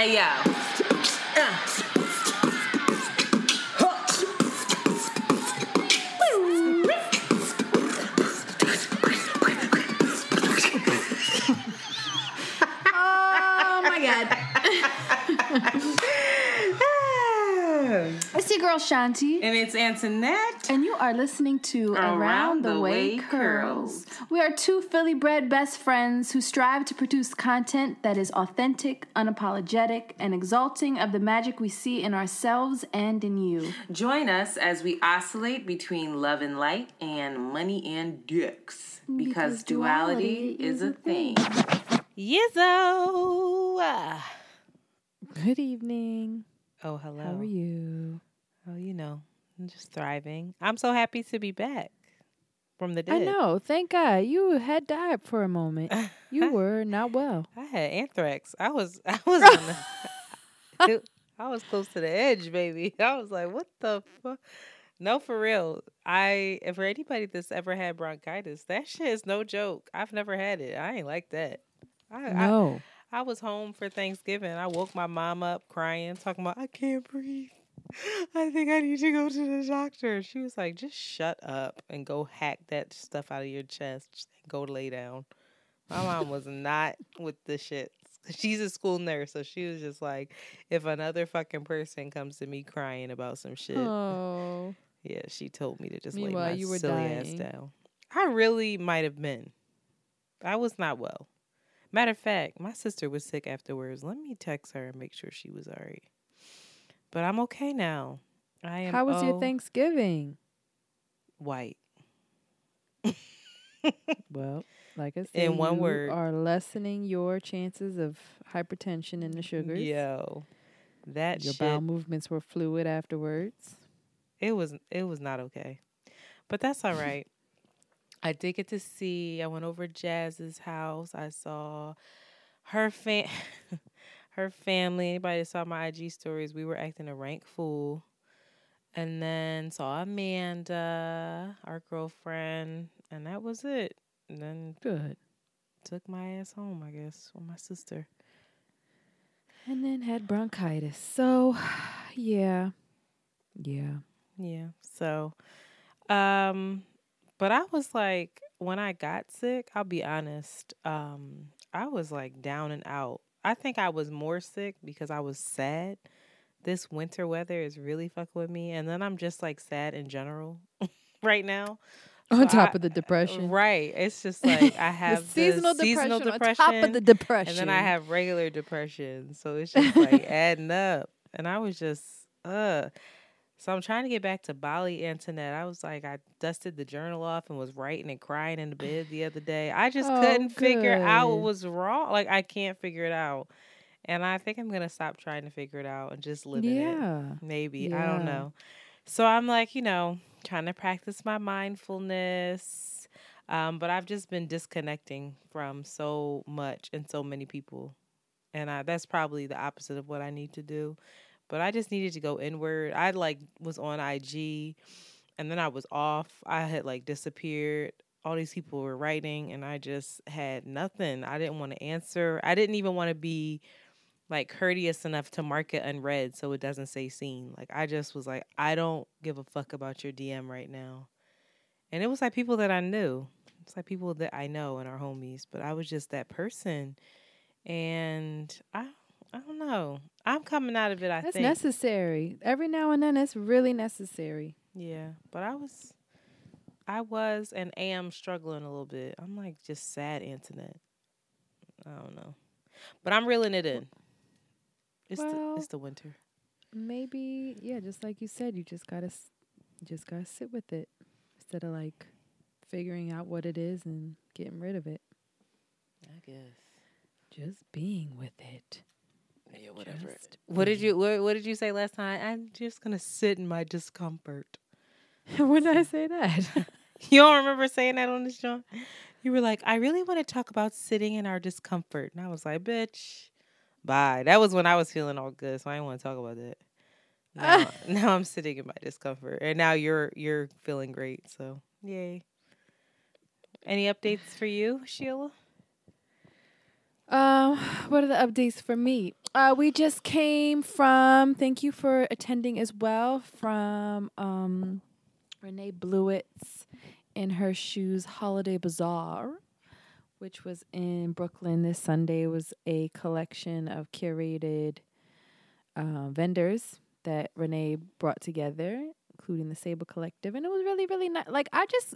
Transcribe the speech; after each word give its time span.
Hey 0.00 0.14
yo. 0.14 0.20
Uh. 1.36 1.58
Oh 12.94 13.80
my 13.84 13.98
god. 14.00 14.26
It's 18.32 18.48
your 18.48 18.60
girl 18.60 18.78
Shanti. 18.78 19.40
And 19.42 19.56
it's 19.56 19.74
Antoinette. 19.74 20.70
And 20.70 20.84
you 20.84 20.94
are 20.94 21.12
listening 21.12 21.58
to 21.60 21.94
Around, 21.94 22.62
the, 22.62 22.80
Way, 22.80 23.18
Curls. 23.18 24.06
We 24.30 24.40
are 24.40 24.52
two 24.52 24.80
Philly 24.80 25.14
bred 25.14 25.48
best 25.48 25.76
friends 25.76 26.30
who 26.30 26.40
strive 26.40 26.84
to 26.84 26.94
produce 26.94 27.34
content 27.34 28.04
that 28.04 28.16
is 28.16 28.30
authentic, 28.30 29.12
unapologetic, 29.14 30.12
and 30.20 30.32
exalting 30.32 31.00
of 31.00 31.10
the 31.10 31.18
magic 31.18 31.58
we 31.58 31.68
see 31.68 32.04
in 32.04 32.14
ourselves 32.14 32.84
and 32.92 33.24
in 33.24 33.38
you. 33.38 33.72
Join 33.90 34.28
us 34.28 34.56
as 34.56 34.84
we 34.84 35.00
oscillate 35.02 35.66
between 35.66 36.22
love 36.22 36.42
and 36.42 36.60
light 36.60 36.90
and 37.00 37.40
money 37.40 37.84
and 37.84 38.24
dicks. 38.24 39.00
Because, 39.08 39.26
Because 39.26 39.62
duality, 39.64 40.22
duality 40.22 40.64
is 40.64 40.80
a 40.80 40.92
thing. 40.92 41.34
Yizzo. 42.16 44.16
Good 45.44 45.58
evening. 45.58 46.44
Oh, 46.84 46.98
hello. 46.98 47.24
How 47.24 47.34
are 47.34 47.42
you? 47.42 48.20
Oh, 48.68 48.76
you 48.76 48.94
know, 48.94 49.22
I'm 49.58 49.66
just 49.66 49.90
thriving. 49.90 50.54
I'm 50.60 50.76
so 50.76 50.92
happy 50.92 51.24
to 51.24 51.40
be 51.40 51.50
back 51.50 51.90
from 52.80 52.94
the 52.94 53.02
dead. 53.02 53.22
I 53.22 53.24
know. 53.26 53.58
Thank 53.58 53.90
God. 53.90 54.24
You 54.24 54.52
had 54.52 54.86
died 54.86 55.20
for 55.22 55.42
a 55.42 55.48
moment. 55.48 55.92
You 56.30 56.50
were 56.52 56.82
not 56.82 57.12
well. 57.12 57.44
I 57.54 57.64
had 57.64 57.90
anthrax. 57.90 58.54
I 58.58 58.70
was, 58.70 58.98
I 59.06 59.18
was 59.26 59.42
on 59.42 59.76
the, 60.88 61.02
I 61.38 61.48
was 61.48 61.62
close 61.64 61.86
to 61.88 62.00
the 62.00 62.08
edge, 62.08 62.50
baby. 62.50 62.94
I 62.98 63.18
was 63.18 63.30
like, 63.30 63.52
what 63.52 63.66
the 63.80 64.02
fuck? 64.22 64.38
No, 64.98 65.18
for 65.18 65.38
real. 65.38 65.82
I, 66.06 66.58
for 66.74 66.84
anybody 66.84 67.26
that's 67.26 67.52
ever 67.52 67.76
had 67.76 67.98
bronchitis, 67.98 68.64
that 68.64 68.88
shit 68.88 69.08
is 69.08 69.26
no 69.26 69.44
joke. 69.44 69.90
I've 69.92 70.14
never 70.14 70.34
had 70.34 70.62
it. 70.62 70.78
I 70.78 70.94
ain't 70.96 71.06
like 71.06 71.28
that. 71.30 71.60
I, 72.10 72.30
I, 72.30 72.80
I 73.12 73.22
was 73.22 73.40
home 73.40 73.74
for 73.74 73.90
Thanksgiving. 73.90 74.52
I 74.52 74.68
woke 74.68 74.94
my 74.94 75.06
mom 75.06 75.42
up 75.42 75.68
crying, 75.68 76.16
talking 76.16 76.44
about 76.44 76.56
I 76.56 76.66
can't 76.66 77.06
breathe. 77.06 77.50
I 78.34 78.50
think 78.50 78.70
I 78.70 78.80
need 78.80 78.98
to 79.00 79.12
go 79.12 79.28
to 79.28 79.62
the 79.62 79.66
doctor. 79.66 80.22
She 80.22 80.40
was 80.40 80.56
like, 80.56 80.76
just 80.76 80.94
shut 80.94 81.38
up 81.42 81.82
and 81.88 82.04
go 82.06 82.24
hack 82.24 82.60
that 82.68 82.92
stuff 82.92 83.30
out 83.30 83.42
of 83.42 83.48
your 83.48 83.62
chest. 83.62 84.08
Just 84.12 84.28
go 84.48 84.62
lay 84.62 84.90
down. 84.90 85.24
My 85.88 86.02
mom 86.02 86.30
was 86.30 86.46
not 86.46 86.96
with 87.18 87.36
the 87.44 87.58
shit. 87.58 87.92
She's 88.30 88.60
a 88.60 88.70
school 88.70 88.98
nurse, 88.98 89.32
so 89.32 89.42
she 89.42 89.66
was 89.66 89.80
just 89.80 90.00
like, 90.00 90.34
if 90.68 90.84
another 90.84 91.26
fucking 91.26 91.64
person 91.64 92.10
comes 92.10 92.36
to 92.38 92.46
me 92.46 92.62
crying 92.62 93.10
about 93.10 93.38
some 93.38 93.54
shit, 93.54 93.76
Oh. 93.78 94.74
yeah, 95.02 95.22
she 95.28 95.48
told 95.48 95.80
me 95.80 95.88
to 95.88 95.98
just 95.98 96.16
Meanwhile, 96.16 96.44
lay 96.44 96.50
my 96.50 96.56
you 96.56 96.68
were 96.68 96.78
silly 96.78 97.02
ass 97.02 97.32
down. 97.32 97.70
I 98.14 98.24
really 98.26 98.78
might 98.78 99.04
have 99.04 99.20
been. 99.20 99.50
I 100.44 100.56
was 100.56 100.78
not 100.78 100.98
well. 100.98 101.28
Matter 101.92 102.12
of 102.12 102.18
fact, 102.18 102.60
my 102.60 102.72
sister 102.72 103.10
was 103.10 103.24
sick 103.24 103.46
afterwards. 103.46 104.04
Let 104.04 104.16
me 104.16 104.36
text 104.38 104.74
her 104.74 104.86
and 104.86 104.96
make 104.96 105.12
sure 105.12 105.30
she 105.32 105.50
was 105.50 105.66
all 105.66 105.74
right. 105.80 106.02
But 107.10 107.24
I'm 107.24 107.40
okay 107.40 107.72
now. 107.72 108.20
I 108.62 108.80
am. 108.80 108.92
How 108.92 109.04
was 109.04 109.22
your 109.22 109.34
oh 109.34 109.40
Thanksgiving? 109.40 110.36
White. 111.38 111.76
Well, 114.32 114.64
like 114.96 115.16
I 115.16 115.22
said, 115.22 115.28
In 115.34 115.56
one 115.56 115.76
you 115.76 115.80
word. 115.82 116.10
are 116.10 116.30
lessening 116.30 117.04
your 117.04 117.40
chances 117.40 117.96
of 117.96 118.18
hypertension 118.54 119.24
and 119.24 119.32
the 119.32 119.42
sugars. 119.42 119.80
Yo, 119.80 120.44
that 121.06 121.42
Your 121.42 121.54
shit. 121.54 121.60
bowel 121.60 121.80
movements 121.80 122.28
were 122.30 122.40
fluid 122.42 122.86
afterwards. 122.86 123.76
it 124.38 124.52
was 124.52 124.74
it 124.90 125.04
was 125.04 125.20
not 125.20 125.40
okay. 125.40 125.80
But 126.48 126.60
that's 126.60 126.84
all 126.84 126.92
right. 126.94 127.26
I 128.22 128.32
did 128.34 128.52
get 128.56 128.68
to 128.68 128.78
see. 128.78 129.40
I 129.42 129.46
went 129.46 129.64
over 129.64 129.86
Jazz's 129.88 130.58
house. 130.58 131.14
I 131.14 131.30
saw 131.30 131.94
her 132.64 132.90
fam 132.90 133.26
her 134.40 134.50
family. 134.50 135.10
Anybody 135.10 135.40
that 135.40 135.48
saw 135.48 135.64
my 135.64 135.86
IG 135.86 136.10
stories, 136.10 136.54
we 136.54 136.64
were 136.64 136.76
acting 136.76 137.08
a 137.08 137.14
rank 137.14 137.44
fool. 137.44 138.04
And 138.96 139.22
then 139.22 139.70
saw 139.70 140.02
Amanda, 140.02 141.56
our 141.64 141.82
girlfriend, 141.88 142.88
and 143.10 143.26
that 143.26 143.42
was 143.42 143.64
it. 143.64 143.96
And 144.28 144.42
then 144.42 144.76
Good. 144.82 145.16
took 145.84 146.08
my 146.08 146.30
ass 146.32 146.52
home, 146.52 146.82
I 146.82 146.90
guess, 146.90 147.30
with 147.34 147.44
my 147.46 147.56
sister. 147.56 148.08
And 149.66 149.84
then 149.84 150.02
had 150.02 150.26
bronchitis. 150.26 150.96
So, 150.96 151.56
yeah. 152.14 152.70
Yeah. 153.54 153.98
Yeah. 154.36 154.68
So, 154.80 155.34
um, 156.08 156.82
but 157.38 157.52
I 157.52 157.62
was 157.70 157.94
like, 157.94 158.40
when 158.58 158.78
I 158.78 158.92
got 158.92 159.30
sick, 159.30 159.70
I'll 159.74 159.84
be 159.84 160.04
honest, 160.04 160.74
um, 160.84 161.48
I 161.72 161.86
was 161.86 162.10
like 162.10 162.42
down 162.42 162.72
and 162.72 162.82
out. 162.86 163.20
I 163.44 163.54
think 163.54 163.78
I 163.78 163.88
was 163.88 164.10
more 164.10 164.40
sick 164.40 164.76
because 164.84 165.10
I 165.10 165.20
was 165.20 165.38
sad. 165.38 165.96
This 166.62 166.90
winter 166.90 167.26
weather 167.26 167.60
is 167.62 167.78
really 167.78 168.08
fucking 168.08 168.30
with 168.34 168.50
me, 168.50 168.72
and 168.72 168.86
then 168.88 169.00
I'm 169.02 169.16
just 169.16 169.42
like 169.42 169.60
sad 169.60 169.94
in 169.94 170.08
general 170.08 170.58
right 171.22 171.44
now. 171.44 171.78
On 172.30 172.46
top 172.46 172.70
I- 172.70 172.72
of 172.74 172.82
the 172.82 172.90
depression. 172.90 173.48
Right. 173.48 173.92
It's 173.96 174.22
just 174.22 174.44
like 174.46 174.76
I 174.78 174.90
have 174.90 175.24
seasonal, 175.24 175.74
the 175.74 175.82
seasonal 175.82 176.18
depression, 176.20 176.32
depression, 176.32 176.64
on 176.64 176.72
top 176.74 176.84
of 176.84 176.92
the 176.92 177.00
depression. 177.00 177.50
and 177.50 177.58
then 177.58 177.70
I 177.70 177.80
have 177.80 178.08
regular 178.10 178.50
depression. 178.50 179.34
So 179.34 179.56
it's 179.56 179.72
just 179.74 179.96
like 179.96 180.24
adding 180.24 180.70
up. 180.70 181.10
And 181.34 181.48
I 181.48 181.58
was 181.58 181.78
just, 181.78 182.04
uh. 182.44 182.90
So 183.60 183.74
I'm 183.74 183.82
trying 183.82 184.04
to 184.04 184.08
get 184.08 184.22
back 184.22 184.42
to 184.44 184.54
Bali 184.54 185.04
Antoinette. 185.04 185.52
I 185.52 185.66
was 185.66 185.84
like, 185.84 186.02
I 186.02 186.16
dusted 186.40 186.76
the 186.78 186.84
journal 186.86 187.22
off 187.22 187.50
and 187.50 187.58
was 187.58 187.76
writing 187.76 188.10
and 188.10 188.18
crying 188.18 188.58
in 188.58 188.70
the 188.70 188.76
bed 188.76 189.08
the 189.10 189.24
other 189.24 189.40
day. 189.40 189.70
I 189.70 189.90
just 189.90 190.10
Oh, 190.10 190.18
couldn't 190.18 190.48
figure 190.48 190.94
out 190.94 191.28
what 191.28 191.40
was 191.42 191.66
wrong. 191.66 192.10
Like 192.10 192.26
I 192.28 192.40
can't 192.40 192.78
figure 192.78 193.04
it 193.04 193.12
out. 193.12 193.48
And 194.06 194.24
I 194.24 194.38
think 194.38 194.56
I'm 194.58 194.70
gonna 194.70 194.88
stop 194.88 195.18
trying 195.18 195.44
to 195.44 195.50
figure 195.50 195.78
it 195.78 195.84
out 195.84 196.14
and 196.14 196.22
just 196.22 196.46
live 196.46 196.64
in 196.64 196.70
it. 196.70 197.02
yeah. 197.02 197.22
Maybe. 197.42 197.92
I 197.92 198.06
don't 198.06 198.24
know. 198.24 198.54
So 199.04 199.26
I'm 199.26 199.46
like, 199.46 199.74
you 199.74 199.82
know, 199.82 200.18
trying 200.42 200.64
to 200.64 200.72
practice 200.74 201.22
my 201.24 201.36
mindfulness. 201.38 203.08
Um, 203.48 203.78
but 203.78 203.90
I've 203.90 204.06
just 204.06 204.30
been 204.30 204.46
disconnecting 204.46 205.36
from 205.50 205.84
so 205.84 206.44
much 206.46 206.88
and 206.92 207.08
so 207.10 207.22
many 207.22 207.44
people. 207.46 207.94
And 208.54 208.70
I, 208.70 208.84
that's 208.84 209.06
probably 209.06 209.46
the 209.46 209.60
opposite 209.60 209.98
of 209.98 210.08
what 210.08 210.22
I 210.22 210.30
need 210.30 210.54
to 210.54 210.62
do. 210.62 210.96
But 211.50 211.60
I 211.60 211.72
just 211.72 211.90
needed 211.90 212.14
to 212.14 212.20
go 212.20 212.40
inward. 212.40 212.94
I 212.94 213.10
like 213.10 213.40
was 213.60 213.78
on 213.78 214.00
IG 214.00 214.76
and 215.36 215.50
then 215.50 215.58
I 215.58 215.68
was 215.68 215.84
off. 215.90 216.28
I 216.46 216.62
had 216.62 216.84
like 216.84 217.04
disappeared. 217.04 217.92
All 218.24 218.36
these 218.36 218.54
people 218.54 218.80
were 218.80 218.96
writing 218.96 219.52
and 219.52 219.64
I 219.64 219.78
just 219.78 220.22
had 220.26 220.66
nothing. 220.66 221.24
I 221.24 221.38
didn't 221.38 221.58
want 221.58 221.72
to 221.72 221.82
answer. 221.82 222.40
I 222.44 222.54
didn't 222.54 222.76
even 222.76 222.94
want 222.94 223.08
to 223.08 223.14
be 223.14 223.60
like 224.30 224.48
courteous 224.48 225.04
enough 225.04 225.30
to 225.32 225.42
mark 225.42 225.74
it 225.74 225.82
unread 225.82 226.36
so 226.36 226.52
it 226.52 226.60
doesn't 226.60 226.86
say 226.86 227.08
seen. 227.08 227.52
Like 227.58 227.70
I 227.74 227.86
just 227.86 228.14
was 228.14 228.26
like, 228.26 228.44
I 228.56 228.76
don't 228.76 229.08
give 229.22 229.38
a 229.38 229.44
fuck 229.44 229.72
about 229.72 230.04
your 230.04 230.12
DM 230.12 230.48
right 230.48 230.70
now. 230.70 231.08
And 231.90 232.02
it 232.02 232.06
was 232.06 232.22
like 232.22 232.32
people 232.32 232.58
that 232.58 232.70
I 232.70 232.80
knew. 232.80 233.26
It's 233.62 233.76
like 233.76 233.86
people 233.86 234.14
that 234.14 234.34
I 234.34 234.46
know 234.46 234.78
and 234.78 234.88
are 234.88 234.98
homies, 234.98 235.46
but 235.50 235.62
I 235.62 235.72
was 235.72 235.88
just 235.88 236.10
that 236.10 236.28
person. 236.28 236.96
And 237.66 238.56
I 238.72 238.86
I 239.32 239.38
don't 239.38 239.58
know. 239.58 239.98
I'm 240.26 240.42
coming 240.42 240.76
out 240.76 240.92
of 240.92 241.02
it, 241.02 241.10
I 241.10 241.20
That's 241.20 241.34
think. 241.34 241.44
necessary. 241.44 242.38
Every 242.42 242.68
now 242.68 242.90
and 242.90 243.02
then, 243.02 243.16
it's 243.16 243.36
really 243.36 243.72
necessary. 243.72 244.56
yeah, 244.74 245.10
but 245.30 245.42
I 245.42 245.54
was 245.54 245.94
I 246.88 247.02
was 247.02 247.52
and 247.52 247.76
am 247.78 248.10
struggling 248.10 248.64
a 248.64 248.68
little 248.68 248.86
bit. 248.86 249.14
I'm 249.18 249.36
like 249.36 249.56
just 249.64 249.92
sad 249.92 250.22
internet. 250.22 250.76
I 251.86 251.90
don't 251.90 252.16
know. 252.16 252.34
But 253.04 253.12
I'm 253.12 253.26
reeling 253.26 253.54
it 253.54 253.66
in. 253.66 253.86
It's 255.08 255.20
the 255.20 255.54
it's 255.56 255.68
the 255.68 255.78
winter. 255.78 256.16
Maybe, 256.72 257.58
yeah, 257.60 257.80
just 257.80 258.04
like 258.04 258.20
you 258.20 258.28
said, 258.28 258.54
you 258.54 258.62
just 258.62 258.86
gotta, 258.86 259.10
just 259.84 260.06
gotta 260.06 260.24
sit 260.24 260.52
with 260.52 260.72
it 260.72 260.88
instead 261.40 261.64
of 261.64 261.72
like 261.72 262.06
figuring 262.70 263.10
out 263.10 263.26
what 263.26 263.44
it 263.44 263.58
is 263.58 263.84
and 263.84 264.14
getting 264.34 264.60
rid 264.60 264.76
of 264.76 264.86
it. 264.86 265.00
I 266.08 266.20
guess. 266.24 266.54
Just 267.30 267.64
being 267.72 268.16
with 268.16 268.32
it. 268.38 268.82
Yeah, 269.58 269.70
whatever. 269.70 269.98
Just 270.12 270.38
What 270.46 270.64
did 270.66 270.80
you 270.80 270.96
what, 270.96 271.22
what 271.22 271.34
did 271.34 271.44
you 271.46 271.54
say 271.54 271.72
last 271.72 271.94
time? 271.94 272.20
I'm 272.22 272.48
just 272.52 272.80
gonna 272.80 272.98
sit 272.98 273.38
in 273.38 273.48
my 273.48 273.64
discomfort. 273.64 274.58
when 275.38 275.62
did 275.64 275.76
I 275.76 275.82
say 275.82 276.06
that? 276.06 276.66
You 277.08 277.22
don't 277.22 277.36
remember 277.38 277.66
saying 277.66 277.94
that 277.94 278.10
on 278.10 278.24
this 278.24 278.36
joint? 278.36 278.62
You 279.22 279.32
were 279.32 279.40
like, 279.40 279.62
I 279.64 279.76
really 279.76 280.02
want 280.02 280.20
to 280.20 280.34
talk 280.34 280.50
about 280.50 280.74
sitting 280.74 281.14
in 281.14 281.24
our 281.24 281.40
discomfort. 281.40 282.12
And 282.14 282.22
I 282.22 282.28
was 282.28 282.44
like, 282.44 282.62
bitch, 282.62 283.30
bye. 283.82 284.22
That 284.24 284.38
was 284.38 284.52
when 284.52 284.66
I 284.66 284.76
was 284.76 284.92
feeling 284.92 285.16
all 285.16 285.30
good, 285.30 285.62
so 285.62 285.70
I 285.70 285.76
didn't 285.76 285.86
want 285.86 286.00
to 286.00 286.02
talk 286.02 286.18
about 286.18 286.36
that. 286.36 286.58
Now, 287.34 287.70
now 287.88 288.14
I'm 288.14 288.24
sitting 288.24 288.58
in 288.58 288.66
my 288.66 288.74
discomfort. 288.82 289.38
And 289.40 289.56
now 289.56 289.72
you're 289.72 290.12
you're 290.14 290.48
feeling 290.62 290.92
great. 290.92 291.28
So 291.30 291.62
yay. 291.82 292.22
Any 293.64 293.86
updates 293.86 294.20
for 294.38 294.46
you, 294.46 294.82
Sheila? 294.84 295.30
um, 297.08 297.58
what 297.88 298.04
are 298.04 298.08
the 298.08 298.14
updates 298.14 298.62
for 298.62 298.76
me? 298.76 299.14
Uh, 299.32 299.54
we 299.56 299.70
just 299.70 300.02
came 300.02 300.60
from. 300.60 301.34
Thank 301.34 301.62
you 301.62 301.70
for 301.70 302.08
attending 302.10 302.58
as 302.58 302.74
well. 302.74 303.20
From 303.20 304.10
um, 304.18 304.80
Renee 305.40 305.70
Blewett's 305.70 306.66
in 307.14 307.30
her 307.30 307.54
shoes 307.54 308.04
holiday 308.06 308.56
bazaar, 308.56 309.34
which 310.18 310.44
was 310.44 310.64
in 310.72 311.12
Brooklyn 311.12 311.62
this 311.62 311.78
Sunday. 311.78 312.26
Was 312.26 312.52
a 312.66 312.88
collection 312.88 313.68
of 313.68 313.92
curated 313.92 314.78
uh, 315.76 316.08
vendors 316.08 316.80
that 317.04 317.30
Renee 317.36 317.76
brought 318.00 318.20
together, 318.20 318.84
including 319.12 319.48
the 319.48 319.54
Sable 319.54 319.86
Collective, 319.86 320.34
and 320.34 320.44
it 320.44 320.50
was 320.50 320.64
really, 320.64 320.86
really 320.86 321.08
nice. 321.08 321.28
Like 321.28 321.48
I 321.52 321.66
just, 321.66 321.94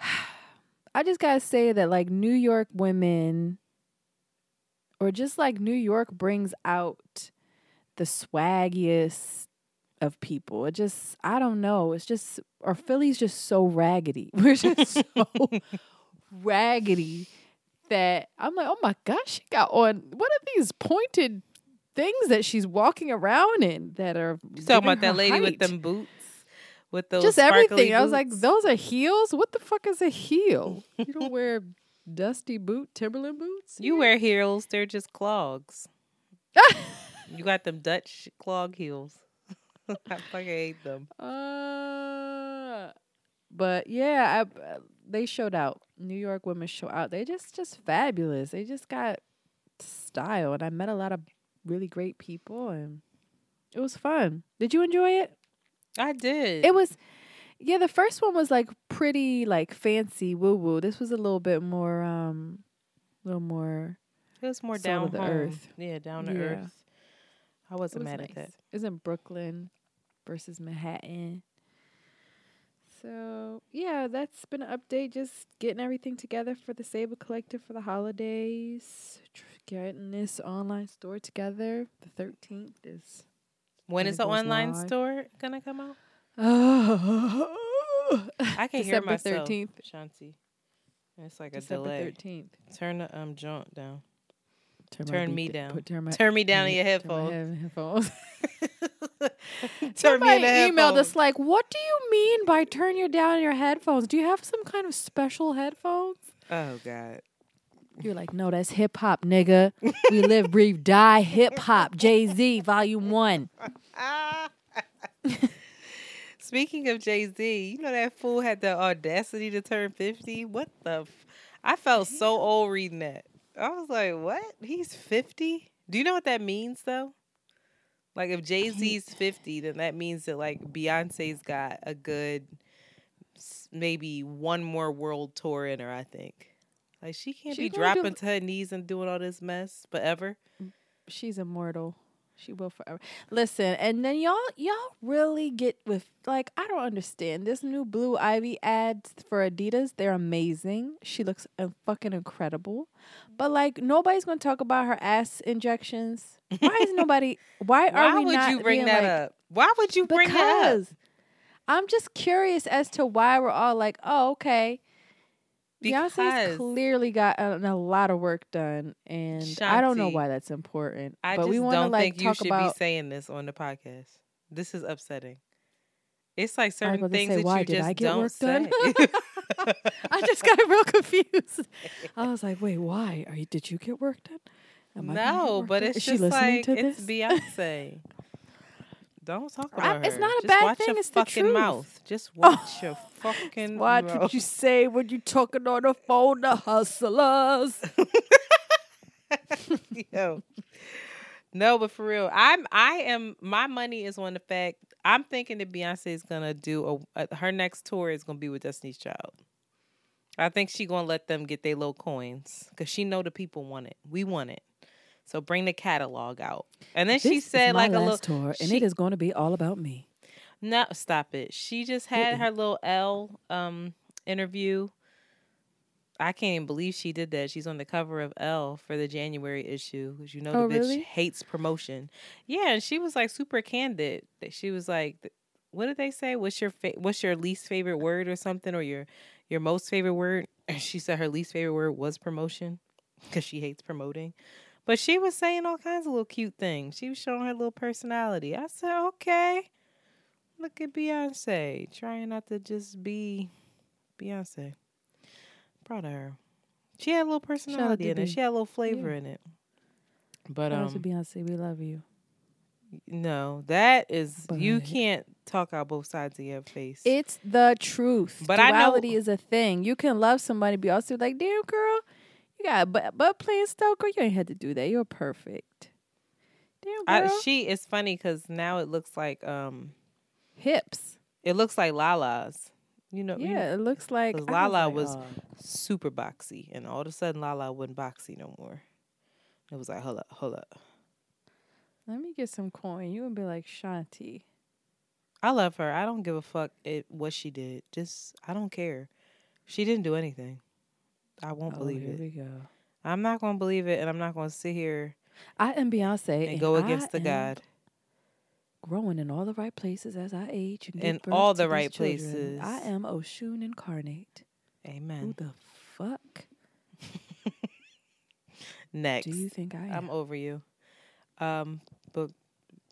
I 0.94 1.04
just 1.04 1.20
gotta 1.20 1.38
say 1.38 1.70
that 1.70 1.88
like 1.88 2.10
New 2.10 2.32
York 2.32 2.66
women 2.74 3.58
or 5.02 5.10
just 5.10 5.36
like 5.36 5.58
New 5.58 5.74
York 5.74 6.12
brings 6.12 6.54
out 6.64 7.32
the 7.96 8.04
swaggiest 8.04 9.48
of 10.00 10.20
people. 10.20 10.64
It 10.64 10.76
just 10.76 11.16
I 11.24 11.40
don't 11.40 11.60
know. 11.60 11.92
It's 11.92 12.06
just 12.06 12.38
or 12.60 12.76
Philly's 12.76 13.18
just 13.18 13.46
so 13.46 13.66
raggedy. 13.66 14.30
We're 14.34 14.54
just 14.54 14.92
so 14.92 15.24
raggedy 16.30 17.26
that 17.88 18.28
I'm 18.38 18.54
like, 18.54 18.68
oh 18.68 18.78
my 18.80 18.94
gosh, 19.04 19.18
she 19.26 19.42
got 19.50 19.70
on 19.72 20.04
what 20.12 20.30
are 20.30 20.44
these 20.54 20.70
pointed 20.70 21.42
things 21.96 22.28
that 22.28 22.44
she's 22.44 22.66
walking 22.66 23.10
around 23.10 23.64
in 23.64 23.94
that 23.94 24.16
are 24.16 24.38
you 24.54 24.62
talking 24.62 24.88
about 24.88 25.00
that 25.00 25.16
lady 25.16 25.32
height. 25.32 25.42
with 25.42 25.58
them 25.58 25.80
boots? 25.80 26.10
With 26.92 27.08
those 27.08 27.24
just 27.24 27.40
everything. 27.40 27.88
Boots? 27.88 27.94
I 27.94 28.02
was 28.02 28.12
like, 28.12 28.30
those 28.30 28.64
are 28.66 28.74
heels? 28.74 29.32
What 29.32 29.50
the 29.50 29.58
fuck 29.58 29.88
is 29.88 30.00
a 30.00 30.10
heel? 30.10 30.84
You 30.96 31.12
don't 31.12 31.32
wear 31.32 31.62
dusty 32.12 32.58
boot, 32.58 32.90
Timberland 32.94 33.38
boots? 33.38 33.76
You 33.78 33.96
wear 33.96 34.18
heels, 34.18 34.66
they're 34.66 34.86
just 34.86 35.12
clogs. 35.12 35.88
you 37.36 37.44
got 37.44 37.64
them 37.64 37.78
Dutch 37.78 38.28
clog 38.38 38.76
heels. 38.76 39.16
I 39.88 40.16
fucking 40.30 40.46
hate 40.46 40.84
them. 40.84 41.08
Uh, 41.18 42.92
but 43.50 43.86
yeah, 43.86 44.44
I, 44.44 44.60
uh, 44.60 44.78
they 45.08 45.26
showed 45.26 45.54
out. 45.54 45.82
New 45.98 46.16
York 46.16 46.46
women 46.46 46.66
show 46.66 46.88
out. 46.88 47.10
They 47.10 47.24
just 47.24 47.54
just 47.54 47.78
fabulous. 47.84 48.50
They 48.50 48.64
just 48.64 48.88
got 48.88 49.20
style, 49.78 50.52
and 50.52 50.62
I 50.62 50.70
met 50.70 50.88
a 50.88 50.94
lot 50.94 51.12
of 51.12 51.20
really 51.64 51.88
great 51.88 52.18
people, 52.18 52.70
and 52.70 53.02
it 53.74 53.80
was 53.80 53.96
fun. 53.96 54.42
Did 54.58 54.74
you 54.74 54.82
enjoy 54.82 55.10
it? 55.10 55.36
I 55.98 56.12
did. 56.12 56.64
It 56.64 56.74
was 56.74 56.96
yeah, 57.62 57.78
the 57.78 57.88
first 57.88 58.20
one 58.20 58.34
was 58.34 58.50
like 58.50 58.68
pretty 58.88 59.44
like 59.44 59.72
fancy 59.72 60.34
woo 60.34 60.56
woo. 60.56 60.80
This 60.80 60.98
was 60.98 61.10
a 61.10 61.16
little 61.16 61.40
bit 61.40 61.62
more 61.62 62.02
um 62.02 62.58
a 63.24 63.28
little 63.28 63.40
more 63.40 63.98
it 64.40 64.46
was 64.46 64.62
more 64.62 64.78
down 64.78 65.12
to 65.12 65.20
earth. 65.20 65.68
Yeah, 65.76 66.00
down 66.00 66.26
to 66.26 66.32
yeah. 66.32 66.38
earth. 66.40 66.82
I 67.70 67.76
wasn't 67.76 68.04
was 68.04 68.10
mad 68.10 68.20
at 68.20 68.34
that. 68.34 68.50
Isn't 68.72 69.04
Brooklyn 69.04 69.70
versus 70.26 70.58
Manhattan? 70.60 71.42
So 73.00 73.62
yeah, 73.70 74.08
that's 74.10 74.44
been 74.44 74.62
an 74.62 74.78
update. 74.78 75.12
Just 75.12 75.46
getting 75.58 75.80
everything 75.80 76.16
together 76.16 76.54
for 76.54 76.72
the 76.72 76.84
Sable 76.84 77.16
Collective 77.16 77.62
for 77.62 77.72
the 77.72 77.80
holidays. 77.80 79.20
Getting 79.66 80.10
this 80.10 80.40
online 80.40 80.88
store 80.88 81.20
together. 81.20 81.86
The 82.00 82.08
thirteenth 82.08 82.84
is. 82.84 83.24
When 83.86 84.06
is 84.06 84.16
the 84.16 84.26
online 84.26 84.72
live. 84.72 84.86
store 84.86 85.24
gonna 85.40 85.60
come 85.60 85.80
out? 85.80 85.96
Oh. 86.38 87.56
I 88.58 88.68
can 88.68 88.82
hear 88.82 89.00
myself. 89.02 89.48
13th. 89.48 89.68
Shanti. 89.92 90.34
It's 91.18 91.38
like 91.38 91.52
a 91.52 91.60
December 91.60 91.84
delay. 91.84 92.12
13th. 92.16 92.76
Turn 92.76 92.98
the 92.98 93.18
um 93.18 93.34
jaunt 93.34 93.74
down. 93.74 94.02
Turn, 94.90 95.06
turn 95.06 95.34
me 95.34 95.48
down. 95.48 95.70
Put, 95.72 95.86
turn, 95.86 96.04
my, 96.04 96.10
turn 96.10 96.34
me 96.34 96.44
down 96.44 96.68
in 96.68 96.74
your 96.74 96.84
headphones. 96.84 97.60
headphones. 97.60 98.10
turn 99.80 99.92
Somebody 99.94 100.42
me 100.42 100.66
in 100.66 100.74
emailed 100.74 100.96
us 100.96 101.16
like, 101.16 101.38
"What 101.38 101.70
do 101.70 101.78
you 101.78 102.10
mean 102.10 102.44
by 102.44 102.64
turn 102.64 102.96
you 102.96 103.08
down 103.08 103.36
in 103.36 103.42
your 103.42 103.54
headphones? 103.54 104.06
Do 104.06 104.18
you 104.18 104.24
have 104.24 104.44
some 104.44 104.62
kind 104.64 104.86
of 104.86 104.94
special 104.94 105.54
headphones?" 105.54 106.16
Oh 106.50 106.78
God. 106.84 107.20
You're 108.00 108.14
like, 108.14 108.32
no, 108.32 108.50
that's 108.50 108.70
hip 108.70 108.96
hop, 108.96 109.22
nigga. 109.24 109.72
we 110.10 110.22
live, 110.22 110.50
breathe, 110.50 110.82
die, 110.82 111.20
hip 111.20 111.58
hop. 111.58 111.94
Jay 111.94 112.26
Z, 112.26 112.60
Volume 112.62 113.10
One. 113.10 113.50
Speaking 116.52 116.90
of 116.90 116.98
Jay 116.98 117.26
Z, 117.26 117.70
you 117.70 117.78
know 117.78 117.90
that 117.90 118.18
fool 118.18 118.42
had 118.42 118.60
the 118.60 118.78
audacity 118.78 119.48
to 119.52 119.62
turn 119.62 119.90
50? 119.90 120.44
What 120.44 120.68
the? 120.82 121.00
F- 121.00 121.26
I 121.64 121.76
felt 121.76 122.08
so 122.08 122.38
old 122.38 122.70
reading 122.70 122.98
that. 122.98 123.24
I 123.58 123.70
was 123.70 123.88
like, 123.88 124.14
what? 124.18 124.44
He's 124.60 124.94
50? 124.94 125.70
Do 125.88 125.96
you 125.96 126.04
know 126.04 126.12
what 126.12 126.26
that 126.26 126.42
means 126.42 126.82
though? 126.82 127.14
Like 128.14 128.28
if 128.28 128.44
Jay 128.44 128.68
Z's 128.68 129.04
50, 129.04 129.60
then 129.60 129.78
that 129.78 129.94
means 129.94 130.26
that 130.26 130.36
like 130.36 130.60
Beyonce's 130.60 131.40
got 131.40 131.78
a 131.84 131.94
good 131.94 132.46
maybe 133.72 134.22
one 134.22 134.62
more 134.62 134.92
world 134.92 135.34
tour 135.34 135.64
in 135.64 135.80
her, 135.80 135.90
I 135.90 136.04
think. 136.04 136.54
Like 137.00 137.14
she 137.14 137.32
can't 137.32 137.56
be 137.56 137.70
dropping 137.70 138.02
do... 138.02 138.10
to 138.10 138.26
her 138.26 138.40
knees 138.40 138.72
and 138.72 138.86
doing 138.86 139.08
all 139.08 139.18
this 139.18 139.40
mess 139.40 139.86
forever. 139.90 140.36
She's 141.08 141.38
immortal. 141.38 141.96
She 142.44 142.52
will 142.52 142.70
forever. 142.70 142.98
Listen, 143.30 143.74
and 143.74 144.04
then 144.04 144.18
y'all 144.18 144.36
y'all 144.56 144.96
really 145.00 145.50
get 145.50 145.76
with 145.86 146.06
like 146.26 146.50
I 146.56 146.66
don't 146.66 146.82
understand 146.82 147.46
this 147.46 147.62
new 147.62 147.84
Blue 147.84 148.16
Ivy 148.16 148.58
ads 148.62 149.14
for 149.28 149.48
Adidas. 149.48 149.92
They're 149.96 150.12
amazing. 150.12 150.96
She 151.02 151.22
looks 151.22 151.46
uh, 151.58 151.68
fucking 151.86 152.12
incredible. 152.12 152.88
But 153.36 153.50
like 153.50 153.78
nobody's 153.78 154.24
gonna 154.24 154.38
talk 154.38 154.60
about 154.60 154.86
her 154.86 154.98
ass 155.00 155.40
injections. 155.40 156.38
Why 156.58 156.76
is 156.82 156.92
nobody? 156.94 157.38
Why 157.64 157.88
are 157.88 157.92
why 157.92 158.18
we 158.18 158.24
would 158.26 158.34
not 158.34 158.50
you 158.50 158.60
bring 158.60 158.84
that 158.86 159.02
like, 159.02 159.10
up? 159.10 159.34
Why 159.48 159.72
would 159.78 159.94
you 159.94 160.06
bring 160.06 160.28
that 160.28 160.76
up? 160.76 160.86
I'm 161.68 161.86
just 161.86 162.12
curious 162.14 162.66
as 162.66 162.90
to 162.90 163.06
why 163.06 163.38
we're 163.38 163.50
all 163.50 163.76
like, 163.76 163.98
oh 164.02 164.32
okay. 164.32 164.80
Because 165.82 166.12
Beyonce's 166.12 166.56
clearly 166.56 167.10
got 167.10 167.38
a, 167.38 167.60
a, 167.62 167.74
lot 167.74 168.10
of 168.10 168.20
work 168.20 168.50
done, 168.50 168.94
and 169.06 169.42
Shanti, 169.42 169.62
I 169.62 169.80
don't 169.80 169.98
know 169.98 170.08
why 170.08 170.28
that's 170.28 170.50
important. 170.50 171.18
I 171.24 171.36
but 171.36 171.42
just 171.42 171.50
we 171.50 171.60
want 171.60 171.74
don't 171.74 171.90
like, 171.90 172.14
think 172.14 172.22
you 172.22 172.34
should 172.34 172.46
about, 172.46 172.74
be 172.74 172.78
saying 172.78 173.08
this 173.08 173.28
on 173.28 173.46
the 173.46 173.52
podcast. 173.52 174.06
This 174.50 174.74
is 174.74 174.82
upsetting. 174.82 175.38
It's 176.36 176.56
like 176.56 176.72
certain 176.72 177.08
things 177.10 177.30
say, 177.30 177.36
that 177.36 177.44
why, 177.44 177.60
you 177.60 177.66
just 177.66 177.88
I 177.88 177.92
get 177.92 178.04
don't 178.04 178.18
work 178.18 178.30
say. 178.30 178.70
I 180.10 180.20
just 180.22 180.42
got 180.44 180.58
real 180.68 180.84
confused. 180.84 181.68
I 182.16 182.28
was 182.28 182.42
like, 182.42 182.60
"Wait, 182.60 182.78
why? 182.78 183.26
Are 183.28 183.34
you? 183.34 183.46
Did 183.46 183.70
you 183.70 183.78
get 183.78 184.00
work 184.00 184.18
done?" 184.24 184.38
No, 184.94 185.64
but 185.66 185.80
done? 185.80 185.88
it's 185.90 185.98
Is 185.98 186.04
just 186.04 186.22
like 186.22 186.68
it's? 186.68 187.00
Beyonce. 187.00 188.00
Don't 189.24 189.52
talk 189.52 189.72
about 189.72 189.98
her. 189.98 190.02
It's 190.04 190.18
not 190.18 190.30
a 190.30 190.42
Just 190.42 190.46
bad 190.48 190.64
watch 190.64 190.78
thing. 190.78 190.88
Your 190.88 190.98
It's 190.98 191.10
the 191.10 191.20
fucking 191.20 191.42
truth. 191.44 191.54
mouth. 191.54 192.00
Just 192.04 192.30
oh, 192.36 192.40
watch 192.50 192.82
your 192.82 192.96
fucking 193.16 193.78
Watch 193.78 194.04
mouth. 194.06 194.20
what 194.22 194.34
you 194.34 194.40
say 194.40 194.88
when 194.88 195.08
you 195.10 195.20
talking 195.20 195.66
on 195.66 195.82
the 195.82 195.94
phone 195.94 196.42
to 196.42 196.56
hustlers. 196.56 197.80
Yo. 200.12 200.42
No, 201.54 201.78
but 201.78 201.90
for 201.90 202.06
real, 202.06 202.30
I'm 202.32 202.66
I 202.72 202.92
am 203.06 203.36
my 203.40 203.66
money 203.66 204.04
is 204.04 204.18
on 204.18 204.34
the 204.34 204.40
fact 204.40 204.78
I'm 205.04 205.24
thinking 205.24 205.58
that 205.58 205.72
Beyonce 205.72 206.08
is 206.08 206.22
gonna 206.22 206.54
do 206.54 207.04
a, 207.16 207.26
a 207.26 207.36
her 207.36 207.52
next 207.52 207.84
tour 207.86 208.10
is 208.10 208.24
gonna 208.24 208.38
be 208.38 208.48
with 208.48 208.62
Destiny's 208.62 208.98
Child. 208.98 209.32
I 210.38 210.48
think 210.48 210.70
she 210.70 210.86
gonna 210.86 211.06
let 211.06 211.28
them 211.28 211.44
get 211.44 211.62
their 211.62 211.76
little 211.76 211.94
coins 211.94 212.64
because 212.70 212.88
she 212.88 213.04
know 213.04 213.22
the 213.22 213.30
people 213.30 213.64
want 213.64 213.86
it. 213.86 213.96
We 214.08 214.24
want 214.24 214.50
it. 214.50 214.62
So 215.26 215.40
bring 215.40 215.64
the 215.64 215.72
catalog 215.72 216.40
out. 216.40 216.66
And 216.94 217.08
then 217.08 217.16
this 217.16 217.22
she 217.22 217.40
said 217.40 217.74
like 217.74 217.92
a 217.92 217.98
little 218.00 218.18
tour, 218.18 218.54
and 218.60 218.68
she- 218.70 218.76
it 218.76 218.82
is 218.82 218.94
going 218.94 219.12
to 219.12 219.16
be 219.16 219.32
all 219.32 219.54
about 219.54 219.78
me. 219.78 220.08
No, 220.60 220.84
stop 220.92 221.34
it. 221.34 221.52
She 221.52 221.84
just 221.84 222.06
had 222.06 222.38
her 222.38 222.50
little 222.50 222.78
Elle 222.82 223.40
um 223.50 223.94
interview. 224.26 224.88
I 226.20 226.32
can't 226.32 226.54
even 226.54 226.66
believe 226.66 226.94
she 226.94 227.12
did 227.12 227.30
that. 227.32 227.50
She's 227.50 227.66
on 227.66 227.78
the 227.78 227.84
cover 227.84 228.20
of 228.20 228.32
Elle 228.36 228.76
for 228.76 228.96
the 228.96 229.08
January 229.08 229.66
issue 229.66 230.12
because 230.12 230.34
you 230.34 230.40
know 230.40 230.52
Oh, 230.52 230.68
the 230.68 230.74
bitch 230.74 230.78
really? 230.80 231.00
hates 231.00 231.42
promotion. 231.42 232.10
Yeah, 232.46 232.68
and 232.74 232.82
she 232.82 232.98
was 232.98 233.16
like 233.16 233.30
super 233.30 233.60
candid. 233.62 234.26
That 234.40 234.52
She 234.52 234.70
was 234.70 234.86
like, 234.88 235.16
"What 235.72 235.86
did 235.86 235.96
they 235.96 236.10
say? 236.12 236.36
What's 236.36 236.60
your 236.60 236.70
fa- 236.70 236.92
what's 236.96 237.22
your 237.24 237.34
least 237.34 237.66
favorite 237.66 237.96
word 237.98 238.28
or 238.28 238.36
something, 238.36 238.74
or 238.74 238.82
your 238.82 239.06
your 239.48 239.60
most 239.60 239.88
favorite 239.88 240.14
word?" 240.14 240.46
And 240.68 240.80
she 240.80 240.98
said 241.00 241.18
her 241.18 241.28
least 241.28 241.52
favorite 241.52 241.72
word 241.74 241.92
was 241.92 242.18
promotion 242.18 242.78
because 243.28 243.42
she 243.42 243.60
hates 243.60 243.82
promoting. 243.82 244.34
But 244.84 244.98
she 244.98 245.18
was 245.18 245.34
saying 245.36 245.64
all 245.64 245.78
kinds 245.78 246.06
of 246.06 246.12
little 246.12 246.24
cute 246.24 246.54
things. 246.58 246.96
She 246.98 247.08
was 247.08 247.18
showing 247.18 247.42
her 247.46 247.52
little 247.54 247.70
personality. 247.70 248.56
I 248.56 248.66
said, 248.66 249.06
"Okay." 249.08 249.70
Look 250.58 250.80
at 250.80 250.92
Beyonce 250.92 251.90
trying 251.92 252.28
not 252.28 252.46
to 252.48 252.58
just 252.58 253.02
be 253.02 253.50
Beyonce. 254.18 254.74
Proud 255.84 256.04
of 256.04 256.12
her. 256.12 256.32
She 256.98 257.10
had 257.10 257.22
a 257.22 257.24
little 257.24 257.40
personality 257.40 258.10
in 258.10 258.18
it. 258.18 258.28
She 258.28 258.38
had 258.40 258.48
a 258.48 258.50
little 258.52 258.66
flavor 258.66 259.10
Yeah. 259.10 259.16
in 259.16 259.26
it. 259.26 259.40
But 260.48 260.70
Shout 260.70 260.82
out 260.84 260.90
to 260.90 260.96
um, 260.96 261.02
Beyonce, 261.02 261.48
we 261.48 261.56
love 261.56 261.80
you. 261.80 262.02
no, 263.08 263.62
that 263.68 264.06
is 264.08 264.46
you 264.52 264.80
can't 264.80 265.24
talk 265.46 265.72
out 265.72 265.88
both 265.88 266.06
sides 266.06 266.38
of 266.38 266.44
your 266.44 266.62
face. 266.62 267.00
It's 267.04 267.38
the 267.44 267.74
truth. 267.80 268.44
But 268.46 268.60
I 268.60 268.70
know- 268.70 268.78
Duality 268.86 269.14
is 269.14 269.26
a 269.28 269.36
thing. 269.36 269.82
You 269.82 269.96
can 269.96 270.20
love 270.20 270.40
somebody, 270.40 270.76
but 270.76 270.90
also 270.90 271.16
like, 271.16 271.38
damn 271.38 271.62
girl, 271.62 272.00
you 272.62 272.70
got 272.70 272.92
butt, 272.92 273.16
butt 273.16 273.38
playing 273.38 273.66
girl. 273.78 273.94
You 274.16 274.22
ain't 274.22 274.34
had 274.34 274.48
to 274.48 274.54
do 274.54 274.74
that. 274.74 274.88
You're 274.88 275.04
perfect. 275.04 275.90
Damn, 276.82 277.02
I, 277.06 277.40
she 277.42 277.68
is 277.68 277.86
funny 277.86 278.16
because 278.16 278.48
now 278.48 278.78
it 278.78 278.88
looks 278.88 279.16
like 279.16 279.46
um 279.46 279.92
hips. 280.54 281.18
It 281.42 281.54
looks 281.56 281.78
like 281.78 281.92
Lala's. 281.92 282.70
You 283.10 283.24
know, 283.24 283.36
yeah, 283.36 283.74
it 283.74 283.80
looks 283.80 284.10
like 284.10 284.40
Lala 284.50 284.88
was, 284.88 285.10
like, 285.10 285.18
was 285.18 285.36
oh. 285.36 285.42
super 285.60 286.10
boxy, 286.10 286.70
and 286.72 286.86
all 286.86 287.02
of 287.02 287.06
a 287.06 287.12
sudden 287.12 287.42
Lala 287.42 287.70
wasn't 287.70 287.98
boxy 287.98 288.38
no 288.38 288.54
more. 288.58 288.82
It 289.70 289.76
was 289.76 289.90
like, 289.90 290.02
hold 290.02 290.18
up, 290.18 290.26
hold 290.30 290.54
up. 290.54 290.78
Let 292.06 292.20
me 292.20 292.32
get 292.34 292.48
some 292.48 292.70
coin. 292.70 293.12
You 293.12 293.24
would 293.24 293.34
be 293.34 293.42
like 293.42 293.66
Shanti. 293.66 294.42
I 295.42 295.50
love 295.50 295.76
her. 295.76 295.92
I 295.92 296.04
don't 296.06 296.22
give 296.22 296.36
a 296.36 296.42
fuck 296.42 296.70
it, 296.84 297.04
what 297.08 297.32
she 297.32 297.50
did. 297.50 297.82
Just 297.92 298.34
I 298.46 298.54
don't 298.54 298.72
care. 298.72 299.08
She 299.66 299.84
didn't 299.84 300.04
do 300.04 300.14
anything. 300.14 300.60
I 301.42 301.52
won't 301.52 301.74
oh, 301.74 301.78
believe 301.78 302.02
here 302.02 302.10
it. 302.12 302.20
We 302.20 302.28
go. 302.30 302.48
I'm 303.04 303.22
not 303.22 303.40
gonna 303.40 303.58
believe 303.58 303.88
it, 303.88 303.98
and 304.00 304.08
I'm 304.08 304.18
not 304.18 304.34
gonna 304.34 304.50
sit 304.50 304.74
here. 304.74 305.16
I 305.58 305.72
am 305.72 305.90
Beyonce 305.90 306.28
and, 306.28 306.48
and 306.50 306.60
go 306.60 306.76
against 306.76 307.08
I 307.08 307.18
the 307.18 307.20
God 307.20 307.60
growing 308.82 309.18
in 309.18 309.30
all 309.30 309.44
the 309.44 309.54
right 309.54 309.74
places 309.74 310.16
as 310.16 310.34
I 310.34 310.48
age 310.50 310.90
and 310.92 311.02
in 311.02 311.20
all 311.30 311.54
the 311.54 311.68
right 311.68 311.92
places. 311.92 312.60
I 312.62 312.80
am 312.80 313.02
Oshun 313.04 313.62
incarnate. 313.62 314.42
Amen. 314.86 315.20
Who 315.20 315.32
the 315.32 315.52
fuck? 315.96 316.46
Next. 318.92 319.26
Do 319.30 319.32
you 319.32 319.48
think 319.48 319.74
I 319.74 319.86
am? 319.86 319.92
I'm 319.92 320.10
over 320.10 320.34
you. 320.34 320.62
Um, 321.38 321.80
but 322.12 322.30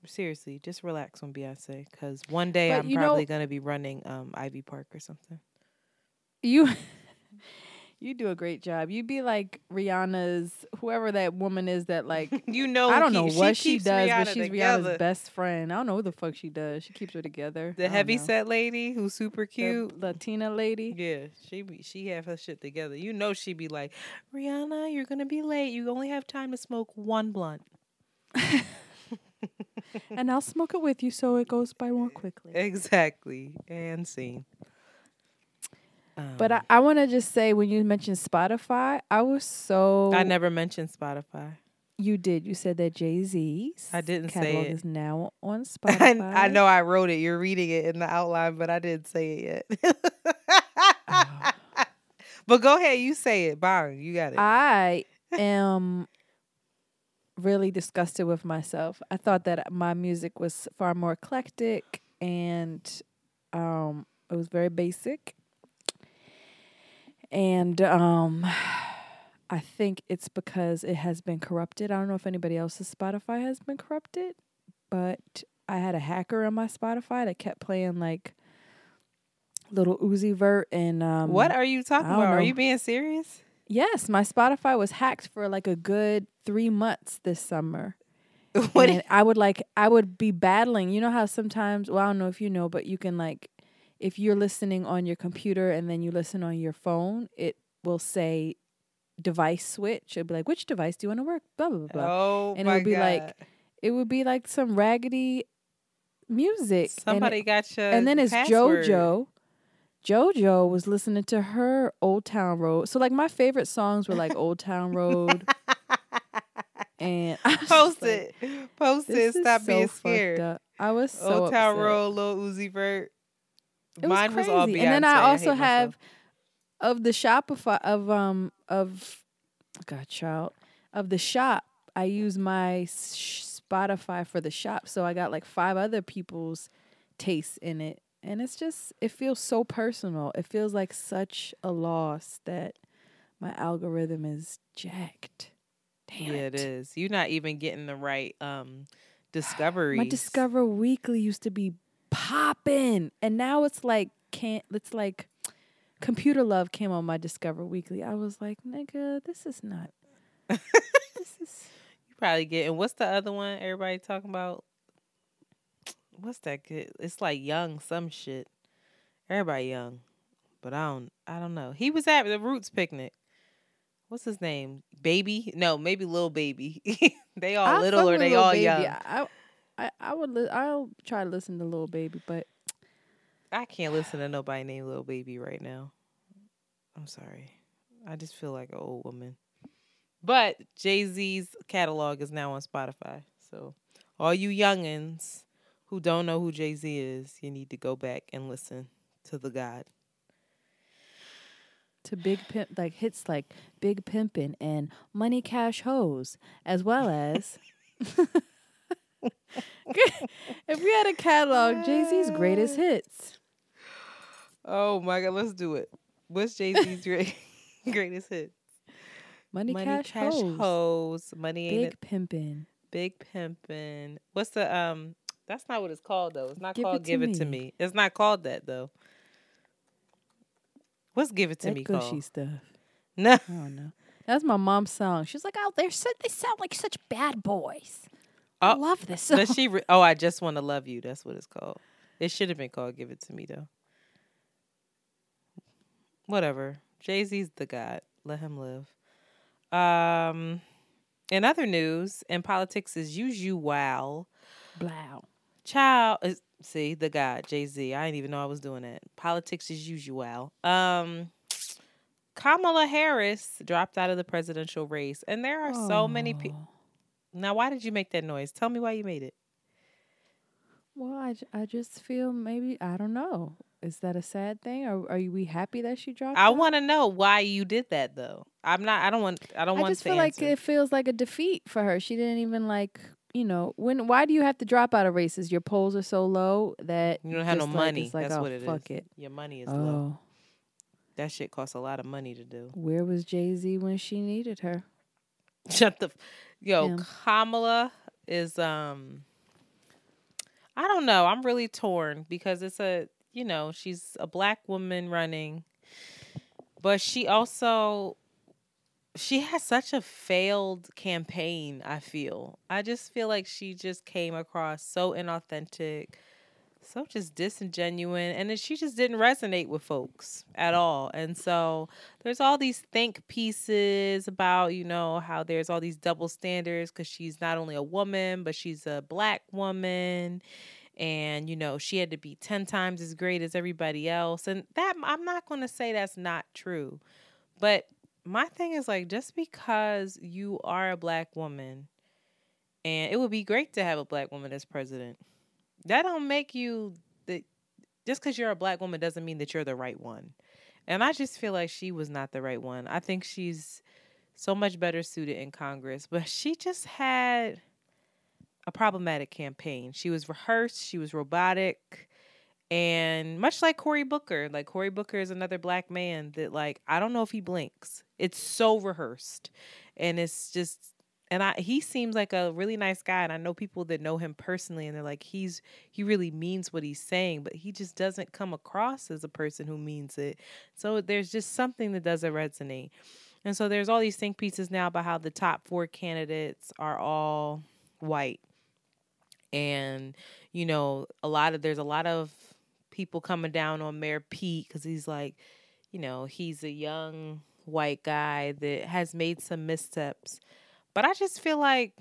seriously, 0.06 0.60
just 0.62 0.82
relax 0.84 1.22
on 1.22 1.32
Beyonce 1.32 1.86
because 1.90 2.22
one 2.30 2.52
day 2.52 2.70
but 2.70 2.78
I'm 2.78 2.90
probably 2.90 3.22
know, 3.22 3.26
gonna 3.26 3.48
be 3.48 3.58
running 3.58 4.02
um 4.06 4.30
Ivy 4.34 4.62
Park 4.62 4.86
or 4.94 5.00
something. 5.00 5.40
You 6.42 6.68
You 8.02 8.14
do 8.14 8.30
a 8.30 8.34
great 8.34 8.62
job. 8.62 8.90
You'd 8.90 9.06
be 9.06 9.20
like 9.20 9.60
Rihanna's 9.70 10.64
whoever 10.78 11.12
that 11.12 11.34
woman 11.34 11.68
is 11.68 11.84
that 11.86 12.06
like 12.06 12.30
you 12.46 12.66
know 12.66 12.88
I 12.88 12.98
don't 12.98 13.12
know 13.12 13.28
she 13.28 13.36
what 13.36 13.56
she 13.56 13.78
does, 13.78 14.08
Rihanna 14.08 14.24
but 14.24 14.28
she's 14.28 14.48
together. 14.48 14.90
Rihanna's 14.90 14.98
best 14.98 15.30
friend. 15.30 15.70
I 15.70 15.76
don't 15.76 15.86
know 15.86 15.96
what 15.96 16.04
the 16.04 16.12
fuck 16.12 16.34
she 16.34 16.48
does. 16.48 16.82
She 16.82 16.94
keeps 16.94 17.12
her 17.12 17.20
together. 17.20 17.74
The 17.76 17.90
heavy 17.90 18.16
know. 18.16 18.22
set 18.24 18.48
lady 18.48 18.92
who's 18.92 19.12
super 19.12 19.44
cute. 19.44 20.00
The 20.00 20.06
Latina 20.06 20.50
lady. 20.50 20.94
Yeah, 20.96 21.26
she 21.48 21.60
be 21.60 21.82
she 21.82 22.06
have 22.06 22.24
her 22.24 22.38
shit 22.38 22.62
together. 22.62 22.96
You 22.96 23.12
know 23.12 23.34
she'd 23.34 23.58
be 23.58 23.68
like, 23.68 23.92
Rihanna, 24.34 24.92
you're 24.94 25.04
gonna 25.04 25.26
be 25.26 25.42
late. 25.42 25.68
You 25.68 25.90
only 25.90 26.08
have 26.08 26.26
time 26.26 26.52
to 26.52 26.56
smoke 26.56 26.90
one 26.94 27.32
blunt. 27.32 27.62
and 30.10 30.30
I'll 30.30 30.40
smoke 30.40 30.74
it 30.74 30.82
with 30.82 31.02
you 31.02 31.10
so 31.10 31.36
it 31.36 31.48
goes 31.48 31.72
by 31.72 31.90
more 31.90 32.10
quickly. 32.14 32.52
Exactly. 32.54 33.52
And 33.68 34.06
scene. 34.06 34.44
But 36.36 36.52
I, 36.52 36.60
I 36.68 36.80
want 36.80 36.98
to 36.98 37.06
just 37.06 37.32
say 37.32 37.52
when 37.52 37.68
you 37.68 37.82
mentioned 37.84 38.16
Spotify, 38.16 39.00
I 39.10 39.22
was 39.22 39.44
so. 39.44 40.12
I 40.14 40.22
never 40.22 40.50
mentioned 40.50 40.90
Spotify. 40.90 41.56
You 41.98 42.16
did. 42.16 42.46
You 42.46 42.54
said 42.54 42.78
that 42.78 42.94
Jay 42.94 43.22
Z's. 43.24 43.90
I 43.92 44.00
didn't 44.00 44.30
say 44.30 44.56
it. 44.56 44.72
Is 44.72 44.84
now 44.84 45.32
on 45.42 45.64
Spotify. 45.64 46.20
I, 46.20 46.44
I, 46.44 46.48
know 46.48 46.64
I 46.64 46.80
wrote 46.80 47.10
it. 47.10 47.16
You're 47.16 47.38
reading 47.38 47.70
it 47.70 47.84
in 47.84 47.98
the 47.98 48.06
outline, 48.06 48.56
but 48.56 48.70
I 48.70 48.78
didn't 48.78 49.06
say 49.06 49.32
it 49.32 49.66
yet. 49.82 49.94
oh. 51.08 51.50
But 52.46 52.62
go 52.62 52.78
ahead. 52.78 52.98
You 52.98 53.14
say 53.14 53.46
it, 53.46 53.60
Byron. 53.60 54.00
You 54.00 54.12
got 54.12 54.32
it. 54.32 54.38
I 54.40 55.04
am 55.32 56.08
really 57.36 57.70
disgusted 57.70 58.26
with 58.26 58.44
myself. 58.44 59.00
I 59.08 59.18
thought 59.18 59.44
that 59.44 59.70
my 59.70 59.94
music 59.94 60.40
was 60.40 60.66
far 60.76 60.94
more 60.94 61.12
eclectic 61.12 62.02
and 62.20 63.02
um, 63.52 64.04
it 64.30 64.34
was 64.34 64.48
very 64.48 64.68
basic 64.68 65.34
and 67.32 67.80
um, 67.82 68.46
I 69.48 69.58
think 69.58 70.02
it's 70.08 70.28
because 70.28 70.84
it 70.84 70.96
has 70.96 71.20
been 71.20 71.40
corrupted. 71.40 71.90
I 71.90 71.96
don't 71.96 72.08
know 72.08 72.14
if 72.14 72.26
anybody 72.26 72.56
else's 72.56 72.94
Spotify 72.94 73.42
has 73.42 73.60
been 73.60 73.76
corrupted, 73.76 74.34
but 74.90 75.44
I 75.68 75.78
had 75.78 75.94
a 75.94 76.00
hacker 76.00 76.44
on 76.44 76.54
my 76.54 76.66
Spotify 76.66 77.24
that 77.24 77.38
kept 77.38 77.60
playing 77.60 77.98
like 77.98 78.34
Lil 79.70 79.98
Uzi 79.98 80.34
Vert 80.34 80.68
and 80.72 81.02
um, 81.02 81.30
What 81.30 81.52
are 81.52 81.64
you 81.64 81.82
talking 81.82 82.10
about? 82.10 82.30
Know. 82.30 82.36
Are 82.36 82.42
you 82.42 82.54
being 82.54 82.78
serious? 82.78 83.42
Yes, 83.68 84.08
my 84.08 84.22
Spotify 84.22 84.76
was 84.76 84.92
hacked 84.92 85.28
for 85.28 85.48
like 85.48 85.66
a 85.66 85.76
good 85.76 86.26
three 86.44 86.70
months 86.70 87.20
this 87.22 87.40
summer. 87.40 87.96
what 88.72 88.90
and 88.90 89.04
I 89.08 89.22
would 89.22 89.36
like 89.36 89.62
I 89.76 89.88
would 89.88 90.18
be 90.18 90.32
battling. 90.32 90.90
You 90.90 91.00
know 91.00 91.10
how 91.10 91.26
sometimes 91.26 91.88
well 91.88 92.00
I 92.00 92.06
don't 92.06 92.18
know 92.18 92.26
if 92.26 92.40
you 92.40 92.50
know, 92.50 92.68
but 92.68 92.86
you 92.86 92.98
can 92.98 93.16
like 93.16 93.48
if 94.00 94.18
you're 94.18 94.34
listening 94.34 94.86
on 94.86 95.06
your 95.06 95.16
computer 95.16 95.70
and 95.70 95.88
then 95.88 96.02
you 96.02 96.10
listen 96.10 96.42
on 96.42 96.58
your 96.58 96.72
phone, 96.72 97.28
it 97.36 97.56
will 97.84 97.98
say 97.98 98.56
device 99.20 99.66
switch. 99.66 100.16
It'll 100.16 100.26
be 100.26 100.34
like, 100.34 100.48
which 100.48 100.66
device 100.66 100.96
do 100.96 101.04
you 101.04 101.08
want 101.10 101.20
to 101.20 101.24
work? 101.24 101.42
Blah 101.56 101.68
blah 101.68 101.86
blah. 101.86 102.06
Oh 102.06 102.54
and 102.56 102.66
it 102.66 102.72
would 102.72 102.84
be 102.84 102.92
God. 102.92 103.00
like 103.00 103.36
it 103.82 103.90
would 103.92 104.08
be 104.08 104.24
like 104.24 104.48
some 104.48 104.74
raggedy 104.74 105.44
music. 106.28 106.90
Somebody 106.90 107.38
and 107.38 107.42
it, 107.42 107.46
got 107.46 107.76
you. 107.76 107.82
And 107.82 108.08
then 108.08 108.18
it's 108.18 108.32
password. 108.32 108.86
JoJo. 108.86 109.26
JoJo 110.04 110.70
was 110.70 110.86
listening 110.86 111.24
to 111.24 111.42
her 111.42 111.92
Old 112.00 112.24
Town 112.24 112.58
Road. 112.58 112.88
So 112.88 112.98
like 112.98 113.12
my 113.12 113.28
favorite 113.28 113.68
songs 113.68 114.08
were 114.08 114.14
like 114.14 114.34
Old 114.34 114.58
Town 114.58 114.92
Road. 114.94 115.46
and 116.98 117.38
post 117.68 118.02
it. 118.02 118.34
Post 118.76 119.10
it. 119.10 119.34
Stop 119.34 119.60
so 119.60 119.66
being 119.66 119.88
scared. 119.88 120.58
I 120.78 120.92
was 120.92 121.12
so 121.12 121.44
Old 121.44 121.52
Town 121.52 121.74
upset. 121.74 121.84
Road, 121.84 122.08
Lil 122.14 122.36
Uzi 122.36 122.72
Vert. 122.72 123.12
It 124.02 124.08
Mine 124.08 124.34
was, 124.34 124.46
was 124.46 124.48
all 124.48 124.66
Beyonce. 124.66 124.80
And 124.80 124.92
then 124.92 125.04
I 125.04 125.22
also 125.22 125.52
I 125.52 125.54
have 125.54 125.98
of 126.80 127.02
the 127.02 127.10
Shopify 127.10 127.78
of 127.82 128.10
um 128.10 128.52
of 128.68 129.22
God 129.86 130.08
child 130.08 130.52
of 130.92 131.08
the 131.08 131.18
shop. 131.18 131.64
I 131.94 132.04
use 132.04 132.38
my 132.38 132.86
Spotify 132.88 134.26
for 134.26 134.40
the 134.40 134.50
shop, 134.50 134.88
so 134.88 135.04
I 135.04 135.12
got 135.12 135.30
like 135.30 135.44
five 135.44 135.76
other 135.76 136.02
people's 136.02 136.70
tastes 137.18 137.56
in 137.58 137.80
it, 137.80 138.00
and 138.22 138.40
it's 138.40 138.56
just 138.56 138.92
it 139.00 139.10
feels 139.10 139.38
so 139.38 139.64
personal. 139.64 140.32
It 140.34 140.46
feels 140.46 140.72
like 140.72 140.92
such 140.92 141.54
a 141.62 141.72
loss 141.72 142.40
that 142.44 142.76
my 143.40 143.54
algorithm 143.54 144.24
is 144.24 144.58
jacked. 144.76 145.50
Damn 146.08 146.34
yeah, 146.34 146.40
it. 146.40 146.54
it 146.54 146.60
is. 146.60 146.92
You're 146.96 147.10
not 147.10 147.28
even 147.28 147.58
getting 147.58 147.86
the 147.86 147.96
right 147.96 148.34
um 148.40 148.86
discoveries. 149.32 149.98
My 149.98 150.08
Discover 150.08 150.64
Weekly 150.64 151.20
used 151.20 151.42
to 151.42 151.50
be 151.50 151.74
popping, 152.10 153.10
and 153.22 153.36
now 153.36 153.64
it's 153.64 153.84
like 153.84 154.10
can't. 154.30 154.64
It's 154.72 154.94
like 154.94 155.28
Computer 156.00 156.42
Love 156.42 156.72
came 156.72 156.90
on 156.90 157.04
my 157.04 157.16
Discover 157.16 157.64
Weekly. 157.64 158.02
I 158.02 158.14
was 158.14 158.40
like, 158.40 158.58
nigga, 158.66 159.22
this 159.24 159.46
is 159.46 159.62
not. 159.62 159.90
this 160.48 161.36
is. 161.40 161.68
You 162.08 162.14
probably 162.18 162.44
getting 162.44 162.76
what's 162.76 162.94
the 162.94 163.06
other 163.06 163.32
one? 163.32 163.58
Everybody 163.60 163.98
talking 163.98 164.30
about. 164.30 164.64
What's 166.12 166.38
that 166.40 166.66
good? 166.66 166.90
It's 166.98 167.20
like 167.20 167.40
young 167.40 167.78
some 167.80 168.10
shit. 168.10 168.46
Everybody 169.28 169.66
young, 169.66 170.00
but 170.60 170.74
I 170.74 170.86
don't. 170.88 171.12
I 171.26 171.38
don't 171.38 171.54
know. 171.54 171.72
He 171.72 171.90
was 171.90 172.06
at 172.06 172.24
the 172.24 172.38
Roots 172.38 172.68
picnic. 172.68 173.12
What's 174.08 174.24
his 174.24 174.40
name? 174.40 174.82
Baby? 175.00 175.52
No, 175.54 175.78
maybe 175.78 176.04
Lil 176.04 176.30
Baby. 176.30 176.82
they 177.36 177.54
all 177.54 177.68
I 177.68 177.78
little 177.78 178.08
or 178.08 178.18
they 178.18 178.34
all 178.34 178.50
baby. 178.50 178.64
young. 178.64 178.84
I, 178.84 179.26
I, 179.80 179.90
I 179.98 180.14
would. 180.14 180.30
Li- 180.30 180.48
I'll 180.50 180.90
try 181.06 181.24
to 181.24 181.30
listen 181.30 181.58
to 181.58 181.64
Lil 181.64 181.86
Baby, 181.86 182.20
but 182.26 182.46
I 183.50 183.64
can't 183.64 183.94
listen 183.94 184.20
to 184.20 184.28
nobody 184.28 184.62
named 184.62 184.86
Lil 184.86 185.02
Baby 185.02 185.38
right 185.38 185.60
now. 185.60 185.92
I'm 186.96 187.06
sorry. 187.06 187.50
I 188.06 188.16
just 188.16 188.34
feel 188.34 188.52
like 188.52 188.68
an 188.70 188.78
old 188.78 189.04
woman. 189.06 189.36
But 190.22 190.56
Jay 190.76 191.06
Z's 191.06 191.56
catalog 191.66 192.20
is 192.20 192.30
now 192.30 192.52
on 192.52 192.60
Spotify. 192.60 193.22
So 193.50 193.74
all 194.18 194.34
you 194.34 194.50
youngins 194.50 195.44
who 195.86 195.98
don't 195.98 196.26
know 196.26 196.40
who 196.40 196.52
Jay 196.52 196.74
Z 196.74 196.98
is, 196.98 197.38
you 197.40 197.50
need 197.50 197.70
to 197.70 197.78
go 197.78 197.96
back 197.96 198.24
and 198.34 198.50
listen 198.50 198.88
to 199.24 199.38
the 199.38 199.50
God. 199.50 199.84
To 202.04 202.16
big 202.16 202.38
pimp, 202.48 202.78
like 202.78 202.94
hits 202.94 203.28
like 203.28 203.52
Big 203.80 204.04
Pimpin' 204.04 204.54
and 204.60 204.90
Money 205.12 205.40
Cash 205.42 205.82
Hoes, 205.82 206.36
as 206.64 206.82
well 206.82 207.08
as 207.08 207.58
if 209.22 210.82
we 210.82 210.90
had 210.92 211.06
a 211.06 211.12
catalog, 211.14 211.84
Jay 211.84 212.04
Z's 212.08 212.30
greatest 212.30 212.76
hits. 212.76 213.38
Oh 214.64 215.00
my 215.00 215.20
god, 215.20 215.32
let's 215.34 215.52
do 215.52 215.74
it. 215.74 215.90
What's 216.28 216.54
Jay 216.54 216.74
Z's 216.74 217.02
great, 217.04 217.34
greatest 217.90 218.28
hits? 218.28 218.52
Money, 219.52 219.72
Money 219.72 219.84
cash, 219.84 220.12
cash 220.12 220.32
hoes. 220.32 220.56
hoes. 220.58 221.34
Money 221.36 221.68
ain't 221.70 222.00
Big 222.00 222.10
pimpin'. 222.28 222.66
big 222.92 223.14
pimpin'. 223.34 224.18
What's 224.32 224.50
the 224.50 224.74
um? 224.74 225.14
That's 225.48 225.64
not 225.68 225.82
what 225.82 225.90
it's 225.90 226.00
called 226.00 226.34
though. 226.34 226.48
It's 226.50 226.60
not 226.60 226.76
Give 226.76 226.84
called 226.84 226.96
It 226.98 227.04
Give 227.04 227.22
It 227.22 227.34
to 227.34 227.44
Me. 227.44 227.58
Me. 227.58 227.72
It's 227.78 227.92
not 227.94 228.14
called 228.14 228.44
that 228.44 228.66
though. 228.66 228.90
What's 231.14 231.32
Give 231.32 231.50
It 231.50 231.58
to 231.60 231.68
That 231.68 231.74
Me 231.74 231.82
gushy 231.82 232.10
called? 232.10 232.24
stuff. 232.24 232.48
No. 233.16 233.32
I 233.32 233.38
don't 233.48 233.74
know. 233.76 233.92
That's 234.26 234.44
my 234.44 234.56
mom's 234.56 234.92
song. 234.92 235.24
She's 235.24 235.42
like, 235.44 235.56
"Oh, 235.58 235.72
they're 235.76 235.90
so, 235.90 236.08
they 236.22 236.28
sound 236.28 236.60
like 236.60 236.72
such 236.72 236.96
bad 237.08 237.42
boys." 237.42 238.02
I 238.62 238.72
Oh, 238.74 238.78
love 238.78 239.06
this 239.06 239.22
song. 239.22 239.38
Does 239.38 239.54
she? 239.54 239.68
Re- 239.68 239.82
oh, 239.88 240.00
I 240.00 240.14
just 240.14 240.42
want 240.42 240.56
to 240.56 240.60
love 240.62 240.86
you. 240.86 241.00
That's 241.00 241.24
what 241.24 241.36
it's 241.36 241.46
called. 241.46 241.78
It 242.18 242.30
should 242.30 242.48
have 242.50 242.58
been 242.58 242.68
called 242.70 242.96
"Give 242.96 243.10
It 243.10 243.20
to 243.22 243.32
Me" 243.32 243.46
though. 243.46 243.68
Whatever. 246.26 246.78
Jay 247.00 247.24
Z's 247.24 247.50
the 247.56 247.66
god. 247.66 248.02
Let 248.24 248.40
him 248.40 248.58
live. 248.58 248.86
Um, 249.72 250.60
in 251.30 251.44
other 251.44 251.66
news, 251.66 252.22
in 252.28 252.42
politics 252.42 252.96
as 252.96 253.16
usual, 253.16 254.28
Blow. 254.78 255.24
child. 255.64 256.18
is- 256.22 256.42
See 256.62 256.92
the 256.92 257.08
guy 257.08 257.40
Jay 257.40 257.64
Z. 257.64 257.94
I 257.94 258.04
didn't 258.04 258.16
even 258.18 258.32
know 258.32 258.42
I 258.42 258.44
was 258.44 258.60
doing 258.60 258.82
that. 258.82 259.00
Politics 259.16 259.70
is 259.70 259.88
usual. 259.88 260.52
Um, 260.62 261.30
Kamala 262.34 262.86
Harris 262.86 263.56
dropped 263.64 263.96
out 263.96 264.10
of 264.10 264.18
the 264.18 264.24
presidential 264.24 264.86
race, 264.86 265.24
and 265.26 265.42
there 265.42 265.62
are 265.62 265.72
so 265.88 266.06
many 266.06 266.34
people. 266.34 266.68
Now, 267.32 267.54
why 267.54 267.70
did 267.70 267.84
you 267.84 267.92
make 267.92 268.10
that 268.10 268.24
noise? 268.24 268.50
Tell 268.52 268.68
me 268.68 268.80
why 268.80 268.92
you 268.92 269.04
made 269.04 269.22
it. 269.22 269.34
Well, 270.96 271.14
I, 271.14 271.34
I 271.52 271.66
just 271.66 272.02
feel 272.02 272.32
maybe 272.32 272.76
I 272.80 272.96
don't 272.96 273.12
know. 273.14 273.56
Is 273.82 273.98
that 273.98 274.16
a 274.16 274.20
sad 274.22 274.60
thing, 274.60 274.84
or 274.84 275.10
are 275.10 275.16
you- 275.18 275.32
we 275.32 275.46
happy 275.46 275.80
that 275.82 275.98
she 275.98 276.12
dropped? 276.12 276.36
I 276.36 276.50
want 276.50 276.74
to 276.74 276.80
know 276.82 277.06
why 277.06 277.40
you 277.40 277.64
did 277.64 277.88
that, 277.90 278.14
though. 278.14 278.44
I'm 278.62 278.84
not. 278.84 279.02
I 279.02 279.10
don't 279.10 279.22
want. 279.22 279.40
I 279.56 279.64
don't 279.64 279.78
I 279.78 279.80
want 279.80 279.92
just 279.92 280.02
to 280.02 280.10
feel 280.10 280.16
like 280.16 280.40
it 280.42 280.58
feels 280.58 280.92
like 280.92 281.08
a 281.08 281.12
defeat 281.14 281.62
for 281.66 281.82
her. 281.82 281.98
She 282.00 282.16
didn't 282.16 282.38
even 282.38 282.68
like 282.68 283.00
you 283.32 283.44
know 283.46 283.72
when. 283.76 284.06
Why 284.06 284.26
do 284.26 284.34
you 284.34 284.42
have 284.42 284.58
to 284.58 284.66
drop 284.66 284.92
out 284.92 285.06
of 285.06 285.14
races? 285.14 285.50
Your 285.50 285.62
polls 285.62 285.96
are 285.96 286.02
so 286.02 286.26
low 286.26 286.74
that 286.82 287.20
you 287.24 287.34
don't 287.34 287.46
have 287.46 287.56
no 287.56 287.64
like- 287.64 287.74
money. 287.74 288.02
it's 288.02 288.12
like, 288.12 288.24
That's 288.28 288.38
oh, 288.38 288.42
what 288.42 288.52
it 288.52 288.56
is. 288.62 288.64
fuck 288.66 288.90
it. 288.90 289.06
Your 289.16 289.30
money 289.30 289.62
is 289.62 289.68
low. 289.68 289.74
Oh, 290.14 290.18
That 291.16 291.32
shit 291.32 291.50
costs 291.50 291.74
a 291.74 291.80
lot 291.80 292.00
of 292.00 292.04
money 292.04 292.34
to 292.34 292.44
do. 292.44 292.70
where 292.74 293.04
was 293.04 293.24
Jay 293.24 293.54
Z 293.54 293.78
when 293.78 293.96
she 293.96 294.20
needed 294.20 294.58
her? 294.60 294.82
Shut 295.70 296.00
the. 296.00 296.06
f- 296.06 296.16
Yo, 296.60 296.88
Yeah. 296.88 296.96
Kamala 297.24 297.92
is 298.26 298.58
um. 298.58 299.24
I 300.76 300.86
don't 300.88 301.04
know. 301.04 301.26
I'm 301.26 301.42
really 301.42 301.68
torn 301.68 302.24
because 302.28 302.62
it's 302.62 302.80
a 302.80 303.08
you 303.32 303.44
know 303.44 303.72
she's 303.72 304.16
a 304.20 304.26
black 304.26 304.60
woman 304.68 305.08
running, 305.08 305.64
but 306.80 307.00
she 307.00 307.26
also 307.26 308.16
she 309.16 309.40
has 309.40 309.62
such 309.62 309.92
a 309.92 310.00
failed 310.00 310.88
campaign. 310.94 311.82
I 311.84 311.98
feel. 311.98 312.58
I 312.68 312.82
just 312.82 313.12
feel 313.12 313.28
like 313.28 313.46
she 313.46 313.74
just 313.74 314.04
came 314.04 314.34
across 314.34 314.82
so 314.82 315.12
inauthentic, 315.12 316.06
so 316.92 317.06
just 317.06 317.34
disingenuine, 317.34 318.34
and 318.34 318.58
she 318.58 318.76
just 318.76 318.96
didn't 318.96 319.18
resonate 319.18 319.68
with 319.68 319.82
folks 319.82 320.44
at 320.54 320.74
all. 320.74 321.10
And 321.14 321.36
so 321.36 321.88
there's 322.24 322.40
all 322.40 322.58
these 322.58 322.80
think 322.92 323.26
pieces 323.28 324.26
about 324.26 324.74
you 324.74 324.84
know 324.84 325.20
how 325.20 325.42
there's 325.42 325.70
all 325.70 325.80
these 325.80 325.96
double 325.96 326.28
standards 326.28 326.90
because 326.90 327.06
she's 327.06 327.40
not 327.40 327.58
only 327.58 327.74
a 327.74 327.82
woman 327.82 328.42
but 328.42 328.54
she's 328.54 328.86
a 328.86 329.02
black 329.08 329.42
woman. 329.52 330.42
And 330.96 331.48
you 331.48 331.56
know 331.56 331.78
she 331.78 331.96
had 331.96 332.10
to 332.10 332.18
be 332.18 332.34
10 332.34 332.66
times 332.66 333.00
as 333.00 333.14
great 333.14 333.40
as 333.40 333.54
everybody 333.54 334.08
else. 334.08 334.46
And 334.46 334.64
that 334.74 334.94
i'm 335.02 335.24
not 335.24 335.46
going 335.46 335.62
to 335.62 335.68
say 335.68 335.92
that's 335.92 336.18
not 336.18 336.44
true 336.52 337.00
but 337.58 337.86
my 338.24 338.46
thing 338.46 338.72
is 338.72 338.88
like 338.88 339.08
just 339.08 339.34
because 339.34 340.18
you 340.20 340.60
are 340.64 340.90
a 340.90 340.96
black 340.96 341.34
woman 341.36 341.88
and 342.84 343.12
it 343.12 343.18
would 343.18 343.30
be 343.30 343.44
great 343.44 343.72
to 343.74 343.84
have 343.84 343.98
a 343.98 344.04
black 344.04 344.30
woman 344.32 344.52
as 344.52 344.64
president 344.64 345.16
that 345.86 346.02
don't 346.02 346.28
make 346.28 346.54
you 346.54 346.94
the 347.26 347.44
just 348.06 348.20
because 348.20 348.38
you're 348.38 348.50
a 348.50 348.56
black 348.56 348.80
woman 348.80 349.00
doesn't 349.00 349.24
mean 349.24 349.38
that 349.38 349.54
you're 349.54 349.64
the 349.64 349.76
right 349.76 350.00
one 350.00 350.32
and 350.86 351.04
I 351.04 351.12
just 351.12 351.38
feel 351.38 351.52
like 351.52 351.70
she 351.70 351.92
was 351.92 352.10
not 352.10 352.32
the 352.32 352.42
right 352.42 352.60
one. 352.60 352.88
I 352.88 352.98
think 352.98 353.22
she's 353.22 353.82
so 354.34 354.54
much 354.54 354.80
better 354.80 355.02
suited 355.02 355.36
in 355.36 355.50
Congress, 355.50 356.08
but 356.10 356.28
she 356.28 356.54
just 356.54 356.86
had 356.86 357.60
a 358.66 358.72
problematic 358.72 359.30
campaign. 359.30 359.92
She 359.92 360.10
was 360.10 360.28
rehearsed, 360.28 360.82
she 360.82 360.98
was 360.98 361.14
robotic, 361.14 362.08
and 362.70 363.40
much 363.40 363.62
like 363.62 363.76
Cory 363.76 364.04
Booker, 364.04 364.48
like 364.50 364.66
Cory 364.66 364.90
Booker 364.90 365.18
is 365.18 365.30
another 365.30 365.58
black 365.58 365.90
man 365.90 366.32
that 366.36 366.52
like 366.52 366.80
I 366.86 367.00
don't 367.00 367.12
know 367.12 367.22
if 367.22 367.30
he 367.30 367.40
blinks. 367.40 368.02
It's 368.18 368.38
so 368.38 368.80
rehearsed. 368.80 369.50
And 369.96 370.18
it's 370.18 370.50
just 370.50 370.78
and 371.30 371.42
I 371.42 371.54
he 371.58 371.80
seems 371.80 372.14
like 372.14 372.32
a 372.32 372.52
really 372.52 372.76
nice 372.76 373.02
guy 373.02 373.22
and 373.22 373.32
I 373.32 373.36
know 373.36 373.54
people 373.54 373.84
that 373.86 374.00
know 374.00 374.18
him 374.18 374.34
personally 374.34 374.86
and 374.86 374.96
they're 374.96 375.02
like 375.02 375.22
he's 375.22 375.62
he 375.90 376.02
really 376.02 376.30
means 376.30 376.72
what 376.72 376.82
he's 376.82 377.00
saying, 377.00 377.42
but 377.42 377.54
he 377.54 377.72
just 377.72 377.96
doesn't 377.96 378.32
come 378.32 378.52
across 378.52 379.10
as 379.10 379.22
a 379.22 379.28
person 379.28 379.66
who 379.66 379.78
means 379.78 380.18
it. 380.18 380.38
So 380.74 381.00
there's 381.00 381.30
just 381.30 381.54
something 381.54 381.92
that 381.92 382.02
doesn't 382.02 382.32
resonate. 382.32 382.90
And 383.44 383.56
so 383.56 383.68
there's 383.68 383.88
all 383.88 384.00
these 384.00 384.16
think 384.16 384.36
pieces 384.36 384.70
now 384.70 384.88
about 384.88 385.04
how 385.04 385.18
the 385.18 385.30
top 385.30 385.66
four 385.66 385.86
candidates 385.86 386.72
are 386.78 386.98
all 386.98 387.62
white. 388.00 388.40
And 389.52 390.16
you 390.52 390.66
know, 390.66 391.06
a 391.22 391.28
lot 391.28 391.54
of 391.54 391.62
there's 391.62 391.78
a 391.78 391.84
lot 391.84 392.06
of 392.06 392.32
people 392.90 393.20
coming 393.20 393.52
down 393.52 393.80
on 393.80 394.00
Mayor 394.00 394.20
Pete 394.20 394.68
cuz 394.68 394.82
he's 394.82 395.06
like, 395.06 395.36
you 395.92 396.00
know, 396.00 396.24
he's 396.24 396.64
a 396.64 396.70
young 396.70 397.42
white 397.66 398.02
guy 398.02 398.52
that 398.52 398.84
has 398.86 399.14
made 399.14 399.40
some 399.40 399.66
missteps. 399.66 400.40
But 400.94 401.04
I 401.04 401.14
just 401.14 401.40
feel 401.40 401.58
like 401.58 401.94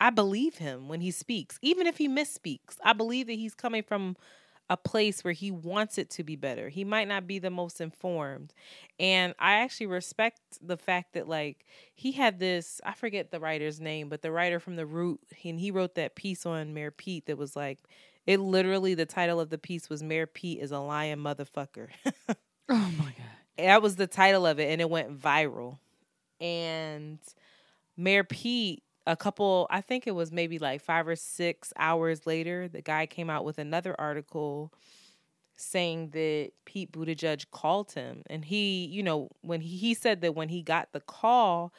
I 0.00 0.10
believe 0.10 0.56
him 0.56 0.88
when 0.88 1.00
he 1.00 1.10
speaks, 1.10 1.58
even 1.62 1.86
if 1.86 1.98
he 1.98 2.08
misspeaks. 2.08 2.76
I 2.84 2.92
believe 2.92 3.26
that 3.28 3.34
he's 3.34 3.54
coming 3.54 3.82
from 3.82 4.16
a 4.68 4.76
place 4.76 5.22
where 5.22 5.32
he 5.32 5.50
wants 5.50 5.96
it 5.96 6.10
to 6.10 6.24
be 6.24 6.34
better. 6.34 6.68
He 6.68 6.84
might 6.84 7.06
not 7.06 7.26
be 7.26 7.38
the 7.38 7.50
most 7.50 7.80
informed. 7.80 8.52
And 8.98 9.34
I 9.38 9.56
actually 9.58 9.86
respect 9.86 10.40
the 10.60 10.76
fact 10.76 11.12
that 11.14 11.28
like 11.28 11.64
he 11.94 12.12
had 12.12 12.40
this, 12.40 12.80
I 12.84 12.92
forget 12.94 13.30
the 13.30 13.40
writer's 13.40 13.80
name, 13.80 14.08
but 14.08 14.22
the 14.22 14.32
writer 14.32 14.58
from 14.58 14.76
The 14.76 14.86
Root, 14.86 15.20
and 15.44 15.60
he 15.60 15.70
wrote 15.70 15.94
that 15.94 16.16
piece 16.16 16.44
on 16.44 16.74
Mayor 16.74 16.90
Pete 16.90 17.26
that 17.26 17.38
was 17.38 17.54
like 17.54 17.78
it 18.26 18.40
literally 18.40 18.94
the 18.94 19.06
title 19.06 19.38
of 19.38 19.50
the 19.50 19.58
piece 19.58 19.88
was 19.88 20.02
Mayor 20.02 20.26
Pete 20.26 20.60
is 20.60 20.72
a 20.72 20.80
lying 20.80 21.18
motherfucker. 21.18 21.88
Oh 22.68 22.92
my 22.98 23.04
god. 23.04 23.14
that 23.58 23.80
was 23.80 23.94
the 23.94 24.08
title 24.08 24.44
of 24.44 24.58
it 24.58 24.68
and 24.72 24.80
it 24.80 24.90
went 24.90 25.16
viral 25.16 25.78
and 26.40 27.20
mayor 27.96 28.24
pete 28.24 28.82
a 29.06 29.16
couple 29.16 29.66
i 29.70 29.80
think 29.80 30.06
it 30.06 30.14
was 30.14 30.32
maybe 30.32 30.58
like 30.58 30.80
five 30.80 31.06
or 31.06 31.16
six 31.16 31.72
hours 31.76 32.26
later 32.26 32.68
the 32.68 32.82
guy 32.82 33.06
came 33.06 33.30
out 33.30 33.44
with 33.44 33.58
another 33.58 33.94
article 33.98 34.72
saying 35.56 36.10
that 36.10 36.50
pete 36.66 36.92
buttigieg 36.92 37.46
called 37.50 37.92
him. 37.92 38.22
And 38.28 38.44
he 38.44 38.84
you 38.86 39.02
know 39.02 39.28
when 39.40 39.60
he, 39.60 39.76
he 39.76 39.94
said 39.94 40.20
that 40.20 40.34
when 40.34 40.48
he 40.48 40.62
got 40.62 40.92
the 40.92 41.00
call 41.00 41.72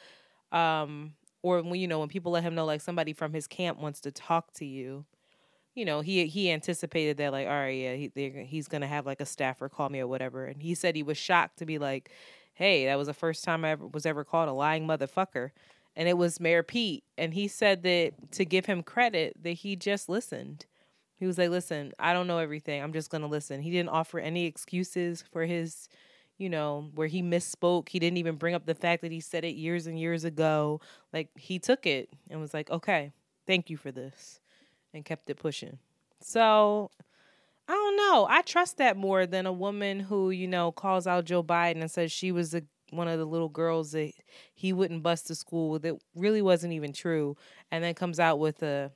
um 0.52 1.12
or 1.42 1.62
when 1.62 1.80
you 1.80 1.86
know 1.86 2.00
when 2.00 2.08
people 2.08 2.32
let 2.32 2.42
him 2.42 2.54
know 2.54 2.64
like 2.64 2.80
somebody 2.80 3.12
from 3.12 3.32
his 3.32 3.46
camp 3.46 3.78
wants 3.78 4.00
to 4.00 4.10
talk 4.10 4.52
to 4.54 4.64
you 4.64 5.04
you 5.74 5.84
know, 5.84 6.00
he 6.00 6.26
he 6.26 6.50
anticipated 6.50 7.18
that 7.18 7.30
like, 7.30 7.46
all 7.46 7.52
right, 7.52 7.68
yeah, 7.70 7.94
he 7.94 8.10
he's 8.46 8.66
gonna 8.66 8.88
have 8.88 9.06
like 9.06 9.20
a 9.20 9.26
staffer 9.26 9.68
call 9.68 9.88
me 9.88 10.00
or 10.00 10.08
whatever, 10.08 10.44
and 10.46 10.60
he 10.60 10.74
said 10.74 10.96
he 10.96 11.04
was 11.04 11.16
shocked 11.16 11.58
to 11.58 11.66
be 11.66 11.78
like, 11.78 12.10
hey, 12.54 12.86
that 12.86 12.98
was 12.98 13.06
the 13.06 13.14
first 13.14 13.44
time 13.44 13.64
I 13.64 13.70
ever 13.70 13.86
was 13.86 14.04
ever 14.04 14.24
called 14.24 14.48
a 14.48 14.52
lying 14.52 14.88
motherfucker, 14.88 15.50
and 15.98 16.08
it 16.08 16.16
was 16.16 16.40
Mayor 16.40 16.62
Pete, 16.62 17.04
and 17.18 17.34
he 17.34 17.46
said 17.46 17.82
that 17.82 18.12
to 18.32 18.46
give 18.46 18.64
him 18.64 18.82
credit 18.82 19.36
that 19.42 19.50
he 19.50 19.76
just 19.76 20.08
listened. 20.08 20.64
He 21.16 21.26
was 21.26 21.36
like, 21.36 21.50
listen, 21.50 21.92
I 21.98 22.14
don't 22.14 22.26
know 22.26 22.38
everything, 22.38 22.82
I'm 22.82 22.94
just 22.94 23.10
gonna 23.10 23.26
listen. 23.26 23.60
He 23.60 23.70
didn't 23.70 23.90
offer 23.90 24.18
any 24.18 24.46
excuses 24.46 25.22
for 25.30 25.44
his. 25.44 25.90
You 26.40 26.48
know, 26.48 26.88
where 26.94 27.08
he 27.08 27.20
misspoke. 27.20 27.88
He 27.88 27.98
didn't 27.98 28.18
even 28.18 28.36
bring 28.36 28.54
up 28.54 28.64
the 28.64 28.76
fact 28.76 29.02
that 29.02 29.10
he 29.10 29.18
said 29.18 29.44
it 29.44 29.56
years 29.56 29.88
and 29.88 29.98
years 29.98 30.22
ago. 30.22 30.80
Like, 31.12 31.30
he 31.34 31.58
took 31.58 31.84
it 31.84 32.10
and 32.30 32.40
was 32.40 32.54
like, 32.54 32.70
okay, 32.70 33.10
thank 33.44 33.68
you 33.68 33.76
for 33.76 33.90
this 33.90 34.38
and 34.94 35.04
kept 35.04 35.28
it 35.30 35.36
pushing. 35.36 35.78
So 36.20 36.92
I 37.66 37.72
don't 37.72 37.96
know. 37.96 38.28
I 38.30 38.42
trust 38.42 38.76
that 38.76 38.96
more 38.96 39.26
than 39.26 39.46
a 39.46 39.52
woman 39.52 39.98
who, 39.98 40.30
you 40.30 40.46
know, 40.46 40.70
calls 40.70 41.08
out 41.08 41.24
Joe 41.24 41.42
Biden 41.42 41.80
and 41.80 41.90
says 41.90 42.12
she 42.12 42.30
was 42.30 42.52
the 42.52 42.64
one 42.90 43.08
of 43.08 43.18
the 43.18 43.24
little 43.24 43.48
girls 43.48 43.92
that 43.92 44.12
he 44.54 44.72
wouldn't 44.72 45.02
bust 45.02 45.26
to 45.28 45.34
school 45.34 45.78
that 45.80 45.94
really 46.14 46.42
wasn't 46.42 46.72
even 46.72 46.92
true, 46.92 47.36
and 47.70 47.82
then 47.82 47.94
comes 47.94 48.20
out 48.20 48.38
with 48.38 48.62
a 48.62 48.90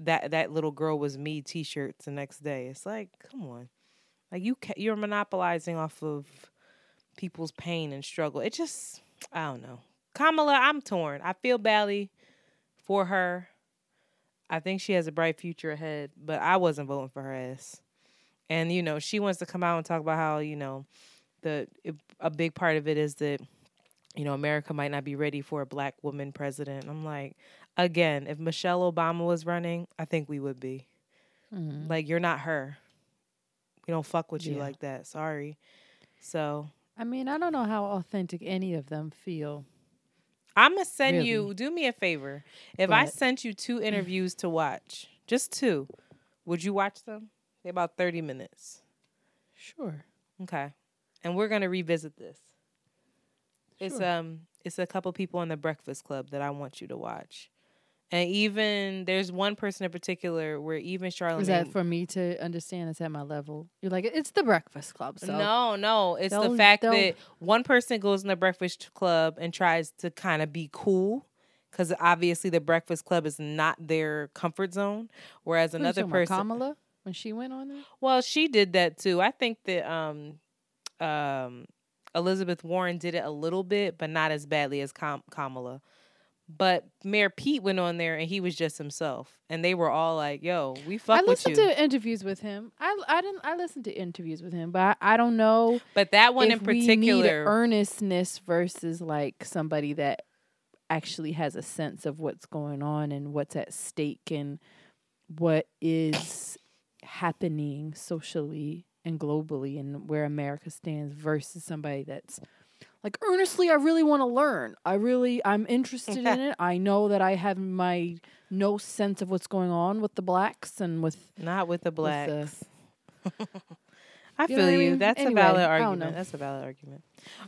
that 0.00 0.30
that 0.30 0.52
little 0.52 0.70
girl 0.70 0.98
was 0.98 1.16
me 1.16 1.40
T-shirts 1.42 2.04
the 2.04 2.10
next 2.10 2.42
day. 2.42 2.66
It's 2.66 2.84
like, 2.84 3.08
come 3.30 3.46
on, 3.46 3.68
like 4.30 4.42
you 4.42 4.56
ca- 4.56 4.74
you're 4.76 4.96
monopolizing 4.96 5.76
off 5.76 6.02
of 6.02 6.26
people's 7.16 7.52
pain 7.52 7.92
and 7.92 8.04
struggle. 8.04 8.40
It 8.40 8.52
just 8.52 9.00
I 9.32 9.44
don't 9.46 9.62
know. 9.62 9.80
Kamala, 10.14 10.54
I'm 10.54 10.80
torn. 10.80 11.20
I 11.22 11.34
feel 11.34 11.58
badly 11.58 12.10
for 12.84 13.06
her. 13.06 13.48
I 14.48 14.60
think 14.60 14.80
she 14.80 14.92
has 14.92 15.06
a 15.06 15.12
bright 15.12 15.38
future 15.38 15.72
ahead, 15.72 16.12
but 16.16 16.40
I 16.40 16.56
wasn't 16.56 16.88
voting 16.88 17.08
for 17.08 17.22
her 17.22 17.34
ass. 17.34 17.80
And 18.48 18.72
you 18.72 18.82
know, 18.82 18.98
she 18.98 19.18
wants 19.18 19.38
to 19.40 19.46
come 19.46 19.62
out 19.62 19.76
and 19.76 19.84
talk 19.84 20.00
about 20.00 20.16
how 20.16 20.38
you 20.38 20.56
know 20.56 20.86
the 21.42 21.66
a 22.20 22.30
big 22.30 22.54
part 22.54 22.76
of 22.76 22.88
it 22.88 22.96
is 22.96 23.16
that 23.16 23.40
you 24.14 24.24
know 24.24 24.32
America 24.34 24.72
might 24.74 24.90
not 24.90 25.04
be 25.04 25.16
ready 25.16 25.40
for 25.40 25.60
a 25.62 25.66
black 25.66 25.94
woman 26.02 26.32
president. 26.32 26.86
I'm 26.88 27.04
like, 27.04 27.36
again, 27.76 28.26
if 28.26 28.38
Michelle 28.38 28.90
Obama 28.90 29.26
was 29.26 29.44
running, 29.46 29.86
I 29.98 30.04
think 30.04 30.28
we 30.28 30.40
would 30.40 30.58
be. 30.60 30.86
Mm-hmm. 31.54 31.88
Like, 31.88 32.08
you're 32.08 32.18
not 32.20 32.40
her. 32.40 32.76
We 33.86 33.92
don't 33.92 34.04
fuck 34.06 34.32
with 34.32 34.44
you 34.44 34.54
Yeah. 34.54 34.60
like 34.62 34.80
that. 34.80 35.06
Sorry. 35.06 35.58
So 36.20 36.68
I 36.98 37.04
mean, 37.04 37.28
I 37.28 37.38
don't 37.38 37.52
know 37.52 37.64
how 37.64 37.84
authentic 37.84 38.40
any 38.44 38.74
of 38.74 38.86
them 38.88 39.10
feel. 39.10 39.64
I'm 40.56 40.72
gonna 40.72 40.86
send 40.86 41.18
Really? 41.18 41.28
you. 41.28 41.54
Do 41.54 41.70
me 41.70 41.86
a 41.86 41.92
favor. 41.92 42.42
If 42.78 42.90
I 42.90 43.04
sent 43.04 43.44
you 43.44 43.52
two 43.52 43.80
interviews 43.82 44.34
to 44.36 44.48
watch, 44.48 45.06
just 45.26 45.52
two, 45.52 45.86
would 46.46 46.64
you 46.64 46.72
watch 46.72 47.04
them? 47.04 47.28
They're 47.62 47.70
about 47.70 47.96
thirty 47.98 48.22
minutes. 48.22 48.80
Sure. 49.54 50.04
Okay, 50.42 50.72
and 51.26 51.36
we're 51.36 51.48
gonna 51.48 51.68
revisit 51.68 52.16
this. 52.16 52.38
It's 53.80 54.00
um, 54.00 54.42
it's 54.64 54.78
a 54.78 54.86
couple 54.86 55.12
people 55.12 55.42
in 55.42 55.48
the 55.48 55.56
Breakfast 55.56 56.04
Club 56.04 56.30
that 56.30 56.40
I 56.40 56.50
want 56.50 56.80
you 56.80 56.86
to 56.88 56.96
watch. 56.96 57.50
And 58.12 58.30
even 58.30 59.04
there's 59.04 59.32
one 59.32 59.56
person 59.56 59.84
in 59.84 59.90
particular 59.90 60.60
where 60.60 60.76
even 60.76 61.10
Charlamagne. 61.10 61.40
Is 61.40 61.48
that 61.48 61.72
for 61.72 61.82
me 61.82 62.06
to 62.06 62.40
understand? 62.42 62.88
It's 62.90 63.00
at 63.00 63.10
my 63.10 63.22
level. 63.22 63.68
You're 63.82 63.90
like, 63.90 64.04
it's 64.04 64.30
the 64.30 64.44
Breakfast 64.44 64.94
Club. 64.94 65.18
So 65.18 65.36
no, 65.36 65.74
no, 65.74 66.14
it's 66.14 66.32
the 66.32 66.56
fact 66.56 66.82
that 66.82 67.16
one 67.40 67.64
person 67.64 67.98
goes 67.98 68.22
in 68.22 68.28
the 68.28 68.36
Breakfast 68.36 68.90
Club 68.94 69.38
and 69.40 69.52
tries 69.52 69.90
to 69.98 70.10
kind 70.12 70.40
of 70.40 70.52
be 70.52 70.70
cool, 70.72 71.26
because 71.72 71.92
obviously 71.98 72.48
the 72.48 72.60
Breakfast 72.60 73.04
Club 73.04 73.26
is 73.26 73.40
not 73.40 73.76
their 73.80 74.28
comfort 74.28 74.72
zone. 74.72 75.10
Whereas 75.42 75.74
another 75.74 76.06
person, 76.06 76.36
Kamala, 76.36 76.76
when 77.02 77.12
she 77.12 77.32
went 77.32 77.52
on 77.52 77.68
there. 77.68 77.82
Well, 78.00 78.22
she 78.22 78.46
did 78.46 78.72
that 78.74 78.98
too. 78.98 79.20
I 79.20 79.32
think 79.32 79.58
that 79.64 79.90
um, 79.90 80.38
um, 81.00 81.66
Elizabeth 82.14 82.64
Warren 82.64 82.98
did 82.98 83.14
it 83.14 83.24
a 83.24 83.30
little 83.30 83.62
bit, 83.62 83.98
but 83.98 84.10
not 84.10 84.30
as 84.30 84.46
badly 84.46 84.80
as 84.80 84.92
Kam- 84.92 85.22
Kamala. 85.30 85.82
But 86.48 86.84
Mayor 87.02 87.28
Pete 87.28 87.62
went 87.62 87.80
on 87.80 87.96
there 87.96 88.16
and 88.16 88.28
he 88.28 88.40
was 88.40 88.54
just 88.54 88.78
himself, 88.78 89.36
and 89.50 89.64
they 89.64 89.74
were 89.74 89.90
all 89.90 90.14
like, 90.14 90.44
"Yo, 90.44 90.76
we 90.86 90.96
fuck 90.96 91.20
I 91.20 91.26
listened 91.26 91.56
to 91.56 91.82
interviews 91.82 92.22
with 92.22 92.38
him. 92.38 92.70
I 92.78 92.96
I 93.08 93.20
didn't 93.20 93.40
I 93.42 93.56
listened 93.56 93.84
to 93.86 93.92
interviews 93.92 94.42
with 94.42 94.52
him, 94.52 94.70
but 94.70 94.96
I, 95.00 95.14
I 95.14 95.16
don't 95.16 95.36
know. 95.36 95.80
But 95.94 96.12
that 96.12 96.34
one 96.34 96.52
in 96.52 96.60
particular, 96.60 97.44
earnestness 97.46 98.38
versus 98.38 99.00
like 99.00 99.44
somebody 99.44 99.92
that 99.94 100.22
actually 100.88 101.32
has 101.32 101.56
a 101.56 101.62
sense 101.62 102.06
of 102.06 102.20
what's 102.20 102.46
going 102.46 102.80
on 102.80 103.10
and 103.10 103.32
what's 103.32 103.56
at 103.56 103.74
stake 103.74 104.30
and 104.30 104.60
what 105.26 105.66
is 105.80 106.56
happening 107.02 107.92
socially 107.94 108.86
and 109.06 109.18
globally 109.18 109.78
and 109.80 110.08
where 110.08 110.24
America 110.24 110.68
stands 110.68 111.14
versus 111.14 111.64
somebody 111.64 112.02
that's 112.02 112.40
like 113.02 113.16
earnestly 113.22 113.70
I 113.70 113.74
really 113.74 114.02
want 114.02 114.20
to 114.20 114.26
learn. 114.26 114.74
I 114.84 114.94
really 114.94 115.40
I'm 115.44 115.64
interested 115.68 116.18
in 116.18 116.26
it. 116.40 116.56
I 116.58 116.76
know 116.76 117.08
that 117.08 117.22
I 117.22 117.36
have 117.36 117.56
my 117.56 118.16
no 118.50 118.76
sense 118.76 119.22
of 119.22 119.30
what's 119.30 119.46
going 119.46 119.70
on 119.70 120.00
with 120.00 120.16
the 120.16 120.22
blacks 120.22 120.80
and 120.80 121.02
with 121.02 121.16
not 121.38 121.68
with 121.68 121.82
the 121.82 121.92
blacks. 121.92 122.64
With 123.24 123.38
the, 123.38 123.46
I 124.38 124.46
feel 124.48 124.70
you. 124.70 124.74
I 124.74 124.76
mean? 124.76 124.98
That's 124.98 125.20
anyway, 125.20 125.40
a 125.40 125.44
valid 125.44 125.64
argument. 125.64 126.14
That's 126.14 126.34
a 126.34 126.36
valid 126.36 126.64
argument. 126.64 127.02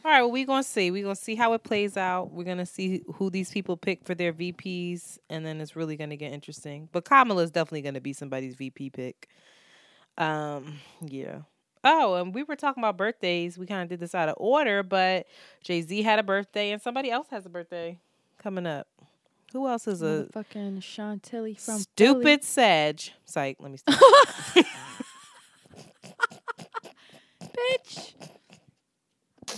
All 0.05 0.11
right, 0.11 0.23
well, 0.23 0.31
we're 0.31 0.47
gonna 0.47 0.62
see. 0.62 0.90
We're 0.90 1.03
gonna 1.03 1.16
see 1.16 1.35
how 1.35 1.53
it 1.53 1.62
plays 1.62 1.97
out. 1.99 2.31
We're 2.31 2.44
gonna 2.44 2.64
see 2.64 3.03
who 3.16 3.29
these 3.29 3.51
people 3.51 3.77
pick 3.77 4.05
for 4.05 4.14
their 4.14 4.33
VPs, 4.33 5.18
and 5.29 5.44
then 5.44 5.61
it's 5.61 5.77
really 5.77 5.97
gonna 5.97 6.16
get 6.16 6.33
interesting. 6.33 6.88
But 6.90 7.05
Kamala 7.05 7.42
is 7.42 7.51
definitely 7.51 7.83
gonna 7.83 8.01
be 8.01 8.14
somebody's 8.14 8.55
VP 8.55 8.90
pick. 8.90 9.29
Um, 10.18 10.81
yeah. 11.00 11.38
Oh, 11.85 12.14
and 12.14 12.35
we 12.35 12.42
were 12.42 12.57
talking 12.57 12.83
about 12.83 12.96
birthdays. 12.98 13.57
We 13.57 13.64
kind 13.66 13.83
of 13.83 13.88
did 13.88 14.00
this 14.00 14.14
out 14.14 14.28
of 14.28 14.35
order, 14.38 14.83
but 14.83 15.26
Jay 15.62 15.81
Z 15.81 16.02
had 16.02 16.18
a 16.18 16.22
birthday, 16.24 16.72
and 16.72 16.83
somebody 16.83 17.11
else 17.11 17.28
has 17.31 17.46
a 17.46 17.48
birthday 17.48 17.98
coming 18.42 18.66
up. 18.66 18.88
Who 19.52 19.66
else 19.66 19.87
is 19.87 20.02
a 20.02 20.26
fucking 20.33 20.81
Chantilly 20.81 21.54
from 21.54 21.78
stupid 21.78 22.22
Philly. 22.22 22.38
Sag? 22.42 23.00
Psych. 23.24 23.57
Let 23.61 23.70
me 23.70 23.76
stop. 23.78 23.98
Bitch. 27.40 28.14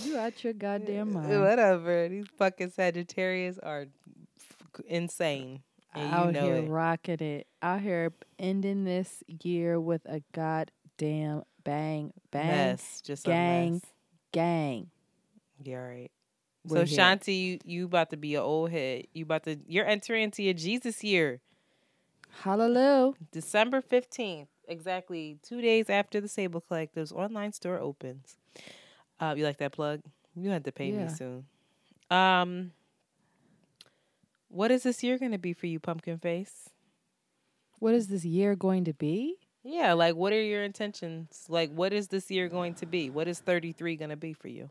You 0.03 0.17
out 0.17 0.43
your 0.43 0.53
goddamn 0.53 1.13
mind. 1.13 1.41
Whatever. 1.41 2.07
These 2.07 2.27
fucking 2.37 2.71
Sagittarius 2.71 3.57
are 3.59 3.87
f- 4.39 4.81
insane. 4.87 5.61
And 5.93 6.13
out 6.13 6.35
here 6.35 6.55
it. 6.55 6.69
rocking 6.69 7.19
it. 7.19 7.47
Out 7.61 7.81
here 7.81 8.13
ending 8.39 8.85
this 8.85 9.23
year 9.43 9.79
with 9.79 10.01
a 10.05 10.21
goddamn 10.31 11.43
bang, 11.63 12.13
bang, 12.31 12.47
mess, 12.47 13.01
just 13.01 13.25
gang, 13.25 13.81
gang. 14.31 14.89
Yeah, 15.63 15.77
right. 15.77 16.11
We're 16.65 16.85
so 16.85 16.85
here. 16.85 16.99
Shanti, 16.99 17.41
you, 17.41 17.59
you 17.65 17.85
about 17.85 18.09
to 18.11 18.17
be 18.17 18.35
an 18.35 18.41
old 18.41 18.71
head. 18.71 19.07
You 19.13 19.23
about 19.23 19.43
to 19.43 19.57
you're 19.67 19.85
entering 19.85 20.23
into 20.23 20.43
your 20.43 20.53
Jesus 20.53 21.03
year. 21.03 21.41
Hallelujah. 22.43 23.13
December 23.31 23.81
fifteenth, 23.81 24.47
exactly 24.67 25.39
two 25.43 25.61
days 25.61 25.89
after 25.89 26.21
the 26.21 26.27
Sable 26.27 26.61
Collective's 26.61 27.11
online 27.11 27.51
store 27.51 27.79
opens. 27.79 28.37
Uh, 29.19 29.33
you 29.35 29.43
like 29.43 29.57
that 29.57 29.73
plug? 29.73 30.01
You 30.35 30.49
have 30.51 30.63
to 30.63 30.71
pay 30.71 30.91
yeah. 30.91 31.05
me 31.05 31.09
soon. 31.09 31.45
Um, 32.09 32.71
what 34.51 34.71
is 34.71 34.83
this 34.83 35.03
year 35.03 35.17
going 35.17 35.31
to 35.31 35.37
be 35.37 35.53
for 35.53 35.67
you, 35.67 35.79
Pumpkin 35.79 36.17
Face? 36.17 36.69
What 37.79 37.93
is 37.93 38.07
this 38.07 38.25
year 38.25 38.55
going 38.55 38.85
to 38.85 38.93
be? 38.93 39.37
Yeah, 39.63 39.93
like 39.93 40.15
what 40.15 40.33
are 40.33 40.41
your 40.41 40.63
intentions? 40.63 41.45
Like 41.47 41.71
what 41.71 41.93
is 41.93 42.07
this 42.09 42.29
year 42.29 42.49
going 42.49 42.75
to 42.75 42.85
be? 42.85 43.09
What 43.09 43.27
is 43.27 43.39
33 43.39 43.95
going 43.95 44.09
to 44.09 44.15
be 44.15 44.33
for 44.33 44.47
you? 44.47 44.69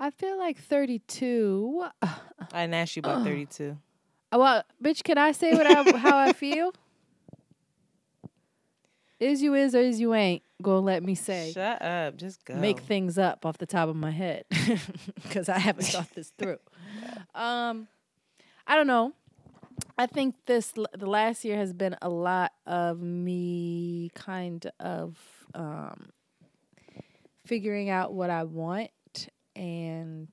I 0.00 0.10
feel 0.10 0.38
like 0.38 0.58
32. 0.58 1.84
I 2.02 2.10
didn't 2.52 2.74
ask 2.74 2.96
you 2.96 3.00
about 3.00 3.24
32. 3.24 3.78
Well, 4.36 4.64
bitch, 4.82 5.04
can 5.04 5.16
I 5.16 5.30
say 5.30 5.54
what 5.54 5.64
I 5.64 5.96
how 5.96 6.18
I 6.18 6.32
feel? 6.32 6.74
Is 9.24 9.40
you 9.40 9.54
is 9.54 9.74
or 9.74 9.78
is 9.78 10.00
you 10.00 10.12
ain't 10.12 10.42
gonna 10.60 10.80
let 10.80 11.02
me 11.02 11.14
say. 11.14 11.50
Shut 11.54 11.80
up, 11.80 12.18
just 12.18 12.44
go. 12.44 12.56
Make 12.56 12.80
things 12.80 13.16
up 13.16 13.46
off 13.46 13.56
the 13.56 13.64
top 13.64 13.88
of 13.88 13.96
my 13.96 14.10
head 14.10 14.44
because 15.22 15.48
I 15.48 15.58
haven't 15.58 15.86
thought 15.86 16.10
this 16.14 16.30
through. 16.38 16.58
Um, 17.34 17.88
I 18.66 18.76
don't 18.76 18.86
know. 18.86 19.14
I 19.96 20.04
think 20.04 20.34
this 20.44 20.72
the 20.72 21.06
last 21.06 21.42
year 21.42 21.56
has 21.56 21.72
been 21.72 21.96
a 22.02 22.10
lot 22.10 22.52
of 22.66 23.00
me 23.00 24.10
kind 24.14 24.70
of 24.78 25.16
um, 25.54 26.10
figuring 27.46 27.88
out 27.88 28.12
what 28.12 28.28
I 28.28 28.42
want 28.42 28.90
and 29.56 30.28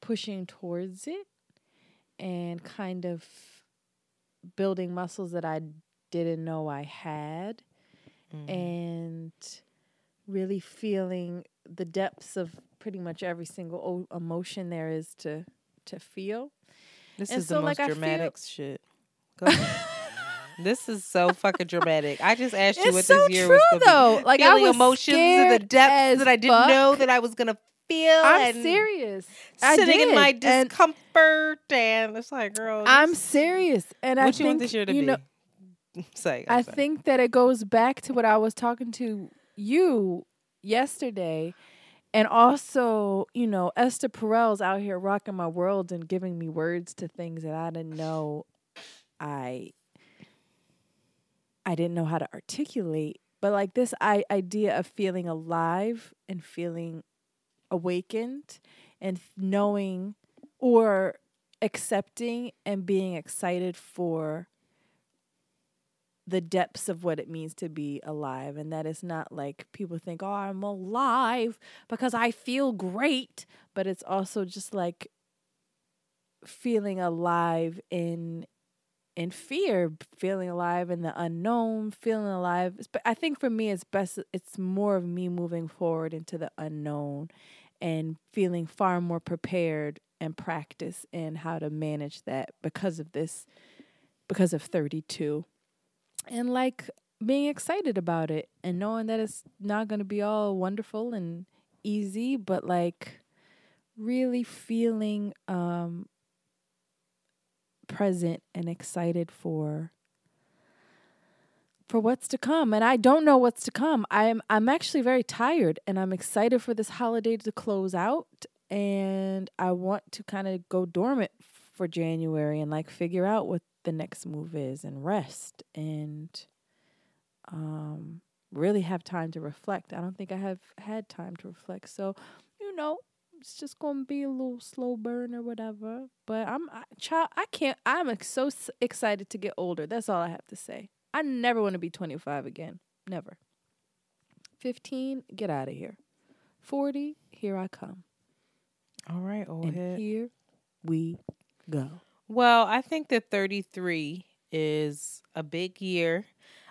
pushing 0.00 0.46
towards 0.46 1.06
it 1.06 1.28
and 2.18 2.60
kind 2.64 3.06
of 3.06 3.24
building 4.56 4.92
muscles 4.92 5.30
that 5.30 5.44
I 5.44 5.60
didn't 6.10 6.44
know 6.44 6.66
I 6.66 6.82
had 6.82 7.62
mm. 8.34 8.50
and 8.50 9.32
really 10.26 10.60
feeling 10.60 11.44
the 11.68 11.84
depths 11.84 12.36
of 12.36 12.54
pretty 12.78 13.00
much 13.00 13.22
every 13.22 13.46
single 13.46 14.06
o- 14.10 14.16
emotion 14.16 14.70
there 14.70 14.90
is 14.90 15.14
to 15.14 15.44
to 15.84 15.98
feel 15.98 16.50
this 17.18 17.30
and 17.30 17.40
is 17.40 17.48
so, 17.48 17.56
the 17.56 17.62
most 17.62 17.78
like, 17.78 17.88
dramatic 17.88 18.36
shit. 18.38 18.80
this 20.62 20.88
is 20.88 21.04
so 21.04 21.32
fucking 21.32 21.66
dramatic. 21.66 22.20
I 22.20 22.34
just 22.34 22.54
asked 22.54 22.78
you 22.78 22.86
it's 22.86 22.94
what 22.94 23.04
so 23.04 23.16
this 23.26 23.30
year 23.30 23.46
true, 23.46 23.60
was 23.72 23.82
though. 23.84 24.18
Be. 24.18 24.24
Like 24.24 24.40
Feeling 24.40 24.64
I 24.64 24.68
was 24.68 24.76
emotions 24.76 25.16
to 25.16 25.58
the 25.58 25.66
depths 25.66 26.18
that 26.20 26.28
I 26.28 26.36
didn't 26.36 26.56
fuck. 26.56 26.68
know 26.68 26.94
that 26.94 27.10
I 27.10 27.18
was 27.18 27.34
gonna 27.34 27.58
feel. 27.88 28.20
I'm 28.24 28.62
serious. 28.62 29.26
Sitting 29.56 30.00
in 30.00 30.14
my 30.14 30.28
and 30.42 30.68
discomfort, 30.68 31.58
and, 31.70 32.16
it's 32.16 32.30
like, 32.30 32.54
girl, 32.54 32.84
I'm 32.86 33.14
serious. 33.14 33.84
And 34.02 34.18
what 34.18 34.24
I 34.24 34.26
you 34.26 34.32
think 34.32 34.46
want 34.46 34.58
this 34.60 34.74
year 34.74 34.86
to 34.86 34.92
you 34.92 35.00
be? 35.00 35.06
know, 35.06 35.16
Say, 36.14 36.44
I 36.48 36.62
sorry. 36.62 36.74
think 36.74 37.04
that 37.04 37.20
it 37.20 37.30
goes 37.30 37.64
back 37.64 38.00
to 38.02 38.12
what 38.12 38.24
I 38.24 38.36
was 38.36 38.54
talking 38.54 38.92
to 38.92 39.30
you 39.56 40.26
yesterday 40.62 41.54
and 42.14 42.26
also, 42.26 43.26
you 43.34 43.46
know, 43.46 43.70
Esther 43.76 44.08
Perel's 44.08 44.60
out 44.60 44.80
here 44.80 44.98
rocking 44.98 45.34
my 45.34 45.46
world 45.46 45.92
and 45.92 46.08
giving 46.08 46.38
me 46.38 46.48
words 46.48 46.94
to 46.94 47.08
things 47.08 47.42
that 47.42 47.54
I 47.54 47.70
didn't 47.70 47.96
know 47.96 48.46
I 49.20 49.72
I 51.66 51.74
didn't 51.74 51.94
know 51.94 52.06
how 52.06 52.18
to 52.18 52.28
articulate. 52.32 53.20
But 53.40 53.52
like 53.52 53.74
this 53.74 53.92
I, 54.00 54.24
idea 54.30 54.76
of 54.78 54.86
feeling 54.86 55.28
alive 55.28 56.14
and 56.28 56.42
feeling 56.42 57.04
awakened 57.70 58.58
and 59.00 59.20
knowing 59.36 60.14
or 60.58 61.16
accepting 61.60 62.52
and 62.64 62.86
being 62.86 63.14
excited 63.14 63.76
for 63.76 64.48
the 66.28 66.40
depths 66.40 66.88
of 66.88 67.04
what 67.04 67.18
it 67.18 67.28
means 67.28 67.54
to 67.54 67.68
be 67.68 68.00
alive 68.04 68.56
and 68.56 68.72
that 68.72 68.86
it's 68.86 69.02
not 69.02 69.32
like 69.32 69.66
people 69.72 69.98
think 69.98 70.22
oh 70.22 70.30
i'm 70.30 70.62
alive 70.62 71.58
because 71.88 72.12
i 72.12 72.30
feel 72.30 72.72
great 72.72 73.46
but 73.74 73.86
it's 73.86 74.02
also 74.06 74.44
just 74.44 74.74
like 74.74 75.08
feeling 76.44 77.00
alive 77.00 77.80
in 77.90 78.44
in 79.16 79.30
fear 79.30 79.92
feeling 80.16 80.48
alive 80.48 80.90
in 80.90 81.02
the 81.02 81.20
unknown 81.20 81.90
feeling 81.90 82.26
alive 82.26 82.74
but 82.92 83.02
i 83.04 83.14
think 83.14 83.40
for 83.40 83.50
me 83.50 83.70
it's 83.70 83.84
best 83.84 84.18
it's 84.32 84.58
more 84.58 84.96
of 84.96 85.04
me 85.04 85.28
moving 85.28 85.66
forward 85.66 86.12
into 86.12 86.36
the 86.36 86.50
unknown 86.58 87.28
and 87.80 88.16
feeling 88.32 88.66
far 88.66 89.00
more 89.00 89.20
prepared 89.20 89.98
and 90.20 90.36
practice 90.36 91.06
in 91.12 91.36
how 91.36 91.58
to 91.58 91.70
manage 91.70 92.22
that 92.24 92.50
because 92.62 92.98
of 92.98 93.12
this 93.12 93.46
because 94.28 94.52
of 94.52 94.62
32 94.62 95.44
and 96.28 96.52
like 96.52 96.88
being 97.24 97.46
excited 97.46 97.98
about 97.98 98.30
it 98.30 98.48
and 98.62 98.78
knowing 98.78 99.06
that 99.06 99.20
it's 99.20 99.42
not 99.60 99.88
going 99.88 99.98
to 99.98 100.04
be 100.04 100.22
all 100.22 100.56
wonderful 100.56 101.14
and 101.14 101.46
easy 101.82 102.36
but 102.36 102.64
like 102.64 103.20
really 103.96 104.42
feeling 104.44 105.32
um 105.48 106.06
present 107.88 108.42
and 108.54 108.68
excited 108.68 109.30
for 109.30 109.90
for 111.88 111.98
what's 111.98 112.28
to 112.28 112.38
come. 112.38 112.74
And 112.74 112.84
I 112.84 112.96
don't 112.96 113.24
know 113.24 113.38
what's 113.38 113.64
to 113.64 113.70
come. 113.70 114.06
I'm 114.10 114.42
I'm 114.48 114.68
actually 114.68 115.00
very 115.00 115.22
tired 115.22 115.80
and 115.86 115.98
I'm 115.98 116.12
excited 116.12 116.62
for 116.62 116.74
this 116.74 116.90
holiday 116.90 117.36
to 117.38 117.50
close 117.50 117.94
out 117.94 118.46
and 118.70 119.50
I 119.58 119.72
want 119.72 120.12
to 120.12 120.22
kind 120.22 120.46
of 120.46 120.68
go 120.68 120.84
dormant 120.86 121.32
for 121.74 121.88
January 121.88 122.60
and 122.60 122.70
like 122.70 122.90
figure 122.90 123.24
out 123.24 123.48
what 123.48 123.62
the 123.88 123.92
next 123.92 124.26
move 124.26 124.54
is 124.54 124.84
and 124.84 125.02
rest 125.02 125.62
and 125.74 126.46
um 127.50 128.20
really 128.52 128.82
have 128.82 129.02
time 129.02 129.30
to 129.30 129.40
reflect. 129.40 129.94
I 129.94 130.00
don't 130.00 130.16
think 130.16 130.30
I 130.30 130.36
have 130.36 130.58
had 130.78 131.08
time 131.08 131.36
to 131.36 131.48
reflect. 131.48 131.88
So, 131.88 132.14
you 132.60 132.74
know, 132.76 132.98
it's 133.40 133.54
just 133.54 133.78
going 133.78 134.00
to 134.00 134.04
be 134.04 134.22
a 134.22 134.28
little 134.28 134.60
slow 134.60 134.96
burn 134.96 135.34
or 135.34 135.42
whatever. 135.42 136.08
But 136.26 136.48
I'm 136.48 136.68
I, 136.70 136.84
child. 137.00 137.28
I 137.36 137.46
can't. 137.50 137.78
I'm 137.86 138.14
so 138.20 138.50
excited 138.80 139.30
to 139.30 139.38
get 139.38 139.54
older. 139.56 139.86
That's 139.86 140.08
all 140.10 140.20
I 140.20 140.28
have 140.28 140.46
to 140.48 140.56
say. 140.56 140.90
I 141.14 141.22
never 141.22 141.62
want 141.62 141.72
to 141.74 141.78
be 141.78 141.90
25 141.90 142.44
again. 142.44 142.80
Never. 143.08 143.38
15, 144.58 145.22
get 145.34 145.48
out 145.50 145.68
of 145.68 145.74
here. 145.74 145.96
40, 146.60 147.16
here 147.30 147.56
I 147.56 147.68
come. 147.68 148.02
All 149.08 149.20
right, 149.20 149.48
old 149.48 149.66
and 149.66 149.74
head. 149.74 149.98
here 149.98 150.28
we 150.82 151.16
go. 151.70 152.02
Well, 152.28 152.66
I 152.66 152.82
think 152.82 153.08
that 153.08 153.30
33 153.30 154.24
is 154.52 155.22
a 155.34 155.42
big 155.42 155.80
year. 155.80 156.26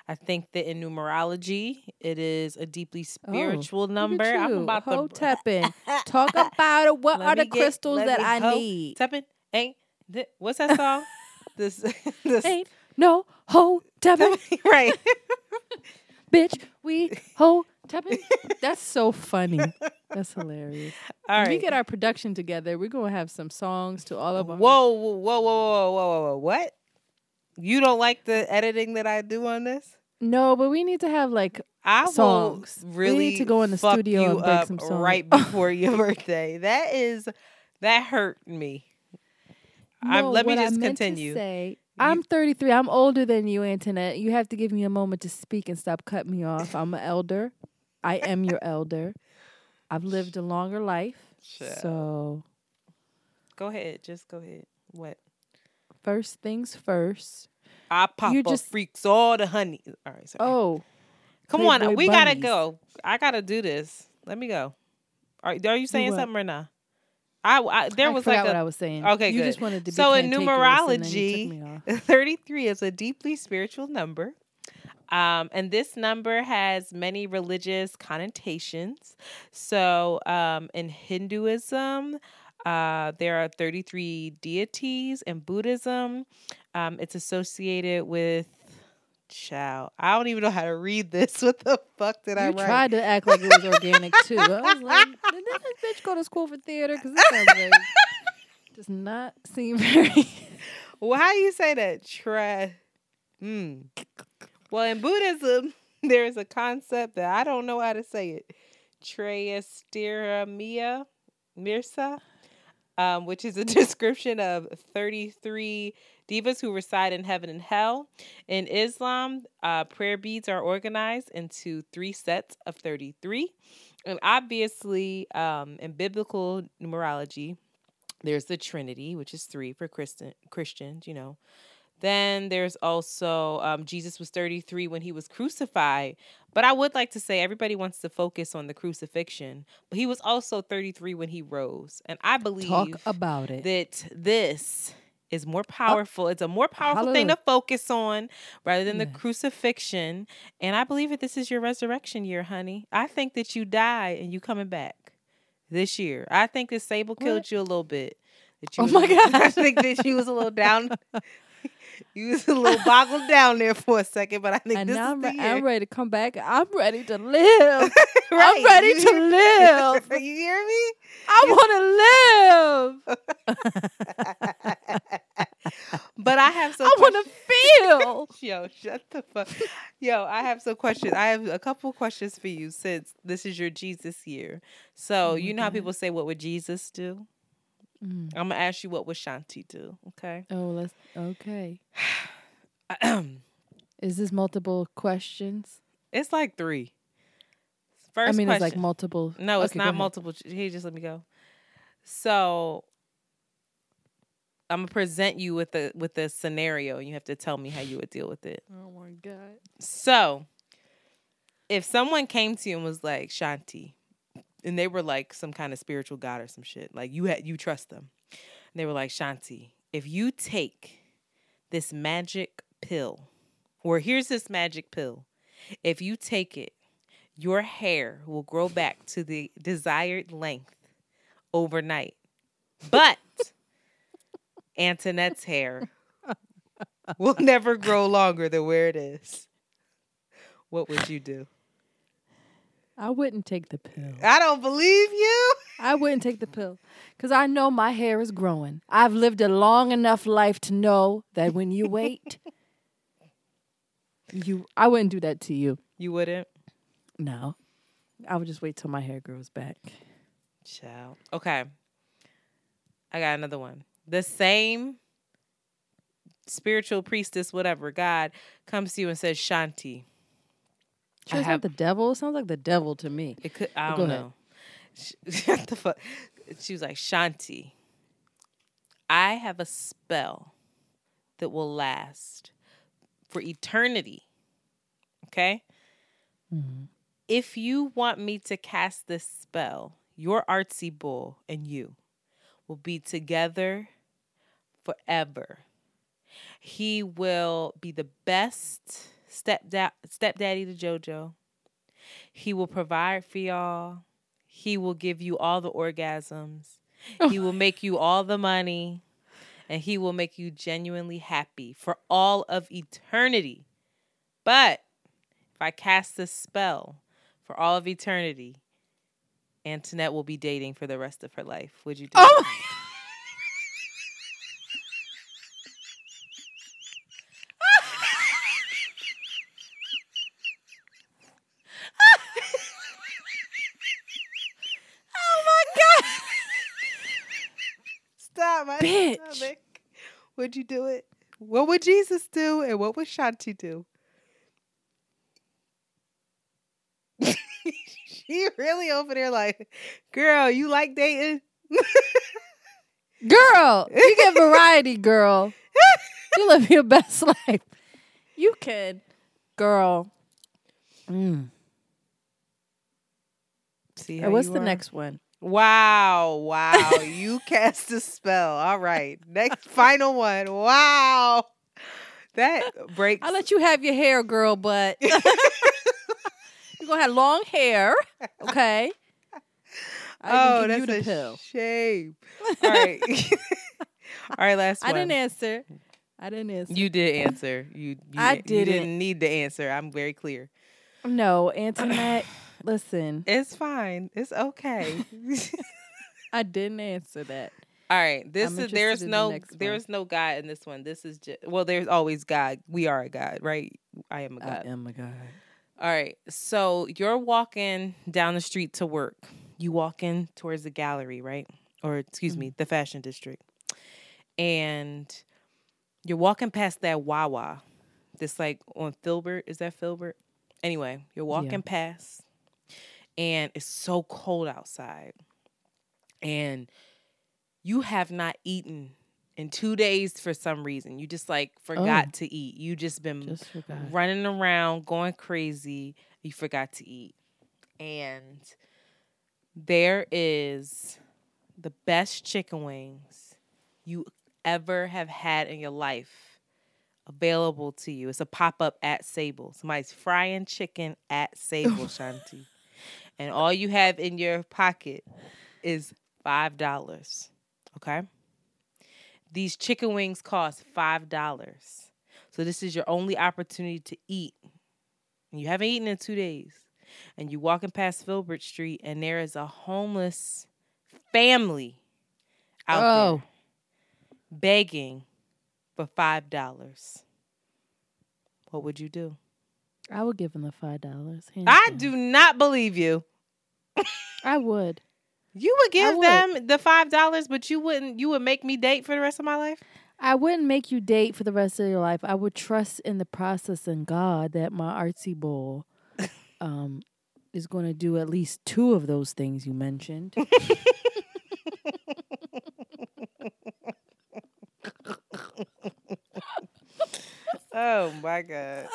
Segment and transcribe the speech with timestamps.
[0.08, 4.24] I think that in numerology, it is a deeply oh, spiritual oh, number.
[4.24, 5.74] I'm about ho to.
[6.06, 7.00] Talk about it.
[7.00, 8.98] What Let are the get- crystals that I ho need?
[8.98, 9.76] Tapping ain't
[10.12, 11.04] th- what's that song?
[11.58, 11.78] this
[12.24, 14.98] this Ain't no ho tapping, right.
[16.32, 16.58] bitch.
[16.84, 18.20] We ho tapping.
[18.62, 19.60] That's so funny.
[20.10, 20.94] That's hilarious.
[21.28, 24.48] All When we get our production together, we're gonna have some songs to all of
[24.48, 26.38] whoa, our whoa, whoa, whoa, whoa, whoa, whoa, whoa!
[26.38, 26.74] What?
[27.58, 29.96] You don't like the editing that I do on this?
[30.22, 32.80] No, but we need to have like I Songs.
[32.84, 34.92] will We really need to go in the studio and break some songs.
[35.02, 36.58] right before your birthday.
[36.58, 37.28] That is
[37.82, 38.86] that hurt me.
[40.04, 41.34] I'm, No, let me just to continue.
[41.34, 42.72] say, I'm 33.
[42.72, 44.20] I'm older than you, Antoinette.
[44.20, 46.76] You have to give me a moment to speak and stop cutting me off.
[46.76, 47.52] I'm an elder.
[48.08, 49.14] I am your elder.
[49.90, 51.18] I've lived a longer life.
[51.42, 51.78] Child.
[51.82, 52.44] So,
[53.56, 54.66] Go ahead, just go ahead.
[54.92, 55.18] What?
[56.04, 57.50] first things first.
[57.92, 59.82] I pop up just- freaks all the honey.
[60.06, 60.50] All right, sorry.
[60.50, 60.84] Oh,
[61.50, 62.80] come on, we gotta go.
[63.04, 64.08] I gotta do this.
[64.26, 64.74] Let me go.
[65.44, 66.68] Are, are you saying something or not?
[67.44, 69.06] I, I there I was like what I was saying.
[69.06, 69.46] Okay, you good.
[69.48, 72.04] just wanted to be So in cantankerous and then you took me off.
[72.04, 74.34] 33 is a deeply spiritual number.
[75.10, 79.16] Um, and this number has many religious connotations.
[79.52, 82.18] So um, in Hinduism,
[82.66, 85.22] uh, there are 33 deities.
[85.22, 86.26] In Buddhism,
[86.76, 88.48] um, it's associated with.
[89.30, 91.42] Child, I don't even know how to read this.
[91.42, 92.66] What the fuck did I You write?
[92.66, 94.38] tried to act like it was organic too.
[94.40, 96.96] I was like, did this bitch go to school for theater?
[96.96, 97.72] Because this sounds like
[98.78, 100.30] does not seem very.
[101.02, 102.06] Well, how do you say that?
[102.08, 102.72] Tra.
[103.44, 103.84] Mm.
[104.70, 108.52] Well, in Buddhism, there is a concept that I don't know how to say it.
[109.04, 111.06] Traesteramia
[111.58, 112.20] Mirsa,
[112.98, 115.94] um, which is a description of 33
[116.28, 118.10] devas who reside in heaven and hell.
[118.48, 123.50] In Islam, uh, prayer beads are organized into three sets of 33.
[124.06, 127.58] And obviously, um, in biblical numerology,
[128.24, 131.38] there's the Trinity, which is three for Christian Christians, you know.
[132.00, 136.16] Then there's also um, Jesus was 33 when he was crucified.
[136.54, 140.06] But I would like to say everybody wants to focus on the crucifixion, but he
[140.06, 142.02] was also 33 when he rose.
[142.06, 143.64] And I believe Talk about it.
[143.64, 144.94] that this
[145.30, 146.30] is more powerful.
[146.30, 148.30] it's a more powerful thing to focus on
[148.64, 150.26] rather than the crucifixion.
[150.62, 152.86] And I believe that this is your resurrection year, honey.
[152.92, 155.12] I think that you die and you coming back
[155.70, 156.28] this year.
[156.32, 158.18] I think that Sable killed you a little bit.
[158.62, 159.36] That you Oh my God.
[159.36, 160.90] I think that she was a little down.
[162.14, 164.96] you was a little boggled down there for a second, but I think and this
[164.96, 165.40] now is I'm, the re-.
[165.40, 166.38] I'm ready to come back.
[166.42, 167.94] I'm ready to live.
[168.30, 170.08] Right, I'm ready you to hear- live.
[170.12, 170.92] you hear me?
[171.30, 174.38] I want to live.
[176.18, 176.88] But I have some.
[176.88, 178.28] I want to feel.
[178.42, 179.48] Yo, shut the fuck.
[180.02, 181.14] Yo, I have some questions.
[181.14, 184.62] I have a couple questions for you since this is your Jesus year.
[184.94, 187.28] So Oh you know how people say, "What would Jesus do?"
[188.04, 188.32] Mm.
[188.36, 190.46] I'm gonna ask you, "What would Shanti do?" Okay.
[190.52, 190.94] Oh, let's.
[191.16, 191.82] Okay.
[194.02, 195.82] Is this multiple questions?
[196.12, 196.94] it's like three.
[198.14, 198.64] First I mean, question.
[198.64, 199.36] it's like multiple.
[199.38, 200.34] no, it's Okay, go not multiple.
[200.46, 201.24] He just let me go.
[202.04, 202.84] So
[204.70, 207.70] I'm gonna present you with a with a scenario, and you have to tell me
[207.70, 208.64] how you would deal with it.
[208.74, 209.58] Oh my god.
[209.80, 210.46] So,
[211.70, 213.94] if someone came to you and was like Shanti,
[214.68, 217.48] and they were like some kind of spiritual god or some shit, like you had
[217.48, 221.00] you trust them, and they were like Shanti, if you take
[221.70, 223.30] this magic pill,
[223.82, 225.26] or here's this magic pill,
[225.84, 226.74] if you take it,
[227.38, 230.76] your hair will grow back to the desired length
[231.54, 232.16] overnight,
[232.92, 233.18] but
[234.78, 235.90] Antoinette's hair
[237.18, 239.48] will never grow longer than where it is.
[240.70, 241.48] What would you do?
[242.98, 244.14] I wouldn't take the pill.
[244.24, 245.54] I don't believe you.
[245.80, 246.80] I wouldn't take the pill
[247.16, 248.82] because I know my hair is growing.
[248.90, 252.40] I've lived a long enough life to know that when you wait,
[254.34, 255.78] You, I wouldn't do that to you.
[255.98, 256.48] You wouldn't?
[257.18, 257.56] No,
[258.28, 259.78] I would just wait till my hair grows back.
[260.66, 261.18] Child.
[261.32, 261.64] Okay.
[263.12, 263.84] I got another one.
[264.08, 264.98] The same
[266.46, 268.32] spiritual priestess, whatever, God
[268.66, 270.04] comes to you and says, Shanti.
[271.28, 272.12] Sure, I have the devil.
[272.12, 273.38] It sounds like the devil to me.
[273.42, 273.70] It could.
[273.76, 274.34] I don't know.
[275.46, 275.98] What the fuck?
[276.60, 277.74] She was like, Shanti.
[279.10, 280.54] I have a spell
[281.38, 282.52] that will last
[283.30, 284.24] for eternity.
[285.28, 285.64] Okay?
[286.54, 286.86] Mm-hmm.
[287.28, 291.96] If you want me to cast this spell, your artsy bull and you
[292.68, 293.90] will be together
[294.84, 295.60] forever.
[296.60, 301.34] He will be the best stepdad stepdaddy to JoJo.
[302.32, 304.00] He will provide for y'all.
[304.46, 306.80] He will give you all the orgasms.
[307.30, 309.04] He will make you all the money
[309.70, 313.66] and he will make you genuinely happy for all of eternity.
[314.44, 314.82] But
[315.54, 317.02] if I cast this spell
[317.46, 318.58] for all of eternity,
[319.66, 321.82] Antoinette will be dating for the rest of her life.
[321.84, 322.46] Would you do oh it?
[338.68, 339.36] my bitch.
[339.36, 339.58] Stomach.
[340.38, 341.06] Would you do it?
[341.40, 343.86] What would Jesus do, and what would Shanti do?
[348.06, 349.68] she really over there like,
[350.14, 351.42] girl, you like dating?
[353.28, 355.54] girl, you get variety, girl.
[356.38, 357.62] you live your best life.
[358.36, 359.02] You can,
[359.56, 360.12] girl.
[361.10, 361.48] Mm.
[363.96, 364.64] See, what's the are?
[364.64, 365.20] next one?
[365.40, 366.92] Wow, wow.
[367.04, 368.58] you cast a spell.
[368.58, 369.20] All right.
[369.28, 370.52] Next final one.
[370.52, 371.46] Wow.
[372.34, 373.26] That breaks.
[373.26, 375.20] I'll let you have your hair, girl, but you're
[376.88, 377.96] gonna have long hair.
[378.44, 378.92] Okay.
[380.22, 381.38] I oh, that's a pill.
[381.38, 382.16] shame.
[382.64, 383.02] All right.
[384.38, 384.92] All right, last one.
[384.92, 385.64] I didn't answer.
[386.20, 386.74] I didn't answer.
[386.74, 387.68] You did answer.
[387.74, 388.52] You, you I didn't.
[388.52, 389.70] You didn't need the answer.
[389.70, 390.50] I'm very clear.
[391.06, 392.26] No, Antoinette.
[392.64, 394.10] Listen, it's fine.
[394.16, 395.04] It's okay.
[396.34, 397.54] I didn't answer that.
[397.90, 400.84] All right, this is there's no the there's no God in this one.
[400.84, 402.60] This is just well, there's always God.
[402.68, 403.72] We are a God, right?
[404.12, 404.64] I am a God.
[404.66, 405.14] I am a God.
[405.80, 409.16] All right, so you're walking down the street to work.
[409.58, 411.48] You walk in towards the gallery, right?
[411.82, 412.40] Or excuse mm-hmm.
[412.42, 413.44] me, the fashion district,
[414.38, 415.10] and
[416.04, 417.64] you're walking past that Wawa.
[418.20, 419.46] This like on Filbert.
[419.48, 420.18] Is that Filbert?
[420.62, 421.62] Anyway, you're walking yeah.
[421.64, 422.24] past
[423.18, 425.14] and it's so cold outside.
[426.22, 426.70] And
[427.64, 428.92] you have not eaten
[429.36, 431.00] in two days for some reason.
[431.00, 431.76] You just like oh.
[431.76, 432.58] forgot oh, to eat.
[432.58, 433.46] You just been just
[433.92, 435.96] running around, going crazy.
[436.22, 437.16] You forgot to eat.
[437.80, 438.42] And
[439.56, 441.00] there is
[441.58, 443.36] the best chicken wings
[443.86, 444.06] you
[444.46, 446.40] ever have had in your life
[447.08, 448.10] available to you.
[448.10, 449.54] It's a pop up at Sable.
[449.54, 452.46] Somebody's frying chicken at Sable, Shanti
[453.20, 455.04] and all you have in your pocket
[455.64, 457.30] is five dollars.
[457.78, 458.04] Okay.
[459.32, 461.90] These chicken wings cost five dollars.
[462.32, 464.34] So this is your only opportunity to eat.
[465.32, 466.54] And you haven't eaten in two days.
[467.18, 470.48] And you're walking past Filbert Street and there is a homeless
[471.12, 471.82] family
[472.68, 473.16] out oh.
[473.18, 473.24] there
[474.32, 475.04] begging
[475.76, 477.04] for five dollars.
[478.52, 479.18] What would you do?
[479.92, 481.26] I would give him the five dollars.
[481.46, 483.04] I do not believe you.
[484.24, 484.82] I would.
[485.34, 486.06] You would give would.
[486.06, 488.00] them the five dollars, but you wouldn't.
[488.00, 489.60] You would make me date for the rest of my life.
[490.00, 492.02] I wouldn't make you date for the rest of your life.
[492.04, 495.66] I would trust in the process and God that my artsy bull
[496.42, 496.82] um,
[497.34, 500.16] is going to do at least two of those things you mentioned.
[507.54, 508.68] oh my God.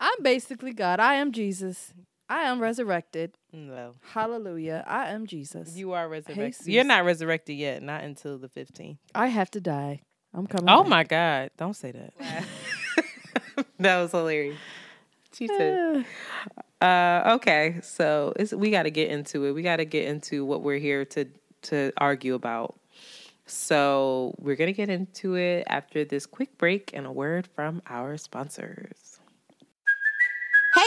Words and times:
I'm 0.00 0.22
basically 0.22 0.72
God. 0.72 0.98
I 0.98 1.14
am 1.14 1.30
Jesus. 1.30 1.92
I 2.28 2.42
am 2.42 2.60
resurrected. 2.60 3.32
No. 3.52 3.96
Hallelujah. 4.12 4.84
I 4.86 5.10
am 5.10 5.26
Jesus. 5.26 5.76
You 5.76 5.92
are 5.92 6.08
resurrected. 6.08 6.66
You're 6.66 6.84
not 6.84 7.04
resurrected 7.04 7.56
yet, 7.56 7.82
not 7.82 8.02
until 8.02 8.38
the 8.38 8.48
15th. 8.48 8.98
I 9.14 9.26
have 9.26 9.50
to 9.52 9.60
die. 9.60 10.00
I'm 10.32 10.46
coming. 10.46 10.68
Oh 10.68 10.82
back. 10.82 10.90
my 10.90 11.04
God. 11.04 11.50
Don't 11.56 11.74
say 11.74 11.92
that. 11.92 12.44
that 13.78 14.00
was 14.00 14.12
hilarious. 14.12 14.58
She 15.32 15.46
said. 15.46 16.06
Uh, 16.82 17.34
okay, 17.34 17.78
so 17.82 18.32
we 18.54 18.70
got 18.70 18.84
to 18.84 18.90
get 18.90 19.10
into 19.10 19.44
it. 19.44 19.52
We 19.52 19.60
got 19.60 19.76
to 19.76 19.84
get 19.84 20.08
into 20.08 20.46
what 20.46 20.62
we're 20.62 20.78
here 20.78 21.04
to 21.04 21.26
to 21.64 21.92
argue 21.98 22.32
about. 22.32 22.80
So 23.44 24.34
we're 24.38 24.56
gonna 24.56 24.72
get 24.72 24.88
into 24.88 25.34
it 25.34 25.64
after 25.66 26.06
this 26.06 26.24
quick 26.24 26.56
break 26.56 26.92
and 26.94 27.04
a 27.04 27.12
word 27.12 27.48
from 27.54 27.82
our 27.86 28.16
sponsors. 28.16 29.19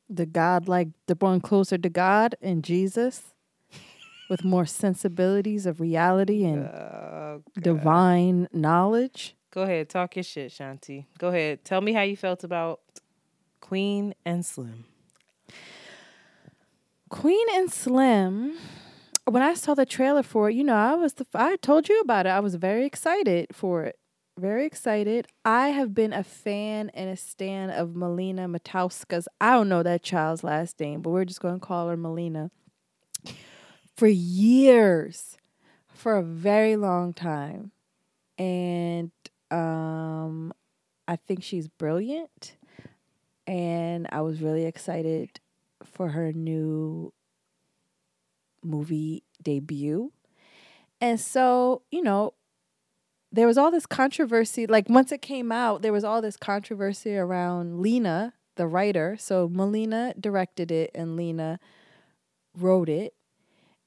The 0.10 0.26
God, 0.26 0.68
like 0.68 0.90
the 1.08 1.16
one 1.16 1.42
closer 1.42 1.78
to 1.78 1.90
God 1.90 2.36
and 2.42 2.64
Jesus, 2.64 3.34
with 4.30 4.44
more 4.44 4.66
sensibilities 4.66 5.66
of 5.66 5.80
reality 5.80 6.44
and 6.46 6.66
oh, 6.68 7.44
divine 7.60 8.48
knowledge. 8.54 9.36
Go 9.52 9.64
ahead, 9.64 9.90
talk 9.90 10.16
your 10.16 10.24
shit, 10.24 10.52
Shanti. 10.52 11.06
Go 11.18 11.30
ahead, 11.30 11.64
tell 11.64 11.82
me 11.82 11.94
how 11.94 12.02
you 12.02 12.18
felt 12.18 12.44
about 12.44 12.82
Queen 13.62 14.14
and 14.26 14.46
Slim. 14.46 14.86
Queen 17.10 17.48
and 17.54 17.72
Slim. 17.72 18.58
When 19.26 19.42
I 19.42 19.54
saw 19.56 19.74
the 19.74 19.86
trailer 19.86 20.24
for 20.24 20.50
it, 20.50 20.56
you 20.56 20.64
know, 20.64 20.76
I 20.76 20.94
was 20.96 21.14
the 21.14 21.26
I 21.34 21.56
told 21.58 21.90
you 21.90 22.00
about 22.02 22.26
it. 22.26 22.30
I 22.30 22.40
was 22.40 22.56
very 22.56 22.86
excited 22.86 23.48
for 23.52 23.84
it. 23.84 23.98
Very 24.38 24.66
excited. 24.66 25.28
I 25.46 25.70
have 25.70 25.94
been 25.94 26.12
a 26.12 26.24
fan 26.24 26.92
and 26.94 27.10
a 27.10 27.16
stan 27.16 27.70
of 27.70 27.96
Melina 27.96 28.48
Matowska's. 28.48 29.28
I 29.40 29.54
don't 29.54 29.70
know 29.70 29.82
that 29.82 30.04
child's 30.04 30.44
last 30.44 30.80
name, 30.80 31.02
but 31.02 31.12
we're 31.12 31.26
just 31.26 31.40
going 31.40 31.60
to 31.60 31.66
call 31.66 31.88
her 31.88 31.98
Melina. 31.98 32.52
For 33.96 34.08
years, 34.08 35.38
for 35.88 36.18
a 36.18 36.24
very 36.24 36.76
long 36.76 37.14
time, 37.14 37.72
and 38.38 39.12
um, 39.52 40.54
I 41.08 41.16
think 41.16 41.44
she's 41.44 41.70
brilliant. 41.70 42.58
And 43.48 44.08
I 44.12 44.22
was 44.22 44.42
really 44.42 44.66
excited 44.66 45.40
for 45.86 46.10
her 46.10 46.34
new 46.34 47.14
movie 48.64 49.24
debut. 49.42 50.12
And 51.00 51.20
so, 51.20 51.84
you 51.92 52.02
know, 52.02 52.34
there 53.32 53.48
was 53.48 53.58
all 53.58 53.72
this 53.72 53.86
controversy. 53.86 54.66
Like 54.66 54.90
once 54.90 55.12
it 55.12 55.22
came 55.22 55.52
out, 55.52 55.82
there 55.82 55.94
was 55.94 56.04
all 56.04 56.22
this 56.22 56.38
controversy 56.38 57.18
around 57.18 57.82
Lena, 57.82 58.34
the 58.56 58.68
writer. 58.68 59.18
So 59.20 59.50
Melina 59.52 60.14
directed 60.20 60.72
it 60.72 60.92
and 60.96 61.16
Lena 61.16 61.60
wrote 62.58 62.90
it. 62.90 63.14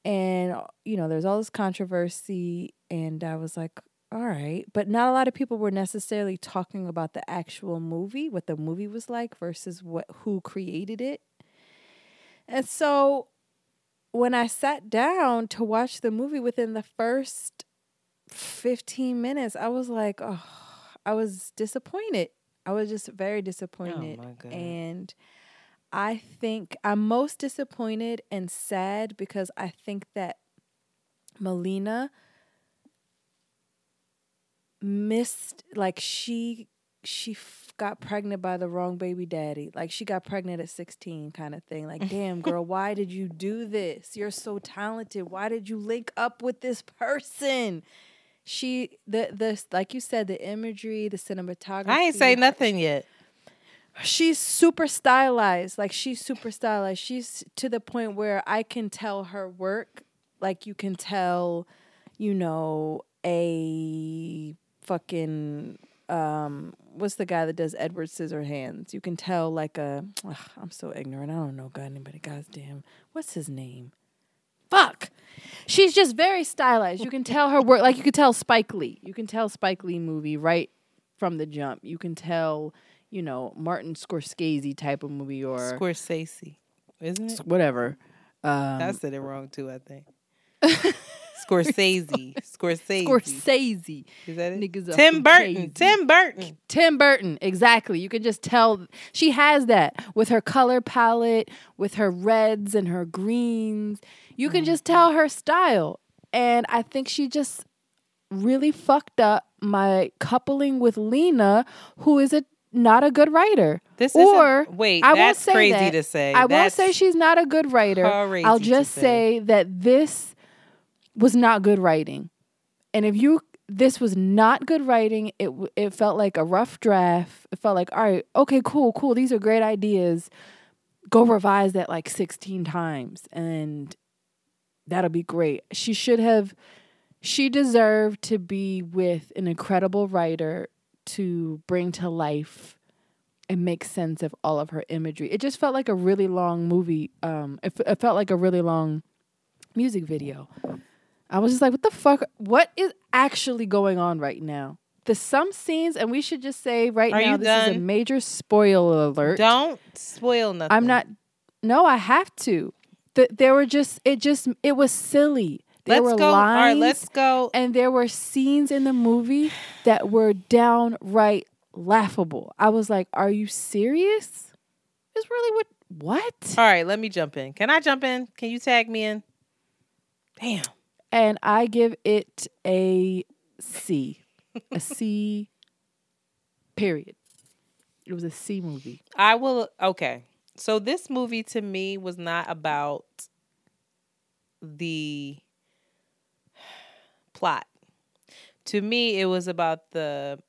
And, 0.05 0.55
you 0.85 0.97
know, 0.97 1.09
there's 1.09 1.25
all 1.25 1.37
this 1.37 1.49
controversy. 1.49 2.73
And 2.89 3.23
I 3.23 3.35
was 3.35 3.57
like, 3.57 3.79
all 4.11 4.25
right. 4.25 4.65
But 4.71 4.87
not 4.87 5.09
a 5.09 5.11
lot 5.11 5.27
of 5.27 5.33
people 5.33 5.57
were 5.57 5.71
necessarily 5.71 6.37
talking 6.37 6.87
about 6.87 7.13
the 7.13 7.27
actual 7.29 7.79
movie, 7.79 8.29
what 8.29 8.47
the 8.47 8.55
movie 8.55 8.87
was 8.87 9.09
like 9.09 9.37
versus 9.37 9.83
what 9.83 10.05
who 10.21 10.41
created 10.41 11.01
it. 11.01 11.21
And 12.49 12.67
so 12.67 13.27
when 14.11 14.33
I 14.33 14.47
sat 14.47 14.89
down 14.89 15.47
to 15.49 15.63
watch 15.63 16.01
the 16.01 16.11
movie 16.11 16.39
within 16.39 16.73
the 16.73 16.83
first 16.83 17.65
15 18.29 19.21
minutes, 19.21 19.55
I 19.55 19.67
was 19.67 19.87
like, 19.87 20.19
oh, 20.21 20.43
I 21.05 21.13
was 21.13 21.53
disappointed. 21.55 22.29
I 22.65 22.71
was 22.71 22.89
just 22.89 23.07
very 23.07 23.39
oh, 23.39 23.41
disappointed. 23.41 24.19
Oh 24.19 24.49
and 24.49 25.13
I 25.93 26.17
think 26.17 26.75
I'm 26.83 27.07
most 27.07 27.37
disappointed 27.39 28.21
and 28.31 28.49
sad 28.49 29.15
because 29.15 29.51
I 29.55 29.69
think 29.69 30.05
that 30.15 30.37
Melina 31.39 32.09
missed, 34.81 35.63
like, 35.75 35.99
she 35.99 36.67
she 37.03 37.31
f- 37.31 37.67
got 37.77 38.01
pregnant 38.01 38.41
by 38.41 38.57
the 38.57 38.67
wrong 38.67 38.97
baby 38.97 39.25
daddy. 39.25 39.71
Like 39.73 39.91
she 39.91 40.05
got 40.05 40.25
pregnant 40.25 40.61
at 40.61 40.69
16 40.69 41.31
kind 41.31 41.55
of 41.55 41.63
thing. 41.63 41.87
Like, 41.87 42.09
damn 42.09 42.41
girl, 42.41 42.63
why 42.63 42.93
did 42.93 43.11
you 43.11 43.27
do 43.29 43.65
this? 43.65 44.15
You're 44.15 44.31
so 44.31 44.59
talented. 44.59 45.29
Why 45.29 45.49
did 45.49 45.69
you 45.69 45.77
link 45.77 46.11
up 46.17 46.41
with 46.41 46.61
this 46.61 46.81
person? 46.81 47.83
She 48.43 48.97
the 49.07 49.29
the 49.31 49.61
like 49.71 49.93
you 49.93 49.99
said, 49.99 50.27
the 50.27 50.43
imagery, 50.43 51.07
the 51.07 51.17
cinematography. 51.17 51.89
I 51.89 52.01
ain't 52.03 52.15
say 52.15 52.35
nothing 52.35 52.79
yet. 52.79 53.05
She's 54.01 54.39
super 54.39 54.87
stylized. 54.87 55.77
Like 55.77 55.91
she's 55.91 56.21
super 56.21 56.51
stylized. 56.51 56.99
She's 56.99 57.43
to 57.57 57.69
the 57.69 57.79
point 57.79 58.15
where 58.15 58.43
I 58.47 58.63
can 58.63 58.89
tell 58.89 59.25
her 59.25 59.47
work 59.47 60.03
like 60.39 60.65
you 60.65 60.73
can 60.73 60.95
tell, 60.95 61.67
you 62.17 62.33
know, 62.33 63.01
a 63.25 64.55
fucking 64.81 65.77
um 66.09 66.73
what's 66.93 67.15
the 67.15 67.25
guy 67.25 67.45
that 67.45 67.55
does 67.55 67.75
Edward 67.77 68.09
Scissorhands? 68.09 68.93
You 68.93 69.01
can 69.01 69.15
tell 69.15 69.51
like 69.51 69.77
a 69.77 70.05
ugh, 70.27 70.37
I'm 70.61 70.71
so 70.71 70.93
ignorant. 70.95 71.31
I 71.31 71.35
don't 71.35 71.55
know 71.55 71.69
God 71.69 71.83
anybody. 71.85 72.19
Goddamn, 72.19 72.83
what's 73.13 73.33
his 73.33 73.49
name? 73.49 73.91
Fuck. 74.69 75.09
She's 75.67 75.93
just 75.93 76.15
very 76.15 76.43
stylized. 76.43 77.03
You 77.03 77.09
can 77.09 77.23
tell 77.23 77.49
her 77.49 77.61
work. 77.61 77.81
Like 77.81 77.97
you 77.97 78.03
can 78.03 78.11
tell 78.11 78.33
Spike 78.33 78.73
Lee. 78.73 78.99
You 79.03 79.13
can 79.13 79.27
tell 79.27 79.49
Spike 79.49 79.83
Lee 79.83 79.99
movie 79.99 80.37
right 80.37 80.69
from 81.17 81.37
the 81.37 81.45
jump. 81.45 81.81
You 81.83 81.97
can 81.97 82.15
tell, 82.15 82.73
you 83.09 83.21
know, 83.21 83.53
Martin 83.55 83.93
Scorsese 83.93 84.75
type 84.75 85.03
of 85.03 85.11
movie 85.11 85.43
or 85.43 85.57
Scorsese, 85.57 86.57
isn't 87.01 87.31
it? 87.31 87.39
Whatever. 87.45 87.97
Um, 88.43 88.81
I 88.81 88.91
said 88.91 89.13
it 89.13 89.21
wrong 89.21 89.49
too. 89.49 89.69
I 89.69 89.79
think. 89.79 90.05
Scorsese. 91.49 92.33
Scorsese. 92.57 93.05
Scorsese. 93.05 94.05
Is 94.27 94.37
that 94.37 94.53
it? 94.53 94.59
Niggas 94.59 94.95
Tim 94.95 95.23
Burton. 95.23 95.55
crazy. 95.55 95.71
Tim 95.73 96.07
Burton. 96.07 96.43
Mm. 96.43 96.55
Tim 96.67 96.97
Burton, 96.97 97.37
exactly. 97.41 97.99
You 97.99 98.09
can 98.09 98.23
just 98.23 98.43
tell 98.43 98.85
she 99.11 99.31
has 99.31 99.65
that 99.65 99.95
with 100.15 100.29
her 100.29 100.41
color 100.41 100.81
palette, 100.81 101.49
with 101.77 101.95
her 101.95 102.11
reds 102.11 102.75
and 102.75 102.87
her 102.87 103.05
greens. 103.05 103.99
You 104.35 104.49
can 104.49 104.63
mm. 104.63 104.67
just 104.67 104.85
tell 104.85 105.11
her 105.13 105.27
style. 105.27 105.99
And 106.31 106.65
I 106.69 106.83
think 106.83 107.07
she 107.07 107.27
just 107.27 107.65
really 108.29 108.71
fucked 108.71 109.19
up 109.19 109.47
my 109.61 110.11
coupling 110.19 110.79
with 110.79 110.97
Lena, 110.97 111.65
who 111.99 112.19
is 112.19 112.33
a 112.33 112.45
not 112.71 113.03
a 113.03 113.09
good 113.09 113.33
writer. 113.33 113.81
This 113.97 114.15
or 114.15 114.67
wait, 114.69 115.03
I 115.03 115.15
that's 115.15 115.17
won't 115.17 115.37
say 115.37 115.53
crazy 115.53 115.71
that. 115.71 115.91
to 115.91 116.03
say. 116.03 116.33
I 116.33 116.45
won't 116.45 116.71
say 116.71 116.91
she's 116.91 117.15
not 117.15 117.39
a 117.39 117.45
good 117.45 117.73
writer. 117.73 118.05
I'll 118.05 118.59
just 118.59 118.91
say. 118.91 119.01
say 119.01 119.39
that 119.39 119.81
this 119.81 120.35
was 121.19 121.35
not 121.35 121.61
good 121.61 121.79
writing. 121.79 122.29
And 122.93 123.05
if 123.05 123.15
you 123.15 123.41
this 123.67 123.99
was 123.99 124.17
not 124.17 124.65
good 124.65 124.85
writing, 124.87 125.31
it 125.37 125.51
it 125.75 125.93
felt 125.93 126.17
like 126.17 126.37
a 126.37 126.43
rough 126.43 126.79
draft. 126.79 127.45
It 127.51 127.59
felt 127.59 127.75
like, 127.75 127.89
all 127.91 128.03
right, 128.03 128.25
okay, 128.35 128.61
cool, 128.63 128.91
cool. 128.93 129.13
These 129.13 129.31
are 129.31 129.39
great 129.39 129.61
ideas. 129.61 130.29
Go 131.09 131.25
revise 131.25 131.73
that 131.73 131.89
like 131.89 132.09
16 132.09 132.63
times 132.63 133.23
and 133.31 133.95
that'll 134.87 135.09
be 135.09 135.23
great. 135.23 135.63
She 135.71 135.93
should 135.93 136.19
have 136.19 136.55
she 137.21 137.49
deserved 137.49 138.21
to 138.23 138.37
be 138.39 138.81
with 138.81 139.31
an 139.35 139.47
incredible 139.47 140.07
writer 140.07 140.69
to 141.05 141.61
bring 141.67 141.91
to 141.93 142.09
life 142.09 142.77
and 143.49 143.65
make 143.65 143.83
sense 143.83 144.21
of 144.21 144.33
all 144.43 144.59
of 144.59 144.69
her 144.69 144.83
imagery. 144.89 145.29
It 145.31 145.41
just 145.41 145.59
felt 145.59 145.73
like 145.73 145.89
a 145.89 145.95
really 145.95 146.27
long 146.27 146.67
movie. 146.67 147.09
Um, 147.23 147.59
it, 147.63 147.73
f- 147.79 147.87
it 147.87 147.99
felt 147.99 148.15
like 148.15 148.29
a 148.29 148.35
really 148.35 148.61
long 148.61 149.01
music 149.75 150.05
video. 150.05 150.47
I 151.29 151.39
was 151.39 151.51
just 151.51 151.61
like, 151.61 151.71
what 151.71 151.83
the 151.83 151.91
fuck? 151.91 152.23
What 152.37 152.71
is 152.75 152.93
actually 153.13 153.65
going 153.65 153.99
on 153.99 154.19
right 154.19 154.41
now? 154.41 154.77
The 155.05 155.15
some 155.15 155.51
scenes, 155.51 155.95
and 155.95 156.11
we 156.11 156.21
should 156.21 156.41
just 156.41 156.61
say 156.61 156.89
right 156.89 157.13
Are 157.13 157.21
now, 157.21 157.37
this 157.37 157.67
is 157.69 157.75
a 157.77 157.79
major 157.79 158.19
spoiler 158.19 159.05
alert. 159.05 159.37
Don't 159.37 159.79
spoil 159.95 160.53
nothing. 160.53 160.75
I'm 160.75 160.85
not. 160.85 161.07
No, 161.63 161.85
I 161.85 161.97
have 161.97 162.35
to. 162.37 162.73
The, 163.15 163.27
there 163.31 163.53
were 163.53 163.65
just. 163.65 163.99
It 164.05 164.19
just. 164.19 164.47
It 164.61 164.73
was 164.73 164.91
silly. 164.91 165.61
There 165.85 166.01
Let's 166.01 166.13
were 166.13 166.17
go. 166.17 166.31
lines. 166.31 166.57
All 166.57 166.65
right, 166.65 166.77
let's 166.77 167.09
go. 167.09 167.49
And 167.53 167.73
there 167.73 167.89
were 167.89 168.07
scenes 168.07 168.69
in 168.69 168.83
the 168.83 168.93
movie 168.93 169.51
that 169.85 170.11
were 170.11 170.33
downright 170.33 171.47
laughable. 171.73 172.53
I 172.59 172.69
was 172.69 172.89
like, 172.89 173.07
"Are 173.13 173.31
you 173.31 173.47
serious? 173.47 174.51
It's 175.15 175.29
really 175.29 175.55
what? 175.55 175.67
What?" 176.03 176.55
All 176.57 176.65
right, 176.65 176.85
let 176.85 176.99
me 176.99 177.09
jump 177.09 177.37
in. 177.37 177.53
Can 177.53 177.69
I 177.69 177.79
jump 177.79 178.03
in? 178.03 178.27
Can 178.37 178.49
you 178.49 178.59
tag 178.59 178.89
me 178.89 179.03
in? 179.03 179.23
Damn. 180.39 180.63
And 181.11 181.37
I 181.41 181.65
give 181.65 181.95
it 182.03 182.47
a 182.65 183.25
C, 183.59 184.21
a 184.71 184.79
C. 184.79 185.49
Period. 186.75 187.15
It 188.05 188.13
was 188.13 188.23
a 188.23 188.31
C 188.31 188.61
movie. 188.61 189.01
I 189.15 189.35
will. 189.35 189.69
Okay. 189.81 190.23
So 190.55 190.79
this 190.79 191.09
movie 191.09 191.43
to 191.43 191.61
me 191.61 191.97
was 191.97 192.17
not 192.17 192.49
about 192.49 193.05
the 194.61 195.37
plot. 197.33 197.65
To 198.65 198.81
me, 198.81 199.19
it 199.19 199.25
was 199.25 199.47
about 199.47 199.91
the 199.91 200.39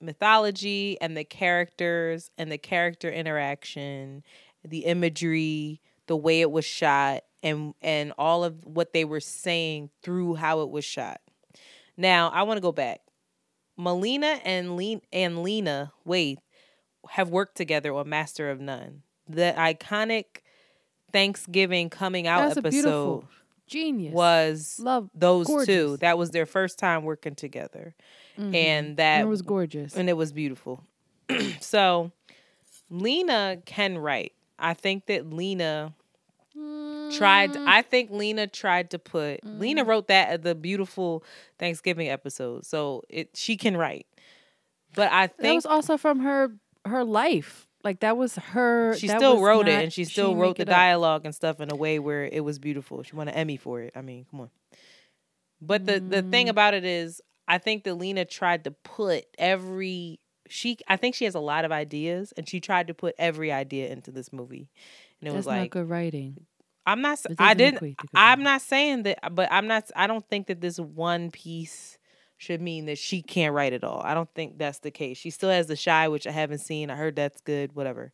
mythology 0.00 0.96
and 1.00 1.16
the 1.16 1.24
characters 1.24 2.30
and 2.38 2.50
the 2.50 2.58
character 2.58 3.10
interaction, 3.10 4.22
the 4.64 4.80
imagery, 4.80 5.80
the 6.06 6.16
way 6.16 6.40
it 6.40 6.50
was 6.50 6.64
shot, 6.64 7.24
and 7.42 7.74
and 7.80 8.12
all 8.18 8.44
of 8.44 8.64
what 8.64 8.92
they 8.92 9.04
were 9.04 9.20
saying 9.20 9.90
through 10.02 10.34
how 10.36 10.60
it 10.60 10.70
was 10.70 10.84
shot. 10.84 11.20
Now, 11.96 12.28
I 12.28 12.42
want 12.42 12.58
to 12.58 12.62
go 12.62 12.72
back. 12.72 13.00
Melina 13.76 14.40
and 14.44 14.76
Lena 14.76 15.00
and 15.12 15.42
Lena 15.42 15.92
Waithe 16.06 16.38
have 17.10 17.28
worked 17.30 17.56
together 17.56 17.92
on 17.92 18.08
Master 18.08 18.50
of 18.50 18.60
None. 18.60 19.02
The 19.28 19.54
iconic 19.56 20.24
Thanksgiving 21.12 21.90
coming 21.90 22.26
out 22.26 22.54
That's 22.54 22.58
episode 22.58 23.24
genius. 23.66 24.14
was 24.14 24.78
Love 24.80 25.10
those 25.14 25.46
two. 25.66 25.96
That 25.98 26.18
was 26.18 26.30
their 26.30 26.46
first 26.46 26.78
time 26.78 27.04
working 27.04 27.34
together. 27.34 27.94
Mhm. 28.38 28.54
And 28.54 28.96
that 28.96 29.20
And 29.20 29.28
it 29.28 29.30
was 29.30 29.42
gorgeous. 29.42 29.96
And 29.96 30.08
it 30.08 30.14
was 30.14 30.32
beautiful. 30.32 30.84
so 31.60 32.12
Lena 32.90 33.58
can 33.64 33.98
write. 33.98 34.32
I 34.58 34.74
think 34.74 35.06
that 35.06 35.30
Lena 35.30 35.94
tried 37.12 37.52
Mm. 37.52 37.66
I 37.66 37.82
think 37.82 38.10
Lena 38.10 38.46
tried 38.46 38.90
to 38.90 38.98
put 38.98 39.44
Lena 39.44 39.84
wrote 39.84 40.08
that 40.08 40.28
at 40.30 40.42
the 40.42 40.54
beautiful 40.54 41.22
Thanksgiving 41.58 42.08
episode. 42.08 42.64
So 42.66 43.02
it 43.08 43.30
she 43.34 43.56
can 43.56 43.76
write. 43.76 44.06
But 44.94 45.12
I 45.12 45.26
think 45.26 45.40
that 45.42 45.54
was 45.54 45.66
also 45.66 45.96
from 45.96 46.20
her 46.20 46.52
her 46.84 47.04
life. 47.04 47.66
Like 47.84 48.00
that 48.00 48.16
was 48.16 48.34
her. 48.36 48.96
she 48.96 49.06
still 49.06 49.40
wrote 49.40 49.68
it 49.68 49.84
and 49.84 49.92
she 49.92 50.04
she 50.04 50.10
still 50.12 50.30
didn't 50.30 50.40
wrote 50.40 50.56
the 50.56 50.62
it 50.62 50.68
up. 50.68 50.74
dialogue 50.74 51.24
and 51.24 51.34
stuff 51.34 51.60
in 51.60 51.70
a 51.70 51.76
way 51.76 51.98
where 51.98 52.24
it 52.24 52.42
was 52.44 52.58
beautiful. 52.58 53.02
She 53.02 53.14
won 53.14 53.28
an 53.28 53.34
Emmy 53.34 53.56
for 53.56 53.80
it. 53.80 53.92
I 53.94 54.00
mean, 54.02 54.26
come 54.30 54.40
on. 54.40 54.50
But 55.60 55.86
the 55.86 56.00
the 56.00 56.22
Mm. 56.22 56.30
thing 56.30 56.48
about 56.48 56.74
it 56.74 56.84
is 56.84 57.20
I 57.48 57.58
think 57.58 57.84
that 57.84 57.94
Lena 57.94 58.24
tried 58.24 58.64
to 58.64 58.70
put 58.72 59.24
every 59.38 60.18
she 60.48 60.78
I 60.88 60.96
think 60.96 61.14
she 61.14 61.24
has 61.26 61.34
a 61.34 61.40
lot 61.40 61.64
of 61.64 61.72
ideas 61.72 62.32
and 62.36 62.48
she 62.48 62.60
tried 62.60 62.86
to 62.88 62.94
put 62.94 63.14
every 63.18 63.52
idea 63.52 63.88
into 63.90 64.10
this 64.10 64.32
movie. 64.32 64.68
And 65.20 65.28
it 65.28 65.32
That's 65.32 65.36
was 65.36 65.46
like 65.46 65.60
not 65.60 65.70
good 65.70 65.88
writing. 65.88 66.44
I'm 66.86 67.02
not. 67.02 67.18
I 67.38 67.54
didn't. 67.54 67.76
equate 67.76 67.98
to 67.98 68.06
good 68.06 68.10
I'm 68.14 68.42
not 68.42 68.62
saying 68.62 69.02
that, 69.02 69.18
uh, 69.22 69.30
but 69.30 69.48
I'm 69.50 69.66
not. 69.66 69.90
I 69.96 70.06
don't 70.06 70.26
think 70.28 70.46
that 70.46 70.60
this 70.60 70.78
one 70.78 71.30
piece 71.30 71.98
should 72.38 72.60
mean 72.60 72.86
that 72.86 72.98
she 72.98 73.22
can't 73.22 73.54
write 73.54 73.72
at 73.72 73.82
all. 73.82 74.00
I 74.04 74.14
don't 74.14 74.32
think 74.34 74.58
that's 74.58 74.78
the 74.78 74.90
case. 74.90 75.18
She 75.18 75.30
still 75.30 75.50
has 75.50 75.66
the 75.66 75.76
Chi, 75.76 76.08
which 76.08 76.26
I 76.26 76.30
haven't 76.30 76.58
seen. 76.58 76.90
I 76.90 76.96
heard 76.96 77.16
that's 77.16 77.40
good. 77.40 77.74
Whatever. 77.74 78.12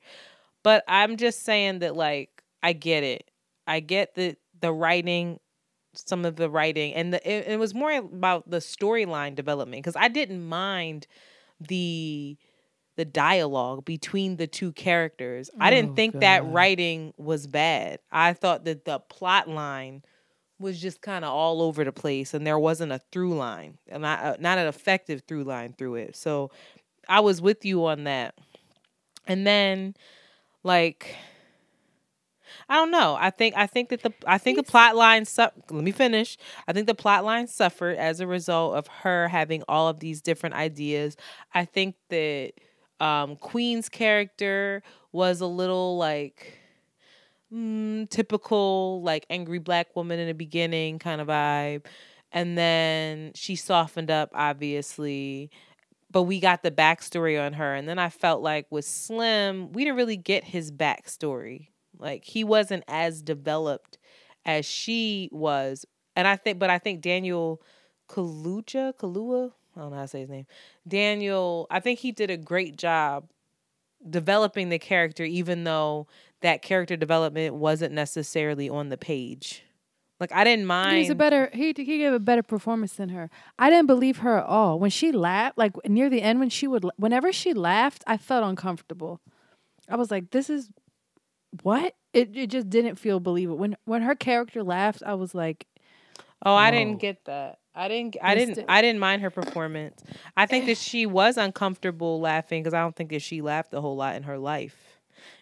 But 0.63 0.85
I'm 0.89 1.17
just 1.17 1.43
saying 1.43 1.81
that, 1.81 1.97
like, 1.97 2.43
I 2.63 2.73
get 2.73 3.03
it. 3.03 3.31
I 3.67 3.81
get 3.81 4.15
the 4.15 4.37
the 4.61 4.73
writing, 4.73 5.39
some 5.95 6.25
of 6.25 6.37
the 6.37 6.49
writing, 6.49 6.95
and 6.95 7.13
the 7.13 7.31
it, 7.31 7.53
it 7.53 7.59
was 7.59 7.75
more 7.75 7.93
about 7.93 8.49
the 8.49 8.59
storyline 8.59 9.35
development 9.35 9.83
because 9.83 9.97
I 9.97 10.09
didn't 10.09 10.45
mind 10.47 11.07
the 11.61 12.39
the 12.97 13.05
dialogue 13.05 13.85
between 13.85 14.37
the 14.37 14.47
two 14.47 14.73
characters. 14.73 15.51
I 15.59 15.71
didn't 15.71 15.93
Oh, 15.93 15.95
think 15.95 16.21
that 16.21 16.45
writing 16.47 17.15
was 17.17 17.47
bad. 17.47 18.01
I 18.11 18.33
thought 18.35 18.65
that 18.65 18.85
the 18.85 18.99
plot 19.01 19.49
line 19.49 20.03
was 20.59 20.81
just 20.81 21.01
kind 21.03 21.25
of 21.25 21.33
all 21.33 21.63
over 21.63 21.85
the 21.85 21.93
place 21.93 22.35
and 22.35 22.47
there 22.47 22.59
wasn't 22.59 22.93
a 22.93 23.01
through 23.11 23.35
line, 23.35 23.79
and 23.89 24.03
not 24.03 24.21
uh, 24.21 24.37
not 24.39 24.59
an 24.59 24.67
effective 24.69 25.23
through 25.27 25.45
line 25.45 25.73
through 25.77 25.97
it. 25.97 26.17
So 26.17 26.51
I 27.09 27.21
was 27.21 27.41
with 27.41 27.65
you 27.65 27.87
on 27.87 28.05
that. 28.05 28.35
And 29.27 29.47
then 29.47 29.95
like 30.63 31.17
I 32.69 32.75
don't 32.77 32.91
know. 32.91 33.17
I 33.19 33.31
think 33.31 33.57
I 33.57 33.67
think 33.67 33.89
that 33.91 34.03
the 34.03 34.13
I 34.27 34.39
think 34.39 34.57
the 34.57 34.63
plot 34.63 34.95
line 34.97 35.25
su- 35.25 35.49
let 35.71 35.85
me 35.85 35.91
finish. 35.91 36.37
I 36.69 36.73
think 36.73 36.87
the 36.87 36.95
plot 36.95 37.25
line 37.25 37.47
suffered 37.47 37.97
as 37.97 38.21
a 38.21 38.27
result 38.27 38.75
of 38.77 38.87
her 38.87 39.29
having 39.29 39.63
all 39.69 39.89
of 39.89 40.01
these 40.01 40.21
different 40.21 40.55
ideas. 40.55 41.17
I 41.55 41.65
think 41.65 41.97
that 42.11 42.53
um 43.03 43.37
Queen's 43.37 43.89
character 43.89 44.83
was 45.13 45.41
a 45.43 45.47
little 45.47 45.99
like 45.99 46.59
mm, 47.53 48.09
typical 48.11 49.03
like 49.03 49.27
angry 49.31 49.59
black 49.59 49.95
woman 49.97 50.19
in 50.19 50.29
the 50.29 50.35
beginning 50.35 50.99
kind 50.99 51.21
of 51.21 51.29
vibe. 51.29 51.87
And 52.33 52.57
then 52.57 53.33
she 53.35 53.57
softened 53.57 54.11
up 54.11 54.31
obviously 54.35 55.51
but 56.13 56.25
we 56.25 56.41
got 56.41 56.63
the 56.63 56.71
backstory 56.71 57.43
on 57.45 57.55
her. 57.55 57.75
And 57.75 57.89
then 57.89 57.99
I 57.99 58.11
felt 58.11 58.43
like 58.43 58.67
with 58.71 58.85
Slim, 58.85 59.73
we 59.73 59.85
didn't 59.85 59.97
really 59.97 60.17
get 60.17 60.45
his 60.45 60.71
backstory. 60.71 61.69
Like 61.99 62.25
he 62.25 62.45
wasn't 62.45 62.85
as 62.87 63.23
developed 63.23 63.99
as 64.45 64.67
she 64.67 65.31
was. 65.33 65.87
And 66.15 66.29
I 66.29 66.37
think, 66.37 66.59
but 66.59 66.69
I 66.69 66.79
think 66.79 67.01
Daniel 67.01 67.63
Kaluuya, 68.09 68.93
Kalua, 68.95 69.53
I 69.77 69.81
don't 69.81 69.91
know 69.91 69.97
how 69.97 70.03
to 70.03 70.09
say 70.09 70.21
his 70.21 70.29
name. 70.29 70.47
Daniel, 70.87 71.67
I 71.71 71.81
think 71.81 71.99
he 71.99 72.13
did 72.13 72.31
a 72.31 72.37
great 72.37 72.77
job 72.77 73.29
developing 74.09 74.69
the 74.69 74.79
character, 74.79 75.25
even 75.25 75.65
though 75.65 76.07
that 76.41 76.63
character 76.63 76.97
development 76.97 77.55
wasn't 77.55 77.95
necessarily 77.95 78.69
on 78.69 78.89
the 78.89 78.97
page. 78.97 79.63
Like 80.21 80.33
I 80.33 80.45
didn't 80.45 80.67
mind. 80.67 80.99
He's 80.99 81.11
a 81.11 81.15
better. 81.15 81.51
He 81.53 81.73
he 81.77 81.85
gave 81.85 82.13
a 82.13 82.21
better 82.21 82.43
performance 82.43 82.93
than 82.93 83.09
her. 83.09 83.29
I 83.59 83.71
didn't 83.71 83.87
believe 83.87 84.19
her 84.19 84.39
at 84.39 84.45
all 84.45 84.79
when 84.79 84.91
she 84.91 85.11
laughed. 85.11 85.59
Like 85.59 85.73
near 85.89 86.09
the 86.09 86.23
end, 86.23 86.39
when 86.39 86.49
she 86.49 86.69
would, 86.69 86.87
whenever 86.97 87.33
she 87.33 87.53
laughed, 87.55 88.05
I 88.07 88.19
felt 88.19 88.45
uncomfortable. 88.45 89.21
I 89.89 89.97
was 89.97 90.13
like, 90.13 90.31
"This 90.31 90.49
is 90.49 90.71
what?" 91.63 91.97
It 92.13 92.37
it 92.37 92.51
just 92.51 92.71
didn't 92.71 92.97
feel 92.97 93.19
believable. 93.19 93.59
When 93.59 93.77
when 93.85 94.03
her 94.03 94.15
character 94.15 94.63
laughed, 94.63 95.03
I 95.05 95.15
was 95.15 95.35
like, 95.35 95.67
Oh, 96.45 96.55
I 96.55 96.71
didn't 96.71 96.99
get 96.99 97.25
that. 97.27 97.59
I 97.75 97.89
didn't. 97.89 98.17
I 98.23 98.35
didn't. 98.35 98.65
I 98.69 98.83
didn't 98.83 99.01
mind 99.01 99.23
her 99.23 99.31
performance. 99.31 100.03
I 100.37 100.47
think 100.47 100.67
that 100.67 100.77
she 100.77 101.07
was 101.07 101.37
uncomfortable 101.37 102.21
laughing 102.21 102.63
because 102.63 102.75
I 102.75 102.81
don't 102.81 102.95
think 102.95 103.11
that 103.11 103.23
she 103.23 103.41
laughed 103.41 103.73
a 103.73 103.81
whole 103.81 103.97
lot 103.97 104.17
in 104.17 104.25
her 104.25 104.39
life. 104.39 104.77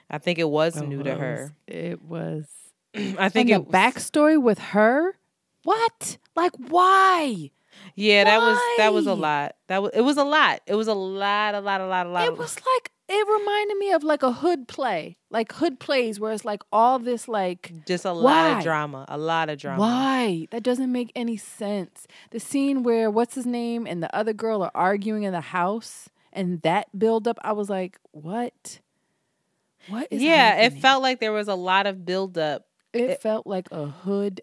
I 0.09 0.19
think 0.19 0.39
it 0.39 0.49
was 0.49 0.77
Oh, 0.77 0.85
new 0.85 1.03
to 1.03 1.15
her. 1.15 1.55
It 1.67 2.03
was. 2.03 2.47
I 2.95 3.29
think 3.29 3.51
and 3.51 3.63
it 3.63 3.71
the 3.71 3.79
backstory 3.79 4.41
with 4.41 4.59
her 4.59 5.17
what? 5.65 6.19
Like 6.37 6.53
why? 6.69 7.51
Yeah, 7.95 8.25
that 8.25 8.39
was 8.39 8.59
that 8.79 8.93
was 8.93 9.07
a 9.07 9.15
lot. 9.15 9.57
That 9.69 9.83
was 9.83 9.93
it 9.95 10.01
was 10.01 10.17
a 10.17 10.25
lot. 10.25 10.61
It 10.67 10.75
was 10.75 10.89
a 10.89 10.95
lot, 10.95 11.55
a 11.55 11.61
lot, 11.61 11.81
a 11.81 11.87
lot, 11.87 12.07
a 12.07 12.11
lot. 12.11 12.27
It 12.27 12.39
was 12.39 12.57
like 12.57 12.91
it 13.11 13.29
reminded 13.29 13.77
me 13.79 13.93
of 13.93 14.05
like 14.05 14.23
a 14.23 14.33
hood 14.33 14.69
play, 14.69 15.19
like 15.31 15.53
hood 15.53 15.81
plays, 15.81 16.21
where 16.21 16.33
it's 16.33 16.45
like 16.45 16.63
all 16.73 16.99
this 16.99 17.27
like 17.27 17.73
just 17.87 18.05
a 18.05 18.13
lot 18.13 18.23
why? 18.23 18.59
of 18.59 18.63
drama, 18.63 19.05
a 19.09 19.19
lot 19.19 19.51
of 19.51 19.59
drama. 19.59 19.81
Why? 19.81 20.47
That 20.53 20.63
doesn't 20.63 20.93
make 20.93 21.11
any 21.17 21.37
sense. 21.37 22.07
The 22.31 22.39
scene 22.39 22.85
where 22.85 23.11
what's 23.11 23.35
his 23.35 23.47
name 23.47 23.87
and 23.87 24.03
the 24.03 24.15
other 24.15 24.33
girl 24.33 24.63
are 24.63 24.71
arguing 24.75 25.25
in 25.25 25.33
the 25.33 25.41
house 25.41 26.09
and 26.33 26.63
that 26.63 26.97
build 26.97 27.27
up, 27.27 27.39
I 27.43 27.53
was 27.53 27.69
like, 27.69 27.99
what? 28.13 28.79
What 29.89 30.09
is 30.11 30.23
yeah, 30.23 30.63
it 30.63 30.75
felt 30.75 31.03
like 31.03 31.21
there 31.21 31.33
was 31.33 31.49
a 31.49 31.55
lot 31.55 31.87
of 31.87 32.05
buildup. 32.05 32.67
it, 32.93 33.21
felt 33.23 33.47
like 33.47 33.67
a 33.73 33.87
hood 33.87 34.43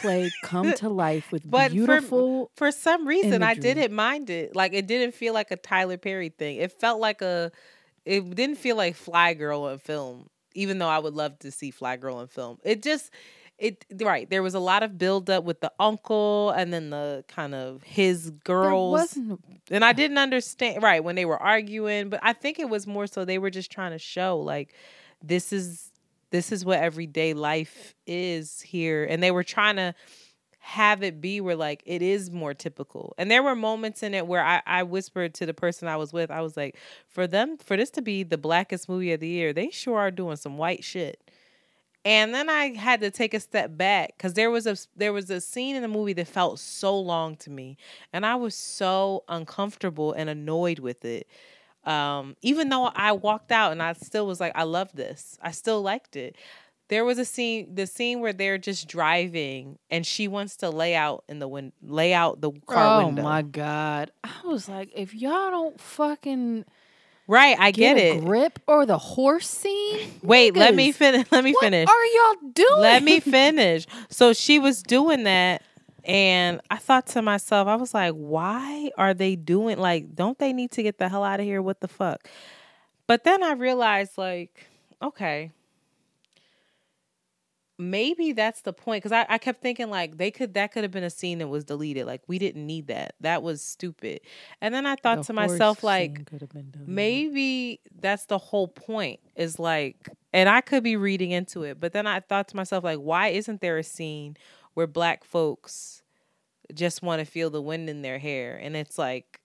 play 0.00 0.32
come 0.42 0.72
to 0.72 0.88
life 0.88 1.30
with 1.30 1.48
But 1.48 1.70
beautiful 1.70 2.50
For 2.56 2.72
some 2.72 3.06
reason, 3.06 3.42
I 3.42 3.54
didn't 3.54 3.92
mind 3.92 4.30
it. 4.30 4.56
Like 4.56 4.72
it 4.72 4.86
didn't 4.86 5.14
feel 5.14 5.34
like 5.34 5.50
a 5.50 5.56
Tyler 5.56 5.96
Perry 5.96 6.30
thing. 6.30 6.56
It 6.56 6.72
felt 6.72 7.00
like 7.00 7.22
a. 7.22 7.52
It 8.04 8.34
didn't 8.34 8.56
feel 8.56 8.76
like 8.76 8.96
Fly 8.96 9.34
Girl 9.34 9.68
in 9.68 9.78
film, 9.78 10.28
even 10.54 10.78
though 10.78 10.88
I 10.88 10.98
would 10.98 11.14
love 11.14 11.38
to 11.40 11.50
see 11.50 11.70
Fly 11.70 11.96
Girl 11.96 12.20
in 12.20 12.28
film. 12.28 12.58
It 12.64 12.82
just. 12.82 13.10
It 13.56 13.84
right 14.02 14.28
there 14.28 14.42
was 14.42 14.54
a 14.54 14.58
lot 14.58 14.82
of 14.82 14.98
build 14.98 15.30
up 15.30 15.44
with 15.44 15.60
the 15.60 15.70
uncle 15.78 16.50
and 16.50 16.72
then 16.72 16.90
the 16.90 17.24
kind 17.28 17.54
of 17.54 17.84
his 17.84 18.30
girls 18.30 18.90
wasn't 18.90 19.40
and 19.70 19.84
I 19.84 19.92
didn't 19.92 20.18
understand 20.18 20.82
right 20.82 21.04
when 21.04 21.14
they 21.14 21.24
were 21.24 21.40
arguing, 21.40 22.08
but 22.08 22.18
I 22.20 22.32
think 22.32 22.58
it 22.58 22.68
was 22.68 22.84
more 22.84 23.06
so 23.06 23.24
they 23.24 23.38
were 23.38 23.50
just 23.50 23.70
trying 23.70 23.92
to 23.92 23.98
show 24.00 24.40
like 24.40 24.74
this 25.22 25.52
is 25.52 25.92
this 26.30 26.50
is 26.50 26.64
what 26.64 26.80
everyday 26.80 27.32
life 27.32 27.94
is 28.08 28.60
here 28.60 29.04
and 29.04 29.22
they 29.22 29.30
were 29.30 29.44
trying 29.44 29.76
to 29.76 29.94
have 30.66 31.02
it 31.02 31.20
be 31.20 31.42
where 31.42 31.56
like 31.56 31.82
it 31.84 32.00
is 32.00 32.30
more 32.30 32.54
typical. 32.54 33.12
And 33.18 33.30
there 33.30 33.42
were 33.42 33.54
moments 33.54 34.02
in 34.02 34.14
it 34.14 34.26
where 34.26 34.42
I, 34.42 34.62
I 34.66 34.82
whispered 34.82 35.34
to 35.34 35.46
the 35.46 35.52
person 35.52 35.88
I 35.88 35.98
was 35.98 36.10
with, 36.10 36.30
I 36.30 36.40
was 36.40 36.56
like, 36.56 36.78
for 37.06 37.26
them, 37.26 37.58
for 37.58 37.76
this 37.76 37.90
to 37.90 38.02
be 38.02 38.22
the 38.22 38.38
blackest 38.38 38.88
movie 38.88 39.12
of 39.12 39.20
the 39.20 39.28
year, 39.28 39.52
they 39.52 39.68
sure 39.68 39.98
are 39.98 40.10
doing 40.10 40.36
some 40.36 40.56
white 40.56 40.82
shit. 40.82 41.30
And 42.02 42.32
then 42.32 42.48
I 42.48 42.74
had 42.74 43.00
to 43.00 43.10
take 43.10 43.34
a 43.34 43.40
step 43.40 43.76
back 43.76 44.14
because 44.16 44.32
there 44.34 44.50
was 44.50 44.66
a 44.66 44.76
there 44.96 45.12
was 45.12 45.28
a 45.28 45.40
scene 45.40 45.76
in 45.76 45.82
the 45.82 45.88
movie 45.88 46.14
that 46.14 46.28
felt 46.28 46.58
so 46.58 46.98
long 46.98 47.36
to 47.36 47.50
me, 47.50 47.76
and 48.12 48.24
I 48.24 48.34
was 48.36 48.54
so 48.54 49.24
uncomfortable 49.28 50.12
and 50.12 50.30
annoyed 50.30 50.78
with 50.78 51.04
it. 51.04 51.28
Um, 51.84 52.36
even 52.40 52.70
though 52.70 52.90
I 52.94 53.12
walked 53.12 53.52
out 53.52 53.72
and 53.72 53.82
I 53.82 53.92
still 53.92 54.26
was 54.26 54.40
like, 54.40 54.52
I 54.54 54.62
love 54.62 54.92
this. 54.94 55.38
I 55.42 55.50
still 55.50 55.82
liked 55.82 56.16
it. 56.16 56.36
There 56.88 57.04
was 57.04 57.18
a 57.18 57.24
scene, 57.24 57.74
the 57.74 57.86
scene 57.86 58.20
where 58.20 58.32
they're 58.34 58.58
just 58.58 58.88
driving 58.88 59.78
and 59.90 60.06
she 60.06 60.28
wants 60.28 60.56
to 60.58 60.70
lay 60.70 60.94
out 60.94 61.24
in 61.28 61.38
the 61.38 61.48
win, 61.48 61.72
lay 61.82 62.12
out 62.12 62.40
the 62.40 62.52
car 62.66 62.98
window. 62.98 63.02
oh 63.02 63.06
window. 63.06 63.22
my 63.22 63.42
god. 63.42 64.10
I 64.22 64.46
was 64.46 64.68
like, 64.68 64.90
if 64.94 65.14
y'all 65.14 65.50
don't 65.50 65.80
fucking 65.80 66.64
Right, 67.26 67.56
I 67.58 67.70
get, 67.70 67.96
get, 67.96 68.16
it. 68.18 68.24
grip 68.24 68.58
or 68.66 68.84
the 68.84 68.98
horse 68.98 69.48
scene. 69.48 70.10
Wait, 70.22 70.54
let 70.54 70.74
me 70.74 70.92
finish. 70.92 71.26
Let 71.32 71.42
me 71.42 71.54
finish. 71.58 71.86
what 71.86 71.88
finish. 71.88 71.88
are 71.88 72.04
y'all 72.04 72.50
doing? 72.52 72.80
Let 72.82 73.02
me 73.02 73.18
finish. 73.38 73.86
So 74.10 74.34
she 74.34 74.58
was 74.58 74.82
doing 74.82 75.24
that, 75.24 75.62
and 76.04 76.60
I 76.70 76.76
thought 76.76 77.06
to 77.08 77.22
myself, 77.22 77.66
I 77.66 77.76
was 77.76 77.94
like, 77.94 78.12
why 78.12 78.90
are 78.98 79.14
they 79.14 79.36
doing 79.36 79.78
like? 79.78 80.14
Don't 80.14 80.38
they 80.38 80.52
need 80.52 80.70
to 80.72 80.82
get 80.82 80.98
the 80.98 81.08
hell 81.08 81.24
out 81.24 81.40
of 81.40 81.46
here? 81.46 81.62
What 81.62 81.80
the 81.80 81.88
fuck? 81.88 82.28
But 83.06 83.24
then 83.24 83.42
I 83.42 83.52
realized, 83.52 84.18
like, 84.18 84.66
okay, 85.00 85.50
maybe 87.78 88.32
that's 88.32 88.60
the 88.62 88.72
point 88.72 89.02
because 89.02 89.12
I, 89.12 89.26
I 89.28 89.38
kept 89.38 89.60
thinking 89.60 89.90
like 89.90 90.16
they 90.16 90.30
could 90.30 90.54
that 90.54 90.72
could 90.72 90.84
have 90.84 90.92
been 90.92 91.02
a 91.04 91.10
scene 91.10 91.38
that 91.38 91.48
was 91.48 91.64
deleted 91.64 92.06
like 92.06 92.22
we 92.28 92.38
didn't 92.38 92.64
need 92.64 92.86
that 92.86 93.14
that 93.20 93.42
was 93.42 93.62
stupid 93.62 94.20
and 94.60 94.72
then 94.72 94.86
i 94.86 94.94
thought 94.94 95.18
The 95.18 95.24
to 95.24 95.32
myself 95.32 95.82
like 95.82 96.16
scene 96.16 96.24
could 96.24 96.40
have 96.40 96.50
been 96.50 96.70
done. 96.70 96.84
maybe 96.86 97.80
that's 98.00 98.26
the 98.26 98.38
whole 98.38 98.68
point 98.68 99.18
is 99.34 99.58
like 99.58 100.08
and 100.32 100.48
i 100.48 100.60
could 100.60 100.84
be 100.84 100.96
reading 100.96 101.32
into 101.32 101.64
it 101.64 101.80
but 101.80 101.92
then 101.92 102.06
i 102.06 102.20
thought 102.20 102.48
to 102.48 102.56
myself 102.56 102.84
like 102.84 102.98
why 102.98 103.28
isn't 103.28 103.60
there 103.60 103.78
a 103.78 103.82
scene 103.84 104.36
where 104.74 104.86
black 104.86 105.24
folks 105.24 106.02
just 106.72 107.02
want 107.02 107.18
to 107.20 107.24
feel 107.24 107.50
the 107.50 107.62
wind 107.62 107.90
in 107.90 108.02
their 108.02 108.18
hair 108.18 108.56
and 108.56 108.76
it's 108.76 108.98
like 108.98 109.40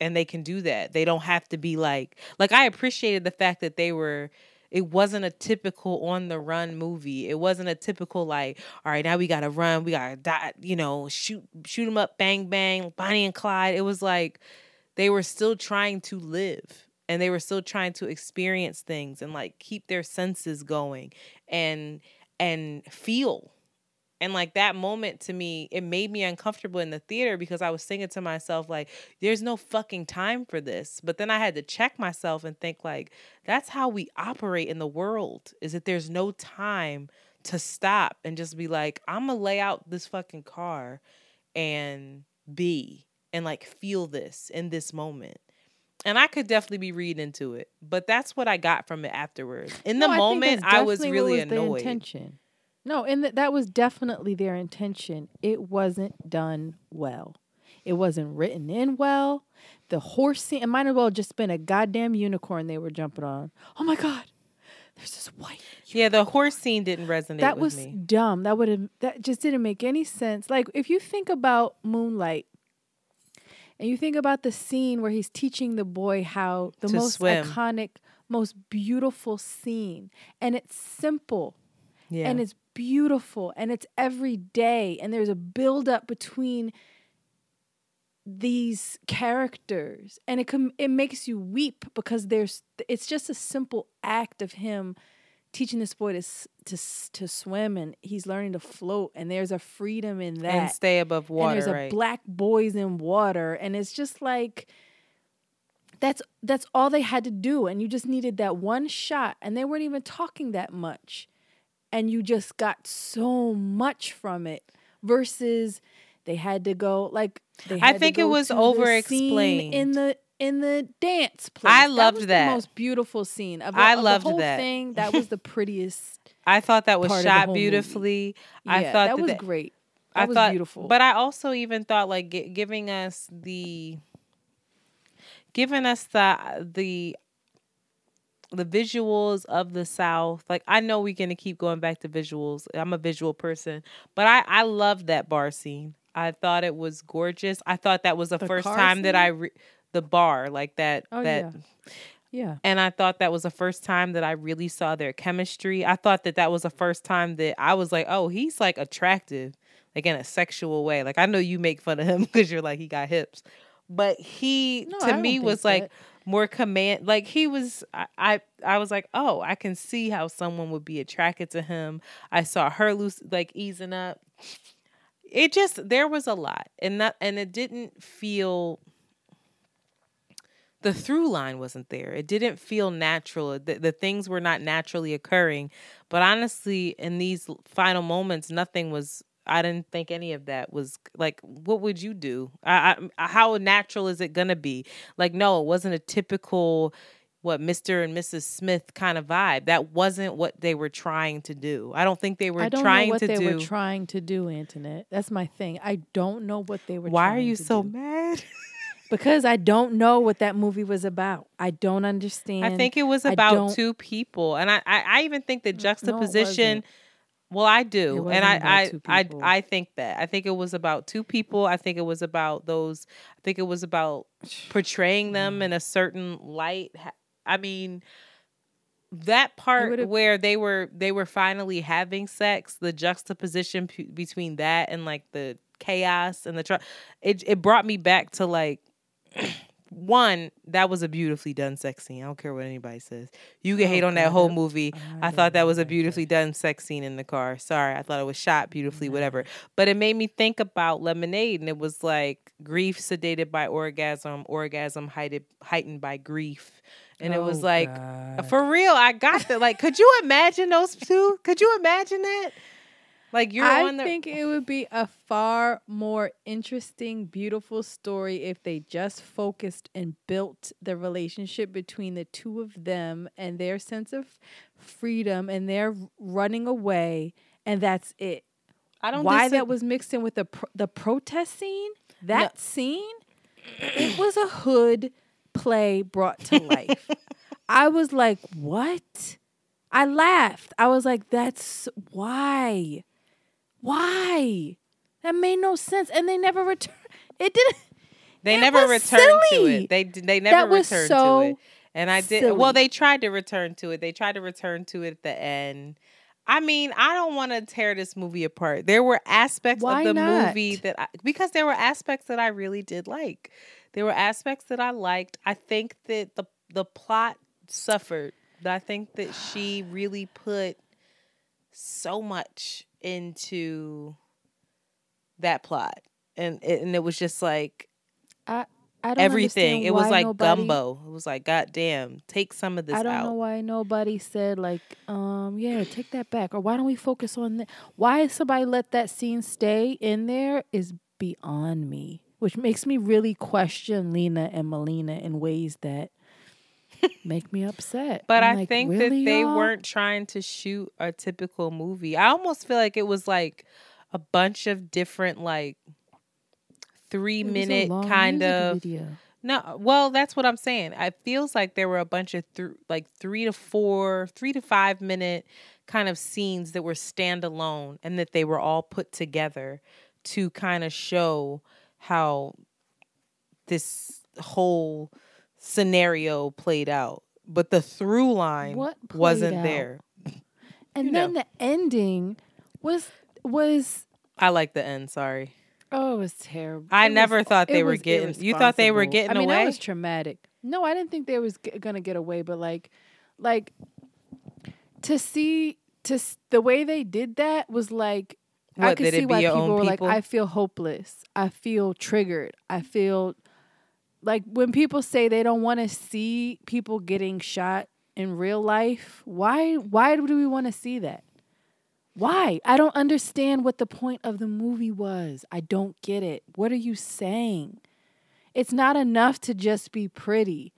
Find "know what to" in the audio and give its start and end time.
203.08-203.26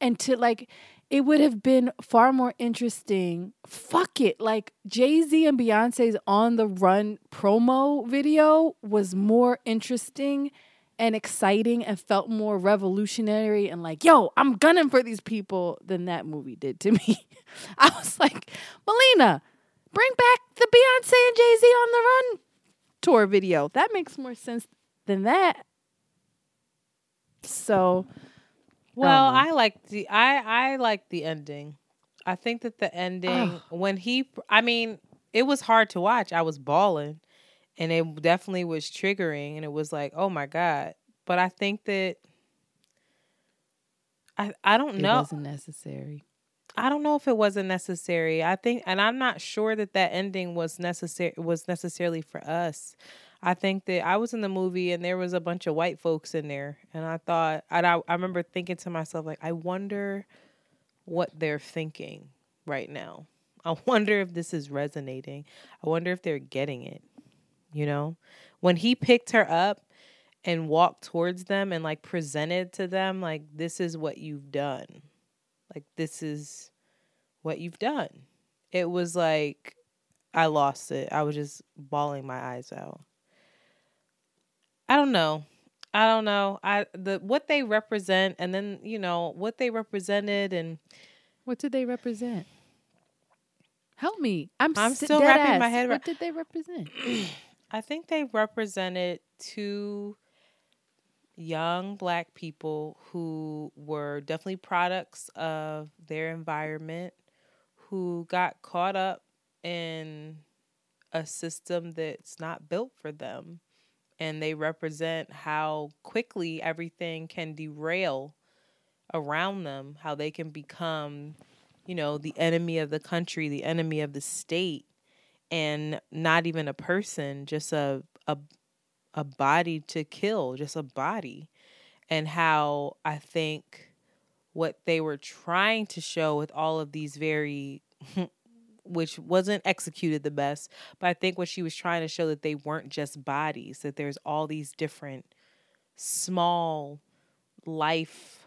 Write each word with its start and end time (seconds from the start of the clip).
And 0.00 0.18
to 0.20 0.36
like, 0.36 0.68
it 1.08 1.22
would 1.22 1.40
have 1.40 1.62
been 1.62 1.92
far 2.02 2.32
more 2.32 2.54
interesting. 2.58 3.54
Fuck 3.66 4.20
it. 4.20 4.38
Like, 4.40 4.74
Jay 4.86 5.22
Z 5.22 5.46
and 5.46 5.58
Beyonce's 5.58 6.16
On 6.26 6.56
the 6.56 6.66
Run 6.66 7.18
promo 7.32 8.06
video 8.06 8.76
was 8.82 9.14
more 9.14 9.58
interesting 9.64 10.50
and 10.98 11.14
exciting 11.14 11.84
and 11.84 12.00
felt 12.00 12.28
more 12.30 12.58
revolutionary 12.58 13.68
and 13.68 13.82
like, 13.82 14.02
yo, 14.04 14.32
I'm 14.36 14.54
gunning 14.54 14.88
for 14.88 15.02
these 15.02 15.20
people 15.20 15.78
than 15.84 16.06
that 16.06 16.26
movie 16.26 16.56
did 16.56 16.80
to 16.80 16.92
me. 17.06 17.26
I 17.78 17.90
was 17.90 18.18
like, 18.18 18.50
Melina, 18.86 19.42
bring 19.92 20.10
back 20.16 20.38
the 20.56 20.66
Beyonce 20.66 21.12
and 21.28 21.36
Jay 21.36 21.56
Z 21.60 21.66
on 21.66 21.88
the 21.92 21.98
Run 22.34 22.40
tour 23.02 23.26
video. 23.26 23.68
That 23.68 23.90
makes 23.92 24.16
more 24.18 24.34
sense 24.34 24.66
than 25.06 25.22
that. 25.22 25.64
So, 27.42 28.06
Well, 28.94 29.32
know. 29.32 29.38
I 29.38 29.50
like 29.52 29.88
the 29.88 30.08
I 30.08 30.72
I 30.72 30.76
like 30.76 31.08
the 31.10 31.24
ending. 31.24 31.76
I 32.24 32.34
think 32.34 32.62
that 32.62 32.78
the 32.78 32.92
ending 32.94 33.60
when 33.70 33.96
he 33.96 34.28
I 34.48 34.60
mean, 34.62 34.98
it 35.32 35.44
was 35.44 35.60
hard 35.60 35.90
to 35.90 36.00
watch. 36.00 36.32
I 36.32 36.42
was 36.42 36.58
bawling. 36.58 37.20
And 37.78 37.92
it 37.92 38.22
definitely 38.22 38.64
was 38.64 38.86
triggering 38.90 39.56
and 39.56 39.64
it 39.64 39.72
was 39.72 39.92
like 39.92 40.12
oh 40.16 40.30
my 40.30 40.46
god. 40.46 40.94
But 41.24 41.38
i 41.38 41.48
think 41.48 41.84
that 41.84 42.16
i 44.38 44.52
i 44.64 44.76
don't 44.76 44.96
It 44.96 45.02
know 45.02 45.16
wasn't 45.18 45.42
necessary. 45.42 46.24
i 46.76 46.88
don't 46.88 47.02
know 47.02 47.16
if 47.16 47.26
it 47.28 47.36
wasn't 47.36 47.68
necessary. 47.68 48.42
I 48.44 48.56
think 48.56 48.82
and 48.86 49.00
i'm 49.00 49.18
not 49.18 49.40
sure 49.40 49.74
that 49.76 49.92
that 49.94 50.10
ending 50.12 50.54
was 50.54 50.78
necessary 50.78 51.34
was 51.36 51.68
necessarily 51.68 52.22
for 52.22 52.42
us. 52.48 52.96
I 53.42 53.54
think 53.54 53.84
that 53.86 54.04
i 54.04 54.16
was 54.16 54.32
in 54.34 54.40
the 54.40 54.48
movie 54.48 54.92
and 54.92 55.04
there 55.04 55.16
was 55.18 55.32
a 55.32 55.40
bunch 55.40 55.66
of 55.66 55.74
white 55.74 55.98
folks 56.00 56.34
in 56.34 56.48
there 56.48 56.78
and 56.94 57.04
i 57.04 57.18
thought 57.18 57.64
and 57.70 57.86
i, 57.86 58.00
I 58.08 58.12
remember 58.14 58.42
thinking 58.42 58.76
to 58.76 58.90
myself 58.90 59.26
like 59.26 59.38
i 59.42 59.52
wonder 59.52 60.26
what 61.04 61.30
they're 61.38 61.60
thinking 61.60 62.28
right 62.66 62.90
now. 62.90 63.26
I 63.64 63.76
wonder 63.86 64.20
if 64.20 64.34
this 64.34 64.52
is 64.52 64.70
resonating. 64.70 65.44
I 65.84 65.88
wonder 65.88 66.12
if 66.12 66.22
they're 66.22 66.38
getting 66.40 66.82
it 66.82 67.02
you 67.76 67.86
know 67.86 68.16
when 68.60 68.76
he 68.76 68.94
picked 68.94 69.30
her 69.30 69.48
up 69.50 69.80
and 70.44 70.68
walked 70.68 71.04
towards 71.04 71.44
them 71.44 71.72
and 71.72 71.82
like 71.84 72.02
presented 72.02 72.72
to 72.72 72.86
them 72.86 73.20
like 73.20 73.42
this 73.54 73.80
is 73.80 73.96
what 73.96 74.18
you've 74.18 74.50
done 74.50 74.86
like 75.74 75.84
this 75.96 76.22
is 76.22 76.70
what 77.42 77.58
you've 77.58 77.78
done 77.78 78.08
it 78.72 78.88
was 78.88 79.14
like 79.14 79.76
i 80.34 80.46
lost 80.46 80.90
it 80.90 81.08
i 81.12 81.22
was 81.22 81.34
just 81.34 81.62
bawling 81.76 82.26
my 82.26 82.38
eyes 82.38 82.72
out 82.72 83.00
i 84.88 84.96
don't 84.96 85.12
know 85.12 85.44
i 85.92 86.06
don't 86.06 86.24
know 86.24 86.58
i 86.62 86.86
the 86.94 87.18
what 87.22 87.48
they 87.48 87.62
represent 87.62 88.36
and 88.38 88.54
then 88.54 88.78
you 88.82 88.98
know 88.98 89.32
what 89.36 89.58
they 89.58 89.70
represented 89.70 90.52
and 90.52 90.78
What 91.46 91.58
did 91.58 91.70
they 91.70 91.84
represent? 91.84 92.44
Help 93.94 94.18
me. 94.18 94.50
I'm, 94.58 94.74
I'm 94.76 94.94
still 94.94 95.20
wrapping 95.20 95.60
my 95.60 95.66
ass. 95.66 95.72
head 95.72 95.88
What 95.88 96.04
did 96.04 96.18
they 96.18 96.32
represent? 96.32 96.90
I 97.70 97.80
think 97.80 98.06
they 98.06 98.24
represented 98.32 99.20
two 99.38 100.16
young 101.36 101.96
black 101.96 102.32
people 102.34 102.98
who 103.10 103.72
were 103.76 104.20
definitely 104.20 104.56
products 104.56 105.28
of 105.34 105.90
their 106.06 106.30
environment, 106.30 107.12
who 107.74 108.26
got 108.30 108.62
caught 108.62 108.96
up 108.96 109.22
in 109.62 110.38
a 111.12 111.26
system 111.26 111.92
that's 111.92 112.38
not 112.38 112.68
built 112.68 112.92
for 113.00 113.12
them. 113.12 113.60
And 114.18 114.42
they 114.42 114.54
represent 114.54 115.30
how 115.30 115.90
quickly 116.02 116.62
everything 116.62 117.28
can 117.28 117.54
derail 117.54 118.34
around 119.12 119.64
them, 119.64 119.98
how 120.00 120.14
they 120.14 120.30
can 120.30 120.50
become, 120.50 121.34
you 121.84 121.94
know, 121.94 122.16
the 122.16 122.32
enemy 122.38 122.78
of 122.78 122.90
the 122.90 123.00
country, 123.00 123.48
the 123.48 123.64
enemy 123.64 124.00
of 124.00 124.14
the 124.14 124.22
state 124.22 124.86
and 125.50 126.00
not 126.10 126.46
even 126.46 126.68
a 126.68 126.74
person, 126.74 127.46
just 127.46 127.72
a 127.72 128.02
a 128.26 128.36
a 129.14 129.24
body 129.24 129.80
to 129.80 130.04
kill, 130.04 130.54
just 130.54 130.76
a 130.76 130.82
body. 130.82 131.48
And 132.08 132.28
how 132.28 132.96
I 133.04 133.16
think 133.16 133.92
what 134.52 134.78
they 134.84 135.00
were 135.00 135.16
trying 135.16 135.86
to 135.86 136.00
show 136.00 136.36
with 136.36 136.50
all 136.54 136.80
of 136.80 136.92
these 136.92 137.16
very 137.16 137.82
which 138.84 139.18
wasn't 139.18 139.62
executed 139.64 140.22
the 140.22 140.30
best, 140.30 140.70
but 140.98 141.08
I 141.08 141.14
think 141.14 141.38
what 141.38 141.48
she 141.48 141.62
was 141.62 141.74
trying 141.74 142.02
to 142.02 142.08
show 142.08 142.28
that 142.28 142.42
they 142.42 142.54
weren't 142.54 142.88
just 142.88 143.24
bodies, 143.24 143.80
that 143.80 143.96
there's 143.96 144.16
all 144.24 144.46
these 144.46 144.72
different 144.72 145.26
small 145.96 147.00
life 147.64 148.46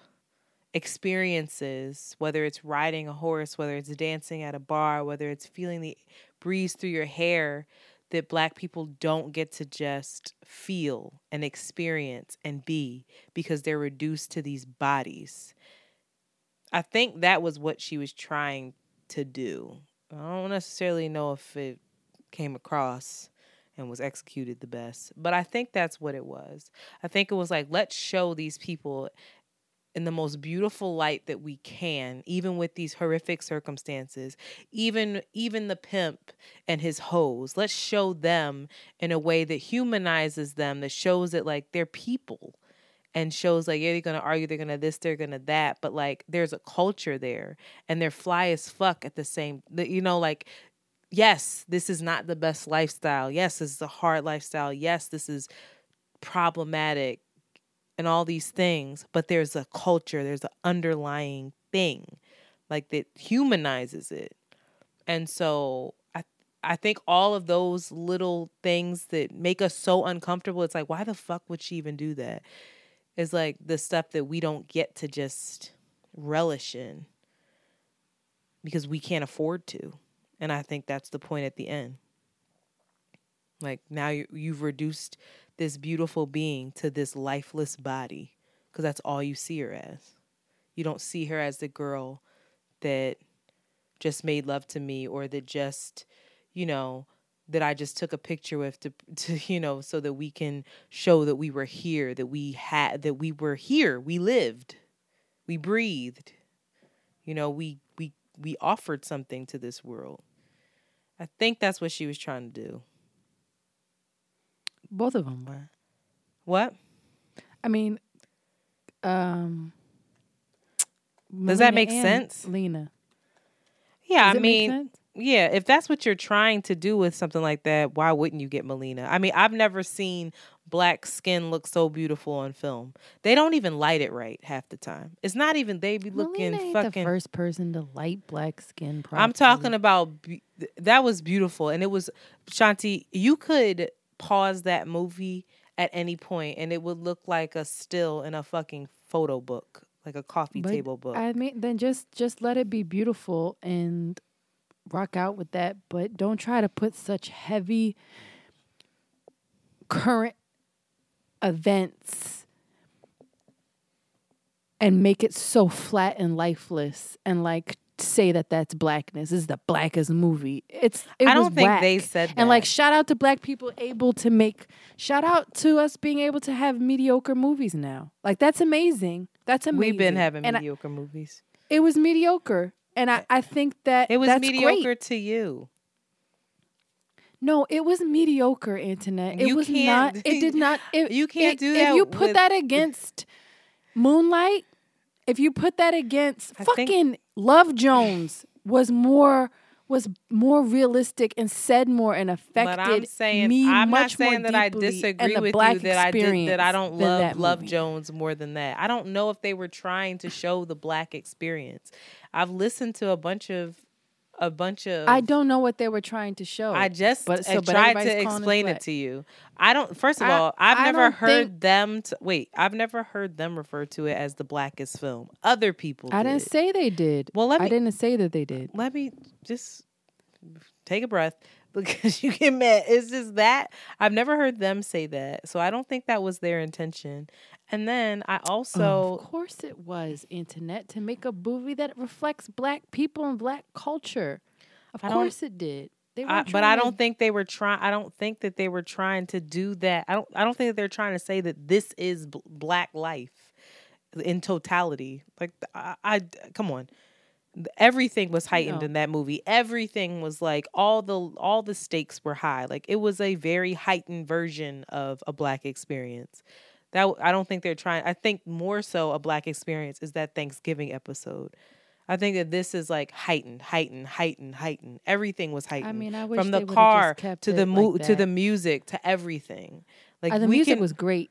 experiences, 0.74 2.16
whether 2.20 2.46
it's 2.46 2.64
riding 2.64 3.08
a 3.08 3.14
horse, 3.14 3.58
whether 3.58 3.76
it's 3.76 3.90
dancing 3.90 4.44
at 4.44 4.56
a 4.56 4.60
bar, 4.60 5.04
whether 5.04 5.30
it's 5.30 5.46
feeling 5.46 5.82
the 5.82 5.98
breeze 6.40 6.76
through 6.76 6.90
your 6.90 7.06
hair, 7.06 7.66
that 8.12 8.30
black 8.30 8.56
people 8.56 8.86
don't 9.00 9.32
get 9.32 9.52
to 9.52 9.66
just 9.66 10.34
feel 10.44 11.22
and 11.32 11.44
experience 11.44 12.38
and 12.44 12.66
be 12.66 13.06
because 13.34 13.62
they're 13.62 13.78
reduced 13.78 14.32
to 14.32 14.42
these 14.42 14.66
bodies. 14.66 15.54
I 16.72 16.82
think 16.82 17.22
that 17.22 17.42
was 17.42 17.60
what 17.60 17.82
she 17.82 17.98
was 17.98 18.14
trying 18.14 18.74
to 19.10 19.24
do. 19.24 19.78
I 20.12 20.18
don't 20.18 20.50
necessarily 20.50 21.10
know 21.10 21.34
if 21.34 21.56
it 21.56 21.80
came 22.32 22.56
across 22.56 23.30
and 23.78 23.90
was 23.90 24.02
executed 24.02 24.60
the 24.60 24.68
best, 24.68 25.14
but 25.16 25.34
I 25.34 25.44
think 25.44 25.72
that's 25.72 26.02
what 26.02 26.16
it 26.16 26.26
was. 26.26 26.70
I 27.02 27.08
think 27.08 27.32
it 27.32 27.36
was 27.36 27.50
like, 27.50 27.68
let's 27.70 27.96
show 27.96 28.34
these 28.34 28.58
people 28.58 29.10
in 29.96 30.04
the 30.06 30.12
most 30.12 30.42
beautiful 30.42 30.96
light 30.96 31.26
that 31.26 31.42
we 31.42 31.58
can 31.58 32.22
even 32.26 32.58
with 32.58 32.76
these 32.76 32.94
horrific 32.94 33.42
circumstances 33.42 34.38
even 34.72 35.22
even 35.34 35.68
the 35.68 35.76
pimp 35.76 36.32
and 36.68 36.82
his 36.82 37.00
hoes. 37.00 37.58
Let's 37.58 37.74
show 37.74 38.14
them 38.14 38.68
in 39.00 39.12
a 39.12 39.20
way 39.20 39.44
that 39.44 39.56
humanizes 39.56 40.54
them 40.54 40.82
that 40.82 40.92
shows 40.92 41.32
that 41.32 41.46
like 41.46 41.72
they're 41.72 41.86
people 41.86 42.56
and 43.16 43.34
shows 43.34 43.68
like 43.68 43.82
yeah 43.82 43.92
they're 43.92 44.02
gonna 44.02 44.20
argue 44.20 44.46
they're 44.46 44.58
gonna 44.58 44.78
this 44.78 44.98
they're 44.98 45.16
gonna 45.16 45.40
that 45.40 45.78
but 45.82 45.94
like 45.94 46.24
there's 46.30 46.54
a 46.54 46.60
culture 46.60 47.18
there 47.18 47.58
and 47.88 48.02
they're 48.02 48.12
fly 48.12 48.48
as 48.48 48.70
fuck 48.70 49.04
at 49.04 49.16
the 49.16 49.24
same 49.24 49.64
you 49.76 50.02
know 50.02 50.20
like 50.20 50.46
yes 51.10 51.66
this 51.68 51.90
is 51.90 52.02
not 52.02 52.28
the 52.28 52.36
best 52.36 52.68
lifestyle. 52.68 53.32
Yes 53.32 53.60
this 53.60 53.72
is 53.72 53.82
a 53.82 53.88
hard 53.88 54.24
lifestyle. 54.24 54.72
Yes 54.72 55.08
this 55.08 55.28
is 55.28 55.48
problematic 56.22 57.22
and 58.00 58.08
all 58.08 58.24
these 58.24 58.50
things, 58.50 59.06
but 59.12 59.28
there's 59.28 59.58
a 59.58 59.66
culture, 59.76 60.24
there's 60.24 60.46
an 60.46 60.50
underlying 60.64 61.52
thing 61.70 62.18
like 62.70 62.90
that 62.92 63.08
humanizes 63.14 64.10
it. 64.10 64.38
And 65.06 65.30
so 65.30 65.96
I 66.16 66.24
I 66.64 66.78
think 66.78 67.00
all 67.06 67.36
of 67.36 67.46
those 67.46 67.92
little 67.92 68.52
things 68.64 69.08
that 69.08 69.34
make 69.34 69.62
us 69.62 69.76
so 69.76 70.06
uncomfortable, 70.06 70.64
it's 70.64 70.74
like 70.76 70.90
why 70.90 71.04
the 71.04 71.14
fuck 71.14 71.44
would 71.50 71.62
she 71.62 71.76
even 71.76 71.98
do 71.98 72.14
that? 72.14 72.42
Is 73.18 73.34
like 73.34 73.58
the 73.64 73.78
stuff 73.78 74.12
that 74.12 74.24
we 74.24 74.40
don't 74.40 74.70
get 74.70 74.96
to 74.96 75.10
just 75.10 75.74
relish 76.16 76.76
in 76.76 77.06
because 78.64 78.88
we 78.88 79.02
can't 79.02 79.26
afford 79.26 79.68
to. 79.68 79.92
And 80.40 80.54
I 80.54 80.62
think 80.62 80.86
that's 80.86 81.10
the 81.10 81.20
point 81.20 81.46
at 81.46 81.58
the 81.58 81.68
end. 81.68 81.98
Like 83.62 83.82
now 83.90 84.10
you, 84.10 84.26
you've 84.32 84.62
reduced 84.62 85.18
this 85.58 85.78
beautiful 85.78 86.26
being 86.26 86.72
to 86.74 86.90
this 86.90 87.16
lifeless 87.16 87.76
body 87.76 88.34
because 88.72 88.84
that's 88.84 89.02
all 89.02 89.22
you 89.22 89.36
see 89.36 89.60
her 89.60 89.74
as. 89.74 90.16
You 90.76 90.84
don't 90.84 91.02
see 91.02 91.26
her 91.26 91.40
as 91.40 91.58
the 91.58 91.68
girl 91.68 92.22
that 92.82 93.18
just 94.00 94.24
made 94.24 94.46
love 94.46 94.66
to 94.68 94.80
me 94.80 95.08
or 95.08 95.28
that 95.28 95.46
just, 95.46 96.06
you 96.54 96.66
know, 96.66 97.06
that 97.50 97.64
I 97.64 97.74
just 97.74 97.98
took 97.98 98.14
a 98.14 98.18
picture 98.18 98.58
with 98.58 98.80
to 98.82 98.94
to 99.16 99.40
you 99.52 99.60
know 99.60 99.82
so 99.82 100.00
that 100.00 100.14
we 100.14 100.32
can 100.32 100.64
show 100.90 101.26
that 101.26 101.36
we 101.36 101.52
were 101.52 101.66
here, 101.66 102.14
that 102.14 102.28
we 102.28 102.54
had 102.54 103.02
that 103.02 103.16
we 103.16 103.32
were 103.32 103.56
here, 103.56 104.00
we 104.00 104.20
lived. 104.20 104.76
We 105.48 105.58
breathed. 105.58 106.32
You 107.26 107.34
know, 107.34 107.50
we 107.50 107.80
we 107.98 108.14
we 108.38 108.56
offered 108.62 109.04
something 109.04 109.46
to 109.48 109.58
this 109.58 109.84
world. 109.84 110.22
I 111.20 111.28
think 111.38 111.60
that's 111.60 111.82
what 111.82 111.92
she 111.92 112.06
was 112.06 112.18
trying 112.18 112.52
to 112.52 112.62
do. 112.62 112.82
Both 114.92 115.16
of 115.16 115.26
them 115.26 115.46
were. 115.46 115.70
What? 116.46 116.74
I 117.64 117.68
mean, 117.68 118.00
um, 119.04 119.74
Does 121.46 121.60
that 121.60 121.74
make 121.74 121.92
sense? 121.92 122.46
Lena. 122.46 122.92
Yeah, 124.06 124.34
Does 124.34 124.40
I 124.40 124.42
mean, 124.42 124.90
yeah, 125.16 125.48
if 125.48 125.66
that's 125.66 125.90
what 125.90 126.06
you're 126.06 126.16
trying 126.16 126.62
to 126.64 126.76
do 126.76 126.98
with 126.98 127.14
something 127.14 127.42
like 127.42 127.64
that, 127.64 127.96
why 127.96 128.12
wouldn't 128.12 128.42
you 128.42 128.48
get 128.48 128.66
Melina? 128.66 129.08
I 129.10 129.20
mean, 129.20 129.32
I've 129.36 129.52
never 129.52 129.84
seen 129.84 130.34
black 130.68 131.06
skin 131.06 131.50
look 131.52 131.68
so 131.68 131.90
beautiful 131.90 132.34
on 132.34 132.54
film. 132.54 132.94
They 133.24 133.36
don't 133.36 133.54
even 133.56 133.78
light 133.80 134.02
it 134.02 134.12
right 134.12 134.40
half 134.44 134.70
the 134.70 134.78
time. 134.78 135.18
It's 135.24 135.36
not 135.36 135.56
even 135.56 135.80
they 135.80 135.98
be 135.98 136.10
looking 136.10 136.52
Melina 136.52 136.64
ain't 136.64 136.74
fucking 136.74 137.04
the 137.04 137.08
first 137.08 137.32
person 137.32 137.74
to 137.74 137.88
light 137.94 138.26
black 138.28 138.62
skin. 138.62 139.04
Properly. 139.04 139.24
I'm 139.24 139.34
talking 139.34 139.74
about 139.74 140.22
be- 140.22 140.44
that 140.78 141.04
was 141.04 141.22
beautiful, 141.22 141.70
and 141.70 141.84
it 141.84 141.92
was 141.92 142.10
Shanti. 142.50 143.06
You 143.12 143.36
could 143.36 143.90
pause 144.20 144.62
that 144.64 144.88
movie 144.88 145.48
at 145.80 145.90
any 145.94 146.16
point, 146.16 146.60
and 146.60 146.72
it 146.72 146.84
would 146.84 147.00
look 147.00 147.22
like 147.26 147.56
a 147.56 147.66
still 147.66 148.22
in 148.22 148.36
a 148.36 148.44
fucking 148.44 148.88
photo 149.08 149.42
book, 149.42 149.84
like 150.06 150.16
a 150.16 150.22
coffee 150.22 150.62
But 150.62 150.72
table 150.72 150.98
book. 150.98 151.18
I 151.18 151.34
mean, 151.34 151.60
then 151.60 151.80
just 151.80 152.12
just 152.12 152.42
let 152.42 152.58
it 152.58 152.70
be 152.70 152.84
beautiful 152.84 153.58
and 153.64 154.20
rock 154.92 155.16
out 155.18 155.38
with 155.38 155.50
that. 155.52 155.78
But 155.90 156.16
don't 156.16 156.38
try 156.38 156.62
to 156.62 156.70
put 156.70 156.96
such 156.96 157.30
heavy 157.30 157.96
current 159.88 160.36
events 161.42 162.46
and 164.80 165.02
make 165.02 165.24
it 165.24 165.34
so 165.34 165.68
flat 165.68 166.16
and 166.20 166.38
lifeless 166.38 167.18
and 167.26 167.44
like 167.44 167.78
say 168.02 168.32
that 168.32 168.50
that's 168.50 168.74
blackness. 168.74 169.30
This 169.30 169.40
is 169.42 169.48
the 169.48 169.60
blackest 169.68 170.10
movie. 170.10 170.64
It's 170.70 171.06
it 171.20 171.28
I 171.28 171.34
don't 171.34 171.54
think 171.54 171.68
whack. 171.68 171.82
they 171.82 172.00
said 172.00 172.34
And 172.38 172.50
like 172.50 172.66
shout 172.66 172.94
out 172.94 173.08
to 173.08 173.16
black 173.16 173.42
people 173.42 173.72
able 173.78 174.14
to 174.14 174.30
make 174.30 174.68
shout 174.98 175.24
out 175.24 175.54
to 175.56 175.80
us 175.80 175.98
being 175.98 176.20
able 176.20 176.40
to 176.42 176.54
have 176.54 176.80
mediocre 176.80 177.36
movies 177.36 177.74
now. 177.76 178.12
Like 178.24 178.40
that's 178.40 178.62
amazing. 178.62 179.28
That's 179.46 179.66
amazing. 179.68 179.80
We've 179.80 179.98
been 179.98 180.16
having 180.16 180.46
And 180.46 180.56
I- 180.58 180.60
mediocre 180.60 180.90
movies. 180.90 181.42
it 181.70 181.80
was 181.82 181.98
mediocre. 181.98 182.74
And 182.96 183.10
I, 183.10 183.26
I 183.30 183.42
think 183.42 183.76
that 183.86 184.10
It 184.12 184.18
was 184.18 184.28
that's 184.28 184.42
mediocre 184.42 184.82
Great. 184.84 185.02
to 185.02 185.16
you. 185.16 185.70
No, 187.42 187.66
it 187.70 187.86
was 187.86 188.02
mediocre, 188.02 188.78
Antoinette. 188.78 189.40
It 189.40 189.48
You 189.48 189.56
was 189.56 189.68
can't- 189.68 190.16
not. 190.16 190.22
It 190.26 190.40
did 190.42 190.56
not. 190.56 190.80
It, 190.94 191.12
You 191.12 191.28
can't 191.28 191.54
it- 191.54 191.60
do 191.60 191.74
that. 191.74 191.90
If 191.92 191.96
you 191.96 192.06
put 192.06 192.20
with- 192.28 192.34
that 192.34 192.52
against 192.52 193.26
Moonlight, 193.96 194.66
if 195.26 195.40
you 195.40 195.52
put 195.52 195.78
that 195.78 195.94
against 195.94 196.54
I 196.60 196.64
fucking 196.66 197.18
Love 197.40 197.74
Jones, 197.76 198.46
was 198.66 198.92
more 198.92 199.50
was 199.88 200.08
more 200.30 200.64
realistic 200.64 201.34
and 201.36 201.50
said 201.50 201.90
more 201.90 202.14
and 202.14 202.30
affected 202.30 202.78
But 202.78 202.80
I'm 202.80 203.06
saying 203.06 203.50
me 203.50 203.68
I'm 203.68 203.90
not 203.90 204.02
much 204.02 204.20
more 204.20 204.30
saying 204.30 204.44
that 204.44 204.54
I 204.54 204.70
deeply 204.70 204.92
disagree 204.92 205.34
the 205.34 205.42
with 205.42 205.52
black 205.52 205.74
you 205.74 205.80
that 205.80 205.98
I 205.98 206.12
did 206.12 206.50
that 206.50 206.60
I 206.60 206.72
don't 206.72 206.94
love 206.94 207.20
that 207.22 207.40
Love 207.40 207.62
movie. 207.62 207.72
Jones 207.72 208.12
more 208.12 208.36
than 208.36 208.54
that. 208.54 208.78
I 208.78 208.86
don't 208.88 209.08
know 209.08 209.32
if 209.32 209.42
they 209.42 209.56
were 209.56 209.68
trying 209.68 210.20
to 210.20 210.30
show 210.30 210.64
the 210.64 210.76
black 210.76 211.16
experience. 211.16 211.92
I've 212.32 212.52
listened 212.52 212.94
to 212.96 213.10
a 213.10 213.18
bunch 213.18 213.50
of 213.50 213.78
a 214.40 214.50
bunch 214.50 214.88
of 214.88 215.08
I 215.08 215.22
don't 215.22 215.48
know 215.48 215.60
what 215.60 215.78
they 215.78 215.90
were 215.90 216.02
trying 216.02 216.36
to 216.36 216.46
show. 216.46 216.74
I 216.74 216.88
just 216.90 217.26
but, 217.26 217.46
so, 217.46 217.56
but 217.62 217.72
tried 217.72 217.94
to 218.04 218.22
explain 218.22 218.68
it 218.68 218.82
to 218.82 218.92
you. 218.92 219.26
I 219.58 219.74
don't. 219.74 219.96
First 219.96 220.22
of 220.22 220.28
I- 220.30 220.32
all, 220.38 220.54
I've 220.58 220.78
I 220.80 220.86
never 220.86 221.12
heard 221.12 221.28
think- 221.50 221.60
them. 221.62 222.02
Wait, 222.22 222.50
I've 222.56 222.74
never 222.74 223.04
heard 223.04 223.38
them 223.38 223.58
refer 223.58 223.86
to 223.88 224.06
it 224.08 224.14
as 224.14 224.36
the 224.36 224.44
blackest 224.46 225.00
film. 225.00 225.30
Other 225.44 225.74
people. 225.74 226.10
I 226.14 226.24
didn't 226.24 226.44
say 226.44 226.72
they 226.72 226.90
did. 226.90 227.30
Well, 227.36 227.48
let 227.48 227.62
I 227.62 227.66
me- 227.66 227.70
didn't 227.70 227.92
say 227.92 228.16
that 228.16 228.32
they 228.32 228.46
did. 228.46 228.72
Let 228.74 228.94
me 228.94 229.12
just 229.44 229.84
take 230.86 231.04
a 231.04 231.08
breath 231.08 231.36
because 231.74 232.24
you 232.24 232.32
get 232.32 232.54
mad. 232.54 232.84
It's 232.88 233.10
just 233.10 233.36
that 233.36 233.72
I've 234.00 234.14
never 234.14 234.36
heard 234.38 234.60
them 234.60 234.82
say 234.82 235.08
that, 235.08 235.48
so 235.48 235.60
I 235.60 235.70
don't 235.70 235.88
think 235.88 236.06
that 236.08 236.24
was 236.24 236.40
their 236.40 236.60
intention. 236.60 237.30
And 237.72 237.88
then 237.88 238.24
I 238.28 238.40
also 238.46 239.20
of 239.20 239.28
course 239.28 239.64
it 239.64 239.80
was 239.80 240.26
internet 240.30 240.90
to 240.90 241.02
make 241.02 241.26
a 241.26 241.32
movie 241.32 241.76
that 241.76 241.98
reflects 241.98 242.48
black 242.48 242.90
people 242.92 243.26
and 243.26 243.38
black 243.38 243.66
culture. 243.76 244.42
Of 244.94 245.04
I 245.04 245.10
course 245.10 245.44
it 245.44 245.58
did. 245.58 245.92
They 246.16 246.26
I, 246.26 246.44
but 246.44 246.64
I 246.64 246.76
don't 246.76 246.98
think 246.98 247.20
they 247.20 247.32
were 247.32 247.46
trying. 247.46 247.80
I 247.80 247.92
don't 247.92 248.14
think 248.16 248.42
that 248.42 248.58
they 248.58 248.68
were 248.68 248.82
trying 248.82 249.28
to 249.28 249.40
do 249.40 249.76
that. 249.76 250.06
I 250.08 250.16
don't. 250.16 250.28
I 250.36 250.44
don't 250.44 250.58
think 250.58 250.70
that 250.70 250.76
they're 250.76 250.88
trying 250.88 251.14
to 251.14 251.20
say 251.20 251.42
that 251.42 251.68
this 251.68 251.94
is 251.98 252.26
bl- 252.26 252.40
black 252.46 252.90
life 252.94 253.54
in 254.22 254.42
totality. 254.42 255.24
Like 255.40 255.52
I, 255.74 255.96
I 256.04 256.22
come 256.54 256.72
on, 256.72 256.90
everything 257.78 258.32
was 258.32 258.46
heightened 258.48 258.80
No. 258.82 258.86
in 258.86 258.94
that 258.94 259.10
movie. 259.10 259.42
Everything 259.46 260.22
was 260.22 260.42
like 260.42 260.68
all 260.74 261.02
the 261.02 261.20
all 261.38 261.62
the 261.64 261.76
stakes 261.76 262.24
were 262.24 262.36
high. 262.36 262.66
Like 262.66 262.86
it 262.88 262.98
was 262.98 263.20
a 263.22 263.36
very 263.36 263.74
heightened 263.74 264.28
version 264.28 264.86
of 264.90 265.22
a 265.28 265.34
black 265.34 265.66
experience. 265.66 266.44
That 266.92 267.08
i 267.22 267.32
don't 267.32 267.48
think 267.48 267.62
they're 267.64 267.76
trying. 267.76 268.04
I 268.06 268.14
think 268.14 268.46
more 268.48 268.82
so 268.82 269.12
a 269.12 269.20
black 269.20 269.48
experience 269.48 270.00
is 270.02 270.14
that 270.14 270.36
Thanksgiving 270.36 270.92
episode. 270.94 271.56
I 272.08 272.18
think 272.18 272.36
that 272.38 272.50
this 272.50 272.74
is 272.74 272.90
like 272.90 273.12
heightened, 273.12 273.62
heightened, 273.62 274.08
heightened, 274.08 274.56
heightened. 274.56 275.00
Everything 275.06 275.52
was 275.52 275.68
heightened. 275.68 276.00
mean, 276.00 276.16
I 276.16 276.26
wish 276.26 276.40
from 276.40 276.50
the 276.50 276.66
car 276.66 277.14
to 277.42 277.54
the 277.54 277.68
mo- 277.68 277.90
like 277.90 278.02
to 278.08 278.16
the 278.16 278.26
music 278.26 278.88
to 278.88 279.08
everything. 279.08 279.86
Like 280.24 280.34
Uh, 280.34 280.40
the 280.40 280.48
music 280.48 280.74
can, 280.76 280.82
was 280.82 280.92
great. 280.94 281.30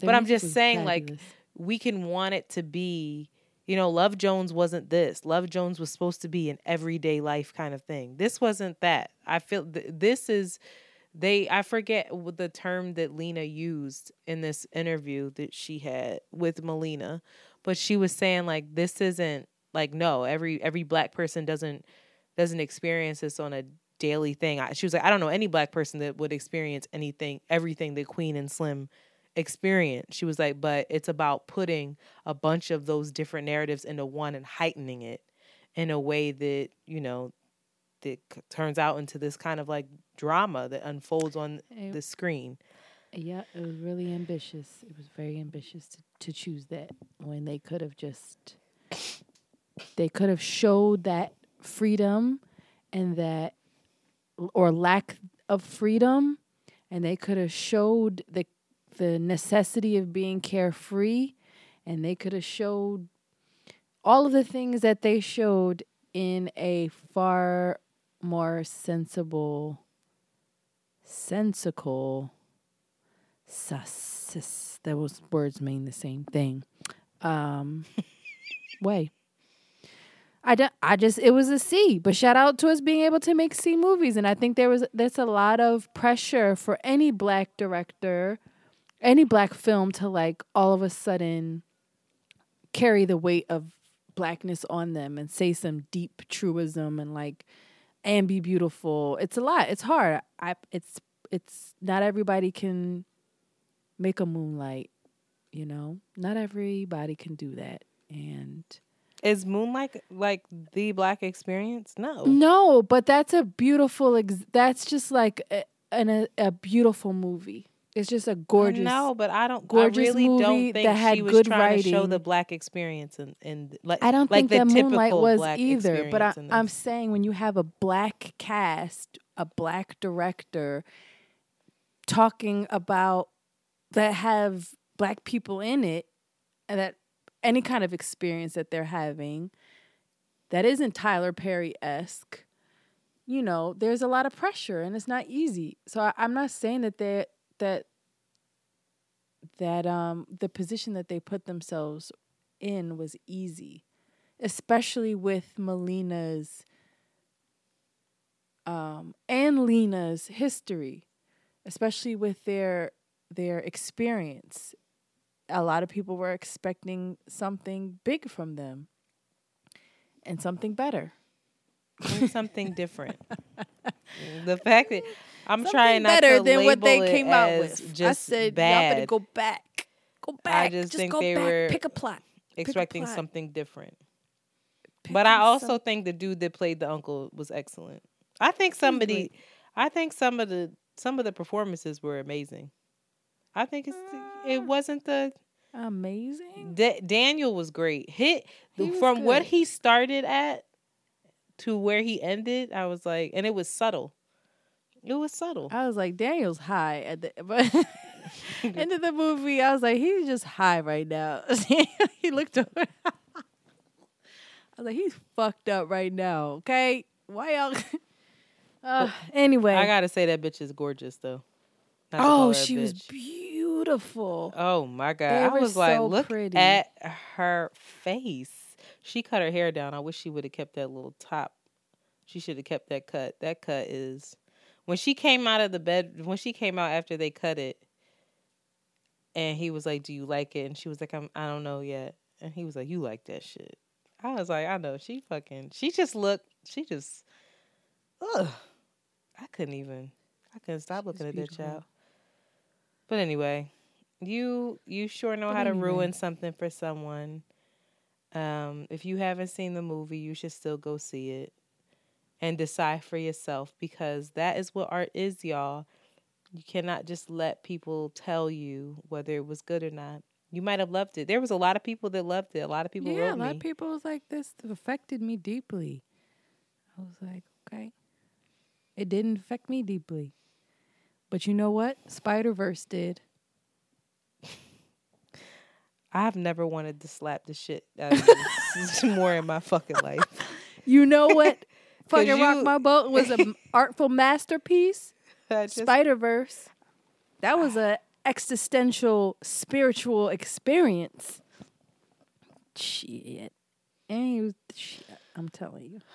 The 0.00 0.06
but 0.06 0.14
I'm 0.16 0.26
just 0.26 0.52
saying, 0.52 0.84
like 0.84 1.12
we 1.56 1.78
can 1.78 2.06
want 2.06 2.34
it 2.34 2.48
to 2.50 2.62
be. 2.64 3.30
You 3.66 3.76
know, 3.76 3.90
Love 3.90 4.16
Jones 4.16 4.52
wasn't 4.52 4.90
this. 4.90 5.24
Love 5.24 5.50
Jones 5.50 5.80
was 5.80 5.90
supposed 5.90 6.22
to 6.22 6.28
be 6.28 6.50
an 6.50 6.58
everyday 6.64 7.20
life 7.20 7.52
kind 7.52 7.74
of 7.74 7.82
thing. 7.82 8.16
This 8.16 8.40
wasn't 8.40 8.80
that. 8.80 9.10
I 9.26 9.40
feel 9.40 9.64
th- 9.64 9.86
this 9.88 10.28
is 10.28 10.58
they 11.18 11.48
I 11.50 11.62
forget 11.62 12.10
the 12.36 12.48
term 12.48 12.94
that 12.94 13.16
Lena 13.16 13.42
used 13.42 14.12
in 14.26 14.40
this 14.40 14.66
interview 14.72 15.30
that 15.30 15.54
she 15.54 15.78
had 15.78 16.20
with 16.30 16.62
Melina, 16.62 17.22
but 17.62 17.76
she 17.76 17.96
was 17.96 18.12
saying 18.12 18.46
like 18.46 18.74
this 18.74 19.00
isn't 19.00 19.48
like 19.74 19.94
no, 19.94 20.24
every 20.24 20.62
every 20.62 20.82
black 20.82 21.12
person 21.12 21.44
doesn't 21.44 21.84
doesn't 22.36 22.60
experience 22.60 23.20
this 23.20 23.40
on 23.40 23.52
a 23.52 23.64
daily 23.98 24.34
thing. 24.34 24.60
I, 24.60 24.74
she 24.74 24.86
was 24.86 24.92
like 24.92 25.04
I 25.04 25.10
don't 25.10 25.20
know 25.20 25.28
any 25.28 25.46
black 25.48 25.72
person 25.72 26.00
that 26.00 26.18
would 26.18 26.32
experience 26.32 26.86
anything 26.92 27.40
everything 27.50 27.94
that 27.94 28.06
Queen 28.06 28.36
and 28.36 28.50
Slim 28.50 28.88
experience. 29.36 30.16
She 30.16 30.24
was 30.24 30.38
like 30.38 30.60
but 30.60 30.86
it's 30.90 31.08
about 31.08 31.46
putting 31.46 31.96
a 32.24 32.34
bunch 32.34 32.70
of 32.70 32.86
those 32.86 33.12
different 33.12 33.46
narratives 33.46 33.84
into 33.84 34.04
one 34.06 34.34
and 34.34 34.44
heightening 34.46 35.02
it 35.02 35.20
in 35.74 35.90
a 35.90 36.00
way 36.00 36.32
that, 36.32 36.68
you 36.86 37.00
know, 37.00 37.32
that 38.02 38.18
turns 38.50 38.78
out 38.78 38.98
into 38.98 39.18
this 39.18 39.36
kind 39.36 39.60
of 39.60 39.68
like 39.68 39.86
drama 40.16 40.68
that 40.68 40.82
unfolds 40.84 41.36
on 41.36 41.60
Hey. 41.68 41.90
the 41.90 42.02
screen. 42.02 42.58
Yeah, 43.12 43.42
it 43.54 43.60
was 43.64 43.76
really 43.76 44.12
ambitious. 44.12 44.82
It 44.82 44.96
was 44.96 45.06
very 45.16 45.38
ambitious 45.38 45.86
to, 45.88 45.98
to 46.20 46.32
choose 46.32 46.66
that 46.66 46.90
when 47.22 47.44
they 47.44 47.58
could 47.58 47.80
have 47.80 47.96
just 47.96 48.56
they 49.96 50.08
could 50.08 50.28
have 50.28 50.40
showed 50.40 51.04
that 51.04 51.32
freedom 51.60 52.40
and 52.92 53.16
that 53.16 53.54
or 54.54 54.70
lack 54.72 55.16
of 55.48 55.62
freedom 55.62 56.38
and 56.90 57.04
they 57.04 57.16
could 57.16 57.36
have 57.38 57.52
showed 57.52 58.22
the 58.30 58.46
the 58.96 59.18
necessity 59.18 59.96
of 59.96 60.12
being 60.12 60.40
carefree 60.40 61.34
and 61.84 62.04
they 62.04 62.14
could 62.14 62.32
have 62.32 62.44
showed 62.44 63.08
all 64.04 64.26
of 64.26 64.32
the 64.32 64.44
things 64.44 64.80
that 64.80 65.02
they 65.02 65.20
showed 65.20 65.82
in 66.12 66.50
a 66.56 66.88
far 67.14 67.80
more 68.22 68.64
sensible 68.64 69.82
sensical 71.04 72.32
sus 73.46 73.90
sus 73.90 74.80
those 74.82 75.22
words 75.30 75.60
mean 75.60 75.84
the 75.84 75.92
same 75.92 76.24
thing 76.24 76.64
um 77.22 77.84
way. 78.80 79.10
I, 80.44 80.54
don't, 80.54 80.72
I 80.80 80.94
just 80.94 81.18
it 81.18 81.32
was 81.32 81.48
a 81.48 81.58
C, 81.58 81.98
but 81.98 82.14
shout 82.14 82.36
out 82.36 82.56
to 82.58 82.68
us 82.68 82.80
being 82.80 83.00
able 83.02 83.18
to 83.20 83.34
make 83.34 83.52
C 83.52 83.76
movies, 83.76 84.16
and 84.16 84.26
I 84.26 84.34
think 84.34 84.56
there 84.56 84.68
was 84.68 84.84
there's 84.94 85.18
a 85.18 85.24
lot 85.24 85.58
of 85.58 85.92
pressure 85.92 86.54
for 86.54 86.78
any 86.84 87.10
black 87.10 87.50
director, 87.56 88.38
any 89.00 89.24
black 89.24 89.54
film 89.54 89.92
to 89.92 90.08
like 90.08 90.42
all 90.54 90.72
of 90.72 90.82
a 90.82 90.90
sudden 90.90 91.62
carry 92.72 93.04
the 93.04 93.16
weight 93.16 93.46
of 93.48 93.64
blackness 94.14 94.64
on 94.70 94.92
them 94.92 95.18
and 95.18 95.30
say 95.30 95.52
some 95.52 95.84
deep 95.90 96.22
truism 96.28 96.98
and 96.98 97.14
like 97.14 97.44
and 98.04 98.28
be 98.28 98.40
beautiful. 98.40 99.16
It's 99.20 99.36
a 99.36 99.40
lot. 99.40 99.68
It's 99.68 99.82
hard. 99.82 100.20
I 100.40 100.54
it's 100.70 101.00
it's 101.30 101.74
not 101.82 102.02
everybody 102.02 102.50
can 102.52 103.04
make 103.98 104.20
a 104.20 104.26
moonlight, 104.26 104.90
you 105.52 105.66
know? 105.66 105.98
Not 106.16 106.36
everybody 106.36 107.16
can 107.16 107.34
do 107.34 107.54
that. 107.56 107.84
And 108.08 108.64
Is 109.22 109.44
Moonlight 109.44 110.02
like 110.10 110.44
the 110.72 110.92
black 110.92 111.22
experience? 111.22 111.94
No. 111.98 112.24
no, 112.24 112.82
but 112.82 113.06
that's 113.06 113.32
a 113.32 113.42
beautiful 113.42 114.16
ex- 114.16 114.44
that's 114.52 114.84
just 114.84 115.10
like 115.10 115.42
a, 115.50 115.64
an, 115.90 116.08
a, 116.08 116.28
a 116.38 116.52
beautiful 116.52 117.12
movie. 117.12 117.66
It's 117.96 118.08
just 118.08 118.28
a 118.28 118.34
gorgeous 118.34 118.84
No, 118.84 119.14
but 119.14 119.30
I 119.30 119.48
don't. 119.48 119.66
gorgeous 119.66 119.98
I 119.98 120.02
really 120.12 120.28
movie 120.28 120.42
don't 120.42 120.72
think 120.74 120.86
that 120.86 120.92
had 120.96 121.16
she 121.16 121.22
was 121.22 121.32
good 121.32 121.46
trying 121.46 121.82
to 121.82 121.82
show 121.82 121.96
writing. 121.96 122.10
the 122.10 122.18
black 122.18 122.52
experience 122.52 123.18
and 123.18 123.34
and 123.40 123.76
like 123.82 124.04
I 124.04 124.10
don't 124.10 124.30
like 124.30 124.48
think 124.48 124.50
the 124.50 124.58
that 124.58 124.66
Moonlight 124.66 125.08
typical 125.08 125.22
was 125.22 125.38
black 125.38 125.58
either, 125.58 126.08
but 126.10 126.20
I, 126.20 126.34
I'm 126.50 126.68
saying 126.68 127.10
when 127.10 127.24
you 127.24 127.32
have 127.32 127.56
a 127.56 127.62
black 127.62 128.34
cast, 128.38 129.18
a 129.38 129.46
black 129.46 129.98
director 130.00 130.84
talking 132.06 132.66
about 132.68 133.30
that 133.92 134.12
have 134.14 134.68
black 134.98 135.24
people 135.24 135.60
in 135.60 135.82
it, 135.82 136.06
and 136.68 136.78
that 136.78 136.96
any 137.42 137.62
kind 137.62 137.82
of 137.82 137.94
experience 137.94 138.54
that 138.54 138.70
they're 138.70 138.84
having 138.84 139.50
that 140.50 140.64
isn't 140.64 140.94
Tyler 140.94 141.32
Perry 141.32 141.74
esque, 141.80 142.44
you 143.24 143.42
know, 143.42 143.74
there's 143.76 144.02
a 144.02 144.06
lot 144.06 144.26
of 144.26 144.36
pressure 144.36 144.82
and 144.82 144.94
it's 144.94 145.08
not 145.08 145.26
easy. 145.28 145.78
So 145.86 146.00
I, 146.00 146.12
I'm 146.16 146.34
not 146.34 146.50
saying 146.50 146.82
that 146.82 146.98
they 146.98 147.24
that 147.58 147.86
that 149.58 149.86
um 149.86 150.26
the 150.40 150.48
position 150.48 150.94
that 150.94 151.08
they 151.08 151.20
put 151.20 151.46
themselves 151.46 152.12
in 152.60 152.96
was 152.96 153.16
easy, 153.26 153.84
especially 154.40 155.14
with 155.14 155.58
Melina's 155.58 156.64
um, 158.66 159.14
and 159.28 159.64
Lena's 159.64 160.26
history, 160.26 161.04
especially 161.64 162.16
with 162.16 162.44
their 162.44 162.92
their 163.30 163.58
experience. 163.58 164.74
A 165.48 165.62
lot 165.62 165.82
of 165.82 165.88
people 165.88 166.16
were 166.16 166.32
expecting 166.32 167.18
something 167.28 168.00
big 168.02 168.28
from 168.28 168.56
them 168.56 168.88
and 170.24 170.42
something 170.42 170.74
better. 170.74 171.12
And 172.10 172.30
something 172.30 172.72
different. 172.72 173.16
the 174.44 174.58
fact 174.58 174.90
that 174.90 175.02
I'm 175.46 175.60
Something 175.60 175.72
trying 175.72 176.02
not 176.02 176.20
better 176.20 176.38
to 176.38 176.42
than 176.42 176.64
what 176.64 176.80
they 176.80 177.06
came 177.06 177.28
out 177.28 177.58
with. 177.60 177.94
Just 177.94 178.30
I 178.30 178.34
said 178.34 178.54
bad. 178.54 178.82
y'all 178.82 178.94
better 178.94 179.06
go 179.06 179.18
back. 179.34 179.86
Go 180.20 180.38
back. 180.42 180.66
I 180.66 180.68
just 180.70 180.92
think 180.92 181.12
go 181.12 181.20
they 181.20 181.34
back. 181.34 181.44
were 181.44 181.68
pick 181.70 181.84
a 181.84 181.88
plot. 181.88 182.22
Pick 182.56 182.66
a 182.66 182.70
expecting 182.70 183.04
plot. 183.04 183.14
something 183.14 183.50
different. 183.50 183.96
Pick 185.04 185.12
but 185.12 185.26
I 185.26 185.36
also 185.36 185.78
think 185.78 186.04
the 186.04 186.12
dude 186.12 186.40
that 186.40 186.52
played 186.52 186.80
the 186.80 186.90
uncle 186.90 187.30
was 187.32 187.50
excellent. 187.50 188.02
I 188.40 188.50
think 188.50 188.74
somebody, 188.74 189.30
I 189.76 189.88
think 189.88 190.12
some 190.12 190.40
of 190.40 190.48
the 190.48 190.72
some 190.96 191.18
of 191.18 191.24
the 191.24 191.32
performances 191.32 192.02
were 192.02 192.18
amazing. 192.18 192.70
I 193.54 193.66
think 193.66 193.88
it's 193.88 193.96
it 194.46 194.60
mm. 194.60 194.66
wasn't 194.66 195.04
the 195.04 195.32
amazing. 195.72 196.72
Da- 196.74 197.00
Daniel 197.00 197.54
was 197.54 197.70
great. 197.70 198.10
Hit 198.10 198.46
He 198.72 198.90
from 198.90 199.22
what 199.22 199.42
he 199.42 199.64
started 199.64 200.24
at 200.24 200.64
to 201.58 201.78
where 201.78 202.02
he 202.02 202.20
ended. 202.20 202.72
I 202.72 202.86
was 202.86 203.06
like, 203.06 203.30
and 203.34 203.46
it 203.46 203.54
was 203.54 203.68
subtle. 203.68 204.12
It 205.06 205.14
was 205.14 205.32
subtle. 205.32 205.68
I 205.70 205.86
was 205.86 205.96
like, 205.96 206.16
Daniel's 206.16 206.58
high 206.58 207.02
at 207.02 207.20
the 207.22 207.32
but 207.44 207.72
end 208.64 208.92
of 208.92 209.00
the 209.00 209.12
movie. 209.12 209.62
I 209.62 209.72
was 209.72 209.82
like, 209.82 209.98
he's 209.98 210.26
just 210.26 210.44
high 210.44 210.80
right 210.80 211.06
now. 211.06 211.42
he 212.20 212.30
looked 212.30 212.58
over. 212.58 212.68
I 212.76 213.42
was 214.78 214.86
like, 214.86 214.96
he's 214.96 215.14
fucked 215.36 215.68
up 215.68 215.88
right 215.90 216.12
now. 216.12 216.46
Okay, 216.58 217.04
why 217.28 217.54
y'all? 217.54 217.74
uh, 218.84 219.10
anyway, 219.32 219.74
I 219.74 219.86
gotta 219.86 220.08
say 220.08 220.26
that 220.26 220.42
bitch 220.42 220.60
is 220.60 220.72
gorgeous 220.72 221.16
though. 221.16 221.42
Not 222.12 222.20
oh, 222.20 222.24
call 222.24 222.46
her 222.46 222.50
a 222.50 222.54
she 222.54 222.78
was 222.78 222.92
beautiful. 222.92 224.52
Oh 224.56 224.86
my 224.86 225.12
god! 225.12 225.30
They 225.30 225.44
I 225.44 225.48
was 225.48 225.76
like, 225.76 226.00
look 226.00 226.28
pretty. 226.28 226.56
at 226.56 226.90
her 227.36 227.70
face. 227.74 228.50
She 229.02 229.22
cut 229.22 229.40
her 229.40 229.52
hair 229.52 229.70
down. 229.70 229.94
I 229.94 230.00
wish 230.00 230.16
she 230.16 230.30
would 230.30 230.44
have 230.44 230.52
kept 230.52 230.74
that 230.74 230.90
little 230.90 231.14
top. 231.20 231.52
She 232.24 232.40
should 232.40 232.56
have 232.56 232.64
kept 232.64 232.88
that 232.88 233.06
cut. 233.06 233.36
That 233.40 233.62
cut 233.62 233.86
is 233.86 234.36
when 234.86 234.96
she 234.96 235.14
came 235.14 235.46
out 235.46 235.60
of 235.60 235.72
the 235.72 235.78
bed. 235.78 236.24
When 236.24 236.38
she 236.38 236.52
came 236.52 236.78
out 236.78 236.90
after 236.92 237.16
they 237.16 237.30
cut 237.30 237.58
it, 237.58 237.76
and 239.34 239.58
he 239.58 239.70
was 239.70 239.84
like, 239.84 240.02
"Do 240.02 240.14
you 240.14 240.24
like 240.24 240.56
it?" 240.56 240.64
And 240.66 240.78
she 240.78 240.88
was 240.88 241.00
like, 241.00 241.12
"I'm. 241.12 241.28
I 241.34 241.46
don't 241.46 241.62
know 241.62 241.80
yet." 241.80 242.16
And 242.40 242.54
he 242.54 242.64
was 242.64 242.74
like, 242.74 242.88
"You 242.88 243.00
like 243.00 243.24
that 243.26 243.42
shit?" 243.42 243.78
I 244.22 244.34
was 244.34 244.48
like, 244.48 244.66
"I 244.66 244.78
know." 244.78 244.96
She 244.96 245.22
fucking. 245.28 245.72
She 245.74 245.90
just 245.90 246.14
looked. 246.14 246.48
She 246.64 246.84
just. 246.84 247.24
Ugh. 248.34 248.48
I 249.38 249.46
couldn't 249.52 249.74
even. 249.74 250.10
I 250.54 250.58
couldn't 250.60 250.80
stop 250.80 251.04
looking 251.04 251.26
at 251.26 251.36
that 251.36 251.52
child. 251.52 251.84
But 253.08 253.18
anyway, 253.18 253.70
you 254.20 254.80
you 254.86 255.06
sure 255.08 255.36
know 255.36 255.52
how 255.52 255.64
to 255.64 255.74
ruin 255.74 256.12
something 256.12 256.52
for 256.52 256.70
someone. 256.70 257.42
Um, 258.32 258.86
if 258.90 259.04
you 259.04 259.16
haven't 259.18 259.48
seen 259.48 259.74
the 259.74 259.82
movie, 259.82 260.18
you 260.18 260.34
should 260.34 260.52
still 260.52 260.76
go 260.76 260.96
see 260.96 261.30
it 261.30 261.52
and 262.40 262.58
decide 262.58 263.04
for 263.04 263.16
yourself 263.16 263.74
because 263.80 264.30
that 264.30 264.58
is 264.58 264.74
what 264.74 264.88
art 264.90 265.10
is, 265.14 265.44
y'all. 265.44 265.86
You 266.52 266.62
cannot 266.66 267.06
just 267.06 267.28
let 267.28 267.62
people 267.62 268.10
tell 268.10 268.50
you 268.50 268.98
whether 269.08 269.34
it 269.34 269.46
was 269.46 269.62
good 269.62 269.82
or 269.82 269.90
not. 269.90 270.22
You 270.50 270.62
might 270.62 270.78
have 270.78 270.90
loved 270.90 271.18
it. 271.18 271.28
There 271.28 271.40
was 271.40 271.50
a 271.50 271.56
lot 271.56 271.76
of 271.76 271.82
people 271.82 272.08
that 272.10 272.24
loved 272.24 272.54
it. 272.54 272.60
A 272.60 272.68
lot 272.68 272.86
of 272.86 272.92
people 272.92 273.12
yeah, 273.12 273.34
a 273.34 273.36
lot 273.36 273.50
me. 273.50 273.56
of 273.56 273.58
people 273.60 273.88
was 273.88 274.04
like, 274.04 274.22
this 274.28 274.54
affected 274.70 275.20
me 275.20 275.36
deeply. 275.36 276.02
I 276.96 277.02
was 277.02 277.16
like, 277.20 277.44
okay. 277.68 277.92
It 278.96 279.08
didn't 279.08 279.38
affect 279.38 279.68
me 279.68 279.82
deeply. 279.82 280.32
But 281.28 281.46
you 281.46 281.54
know 281.54 281.70
what? 281.70 281.98
Spider 282.10 282.52
Verse 282.52 282.84
did. 282.84 283.20
I've 286.12 286.36
never 286.36 286.66
wanted 286.66 287.00
to 287.00 287.08
slap 287.08 287.44
the 287.46 287.54
shit 287.54 287.84
out 287.98 288.12
of 288.12 288.26
this 288.76 289.02
more 289.02 289.34
in 289.34 289.46
my 289.46 289.60
fucking 289.60 289.96
life. 290.02 290.24
You 290.88 291.04
know 291.04 291.26
what? 291.26 291.64
Fucking 292.08 292.40
Rock 292.40 292.64
My 292.64 292.78
Boat 292.78 293.10
was 293.10 293.30
an 293.30 293.54
artful 293.74 294.08
masterpiece. 294.08 295.12
I 295.50 295.66
Spider 295.66 296.14
Verse. 296.14 296.68
That 297.40 297.58
was 297.58 297.76
a 297.76 297.98
existential 298.24 299.36
spiritual 299.42 300.28
experience. 300.28 301.40
Shit. 302.74 303.52
And 304.08 304.42
was 304.42 304.54
shit, 304.74 305.06
I'm 305.34 305.48
telling 305.48 305.84
you. 305.84 306.00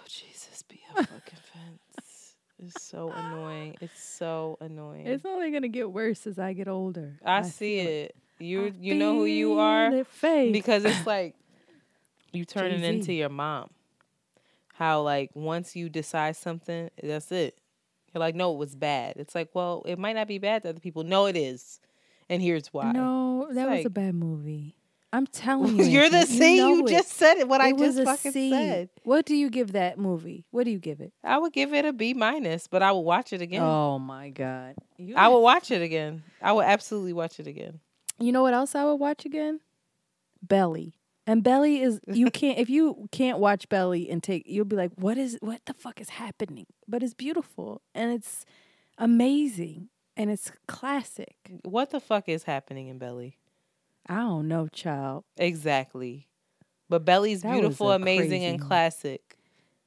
Oh, 0.00 0.04
Jesus, 0.06 0.62
be 0.62 0.80
a 0.90 1.04
fucking 1.04 1.38
fence. 1.52 2.34
It's 2.64 2.82
so 2.82 3.12
annoying. 3.12 3.76
It's 3.80 4.02
so 4.02 4.58
annoying. 4.60 5.06
It's 5.06 5.24
only 5.24 5.52
gonna 5.52 5.68
get 5.68 5.92
worse 5.92 6.26
as 6.26 6.40
I 6.40 6.54
get 6.54 6.66
older. 6.66 7.16
I, 7.24 7.42
see 7.42 7.78
feel 7.78 7.88
it. 7.88 8.16
You 8.40 8.64
I 8.66 8.72
you 8.80 8.94
know 8.94 9.14
who 9.14 9.26
you 9.26 9.60
are 9.60 9.92
it, 9.92 10.52
because 10.52 10.84
it's 10.84 11.06
like 11.06 11.36
you 12.32 12.44
turning 12.44 12.80
Jay-Z. 12.80 12.94
into 12.94 13.12
your 13.12 13.28
mom. 13.28 13.70
How 14.78 15.02
like 15.02 15.30
once 15.34 15.74
you 15.74 15.88
decide 15.88 16.36
something, 16.36 16.88
that's 17.02 17.32
it. 17.32 17.58
You're 18.14 18.20
like, 18.20 18.36
no, 18.36 18.52
it 18.52 18.58
was 18.58 18.76
bad. 18.76 19.14
It's 19.16 19.34
like, 19.34 19.48
well, 19.52 19.82
it 19.86 19.98
might 19.98 20.14
not 20.14 20.28
be 20.28 20.38
bad 20.38 20.62
to 20.62 20.68
other 20.68 20.78
people. 20.78 21.02
No, 21.02 21.26
it 21.26 21.36
is, 21.36 21.80
and 22.28 22.40
here's 22.40 22.68
why. 22.68 22.92
No, 22.92 23.48
that 23.50 23.68
was 23.68 23.84
a 23.84 23.90
bad 23.90 24.14
movie. 24.14 24.76
I'm 25.12 25.26
telling 25.32 25.78
you. 25.78 25.84
You're 25.84 26.08
the 26.08 26.22
see. 26.26 26.58
You, 26.58 26.82
know 26.82 26.86
it. 26.86 26.90
just 26.90 27.08
said 27.10 27.38
it. 27.38 27.48
What 27.48 27.60
I 27.60 27.70
It 27.70 27.76
was 27.76 27.96
just 27.96 28.06
fucking 28.08 28.30
C. 28.30 28.50
said. 28.50 28.90
What 29.02 29.26
do 29.26 29.34
you 29.34 29.50
give 29.50 29.72
that 29.72 29.98
movie? 29.98 30.46
What 30.52 30.62
do 30.64 30.70
you 30.70 30.78
give 30.78 31.00
it? 31.00 31.12
I 31.24 31.38
would 31.38 31.52
give 31.52 31.74
it 31.74 31.84
a 31.84 31.92
B 31.92 32.14
minus, 32.14 32.68
but 32.68 32.80
I 32.80 32.92
would 32.92 33.00
watch 33.00 33.32
it 33.32 33.42
again. 33.42 33.62
Oh 33.62 33.98
my 33.98 34.28
god. 34.28 34.76
You, 34.96 35.16
I 35.16 35.26
would 35.26 35.40
watch 35.40 35.72
it 35.72 35.82
again. 35.82 36.22
I 36.40 36.52
would 36.52 36.66
absolutely 36.66 37.14
watch 37.14 37.40
it 37.40 37.48
again. 37.48 37.80
you 38.20 38.30
know 38.30 38.42
what 38.42 38.54
else 38.54 38.76
I 38.76 38.84
would 38.84 38.96
watch 38.96 39.24
again? 39.24 39.58
Belly. 40.40 40.97
And 41.28 41.44
Belly 41.44 41.82
is 41.82 42.00
you 42.06 42.30
can't 42.32 42.58
if 42.58 42.70
you 42.70 43.06
can't 43.12 43.38
watch 43.38 43.68
Belly 43.68 44.08
and 44.08 44.22
take 44.22 44.44
you'll 44.46 44.64
be 44.64 44.76
like, 44.76 44.92
what 44.96 45.18
is 45.18 45.36
what 45.42 45.60
the 45.66 45.74
fuck 45.74 46.00
is 46.00 46.08
happening? 46.08 46.66
But 46.88 47.02
it's 47.02 47.12
beautiful 47.12 47.82
and 47.94 48.10
it's 48.10 48.46
amazing 48.96 49.90
and 50.16 50.30
it's 50.30 50.50
classic. 50.66 51.36
What 51.64 51.90
the 51.90 52.00
fuck 52.00 52.30
is 52.30 52.44
happening 52.44 52.88
in 52.88 52.96
Belly? 52.96 53.36
I 54.08 54.16
don't 54.16 54.48
know, 54.48 54.68
child. 54.68 55.24
Exactly. 55.36 56.28
But 56.88 57.04
Belly's 57.04 57.42
That 57.42 57.52
beautiful, 57.52 57.92
amazing, 57.92 58.46
and 58.46 58.58
classic. 58.58 59.36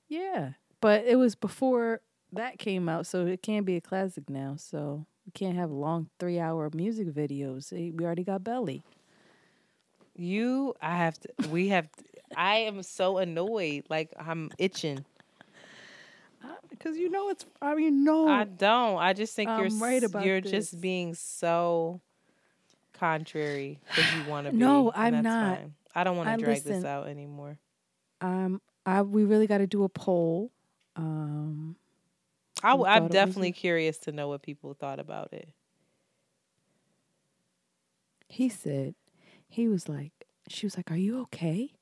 Yeah. 0.07 0.51
But 0.79 1.05
it 1.05 1.15
was 1.15 1.33
before 1.33 2.01
that 2.33 2.59
came 2.59 2.87
out, 2.87 3.07
so 3.07 3.25
it 3.25 3.41
can't 3.41 3.65
be 3.65 3.75
a 3.77 3.81
classic 3.81 4.29
now. 4.29 4.57
So 4.57 5.07
we 5.25 5.31
can't 5.31 5.55
have 5.55 5.71
long 5.71 6.09
three 6.19 6.39
hour 6.39 6.69
music 6.71 7.07
videos. 7.07 7.71
We 7.71 8.05
already 8.05 8.23
got 8.23 8.43
Belly. 8.43 8.83
You, 10.15 10.75
I 10.81 10.95
have 10.97 11.19
to. 11.19 11.49
We 11.49 11.69
have. 11.69 11.91
To, 11.91 12.03
I 12.35 12.57
am 12.57 12.83
so 12.83 13.17
annoyed. 13.17 13.85
Like 13.89 14.13
I'm 14.17 14.51
itching. 14.57 15.05
Because 16.69 16.97
you 16.97 17.09
know 17.09 17.29
it's 17.29 17.45
I 17.61 17.75
mean 17.75 18.03
no 18.03 18.27
I 18.27 18.45
don't. 18.45 18.97
I 18.97 19.13
just 19.13 19.35
think 19.35 19.49
you're 19.49 19.69
right 19.79 20.03
about 20.03 20.25
you're 20.25 20.41
this. 20.41 20.51
just 20.51 20.81
being 20.81 21.13
so 21.13 22.01
contrary 22.93 23.79
because 23.83 24.11
you 24.15 24.23
want 24.23 24.47
to 24.47 24.51
be. 24.51 24.57
No, 24.57 24.91
I'm 24.95 25.21
not. 25.21 25.57
fine. 25.57 25.73
I 25.93 26.03
don't 26.03 26.17
want 26.17 26.29
to 26.29 26.43
drag 26.43 26.63
this 26.63 26.83
out 26.83 27.07
anymore. 27.07 27.59
um 28.21 28.61
I 28.85 29.03
we 29.03 29.23
really 29.25 29.47
got 29.47 29.59
to 29.59 29.67
do 29.67 29.83
a 29.83 29.89
poll. 29.89 30.51
Um 30.95 31.75
I, 32.63 32.75
I'm 32.75 33.07
definitely 33.07 33.51
curious 33.51 33.97
to 33.99 34.11
know 34.11 34.27
what 34.27 34.41
people 34.41 34.73
thought 34.73 34.99
about 34.99 35.33
it. 35.33 35.49
he 38.27 38.49
said 38.49 38.95
he 39.51 39.67
was 39.67 39.89
like 39.89 40.13
she 40.47 40.65
was 40.65 40.77
like, 40.77 40.89
"Are 40.89 40.97
you 40.97 41.21
okay?" 41.23 41.73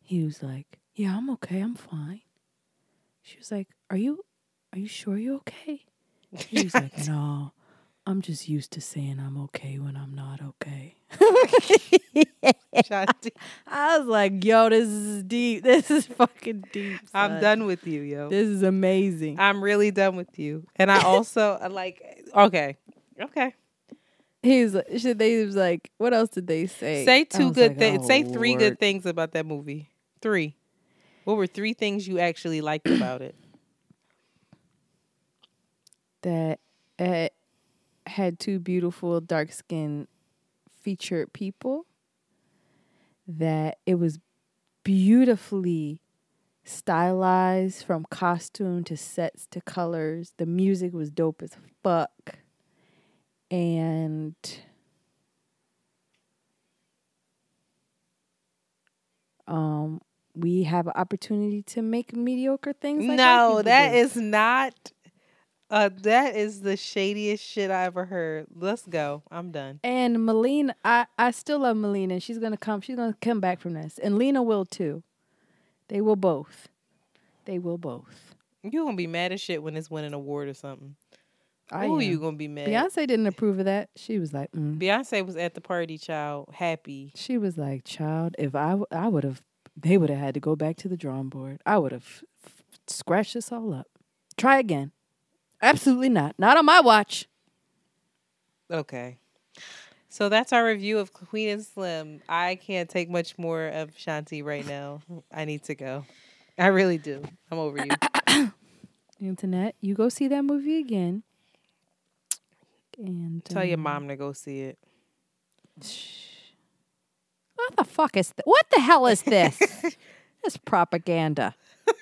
He 0.00 0.24
was 0.24 0.42
like, 0.42 0.80
"Yeah, 0.94 1.16
I'm 1.16 1.30
okay. 1.30 1.60
I'm 1.60 1.76
fine." 1.76 2.22
She 3.22 3.38
was 3.38 3.50
like, 3.52 3.68
"Are 3.88 3.96
you 3.96 4.24
are 4.72 4.78
you 4.78 4.88
sure 4.88 5.16
you're 5.16 5.36
okay?" 5.36 5.84
He 6.32 6.64
was 6.64 6.74
like, 6.74 6.98
"No. 7.06 7.52
I'm 8.06 8.20
just 8.20 8.50
used 8.50 8.70
to 8.72 8.82
saying 8.82 9.18
I'm 9.18 9.40
okay 9.44 9.78
when 9.78 9.96
I'm 9.96 10.14
not 10.14 10.40
okay." 10.42 10.96
I 13.66 13.98
was 13.98 14.06
like, 14.06 14.44
"Yo, 14.44 14.68
this 14.68 14.88
is 14.88 15.22
deep. 15.22 15.62
This 15.70 15.90
is 15.90 16.06
fucking 16.06 16.64
deep." 16.72 17.00
I'm 17.14 17.40
done 17.40 17.64
with 17.64 17.86
you, 17.86 18.02
yo. 18.02 18.28
This 18.28 18.48
is 18.48 18.62
amazing. 18.62 19.38
I'm 19.38 19.62
really 19.62 19.90
done 19.92 20.16
with 20.16 20.38
you. 20.38 20.66
And 20.76 20.90
I 20.90 21.02
also 21.04 21.58
uh, 21.62 21.68
like. 21.70 22.24
Okay, 22.34 22.76
okay. 23.20 23.54
He's 24.44 24.76
should 24.98 25.18
they 25.18 25.44
was 25.44 25.56
like, 25.56 25.90
what 25.96 26.12
else 26.12 26.30
did 26.30 26.46
they 26.46 26.66
say? 26.66 27.04
Say 27.04 27.24
two 27.24 27.50
good 27.52 27.72
like, 27.72 27.78
things. 27.78 28.04
oh, 28.04 28.08
Say 28.08 28.22
three 28.22 28.50
Lord. 28.50 28.60
good 28.60 28.78
things 28.78 29.06
about 29.06 29.32
that 29.32 29.46
movie. 29.46 29.88
Three. 30.20 30.54
What 31.24 31.38
were 31.38 31.46
three 31.46 31.72
things 31.72 32.06
you 32.06 32.18
actually 32.18 32.60
liked 32.60 32.86
about 32.90 33.22
it? 33.22 33.34
that 36.22 36.58
it 36.98 37.34
had 38.06 38.38
two 38.38 38.58
beautiful 38.58 39.20
dark 39.20 39.52
skinned 39.52 40.08
featured 40.82 41.32
people. 41.32 41.86
That 43.26 43.78
it 43.86 43.94
was 43.96 44.18
beautifully 44.84 46.00
stylized 46.64 47.84
from 47.84 48.06
costume 48.10 48.84
to 48.84 48.96
sets 48.96 49.46
to 49.50 49.60
colors. 49.60 50.32
The 50.38 50.46
music 50.46 50.92
was 50.92 51.10
dope 51.10 51.42
as 51.42 51.56
fuck. 51.82 52.10
And 53.50 54.34
um 59.46 60.00
we 60.34 60.64
have 60.64 60.86
an 60.86 60.94
opportunity 60.96 61.62
to 61.62 61.82
make 61.82 62.14
mediocre 62.14 62.72
things 62.72 63.06
like 63.06 63.16
no, 63.16 63.62
that 63.62 63.94
is 63.94 64.16
not. 64.16 64.74
Uh, 65.70 65.88
that 66.02 66.36
is 66.36 66.60
the 66.60 66.76
shadiest 66.76 67.42
shit 67.42 67.70
I 67.70 67.84
ever 67.84 68.04
heard. 68.04 68.46
Let's 68.54 68.86
go. 68.86 69.22
I'm 69.30 69.50
done. 69.50 69.80
And 69.82 70.24
Melina, 70.24 70.76
I, 70.84 71.06
I 71.18 71.30
still 71.30 71.60
love 71.60 71.76
Melina. 71.76 72.20
She's 72.20 72.38
gonna 72.38 72.56
come. 72.56 72.80
She's 72.80 72.96
gonna 72.96 73.16
come 73.20 73.40
back 73.40 73.60
from 73.60 73.72
this, 73.72 73.98
and 73.98 74.18
Lena 74.18 74.42
will 74.42 74.66
too. 74.66 75.02
They 75.88 76.00
will 76.00 76.16
both. 76.16 76.68
They 77.44 77.58
will 77.58 77.78
both. 77.78 78.34
You 78.62 78.84
gonna 78.84 78.96
be 78.96 79.06
mad 79.06 79.32
as 79.32 79.40
shit 79.40 79.62
when 79.62 79.76
it's 79.76 79.90
winning 79.90 80.08
an 80.08 80.14
award 80.14 80.48
or 80.48 80.54
something. 80.54 80.96
I 81.72 81.86
Who 81.86 81.96
am. 81.96 82.02
you 82.02 82.18
gonna 82.20 82.36
be 82.36 82.48
mad? 82.48 82.68
Beyonce 82.68 83.06
didn't 83.06 83.26
approve 83.26 83.58
of 83.58 83.64
that. 83.64 83.88
She 83.96 84.18
was 84.18 84.32
like, 84.32 84.52
mm. 84.52 84.78
Beyonce 84.78 85.24
was 85.24 85.36
at 85.36 85.54
the 85.54 85.60
party, 85.60 85.96
child, 85.98 86.50
happy. 86.52 87.12
she 87.14 87.38
was 87.38 87.56
like, 87.56 87.84
child, 87.84 88.34
if 88.38 88.54
I 88.54 88.70
w- 88.70 88.86
I 88.92 89.08
would 89.08 89.24
have, 89.24 89.42
they 89.76 89.96
would 89.96 90.10
have 90.10 90.18
had 90.18 90.34
to 90.34 90.40
go 90.40 90.54
back 90.56 90.76
to 90.78 90.88
the 90.88 90.96
drawing 90.96 91.30
board. 91.30 91.60
I 91.64 91.78
would 91.78 91.92
have 91.92 92.22
f- 92.44 92.52
scratched 92.86 93.34
this 93.34 93.50
all 93.50 93.72
up. 93.72 93.86
Try 94.36 94.58
again. 94.58 94.92
Absolutely 95.62 96.10
not. 96.10 96.34
Not 96.38 96.56
on 96.58 96.66
my 96.66 96.80
watch. 96.80 97.26
Okay. 98.70 99.16
So 100.10 100.28
that's 100.28 100.52
our 100.52 100.64
review 100.64 100.98
of 100.98 101.12
Queen 101.12 101.48
and 101.48 101.64
Slim. 101.64 102.20
I 102.28 102.54
can't 102.56 102.88
take 102.88 103.08
much 103.10 103.36
more 103.38 103.66
of 103.68 103.90
Shanti 103.96 104.44
right 104.44 104.66
now. 104.66 105.00
I 105.32 105.44
need 105.44 105.64
to 105.64 105.74
go. 105.74 106.04
I 106.58 106.66
really 106.68 106.98
do. 106.98 107.22
I'm 107.50 107.58
over 107.58 107.78
you. 107.84 108.50
Internet, 109.20 109.74
you 109.80 109.94
go 109.94 110.08
see 110.08 110.28
that 110.28 110.42
movie 110.44 110.78
again. 110.78 111.22
And 112.98 113.44
Tell 113.44 113.64
your 113.64 113.76
um, 113.78 113.82
mom 113.82 114.08
to 114.08 114.16
go 114.16 114.32
see 114.32 114.60
it. 114.60 114.78
What 117.56 117.76
the 117.76 117.84
fuck 117.84 118.16
is 118.16 118.28
th- 118.28 118.44
What 118.44 118.66
the 118.70 118.80
hell 118.80 119.06
is 119.06 119.22
this? 119.22 119.58
this 120.44 120.56
propaganda. 120.56 121.54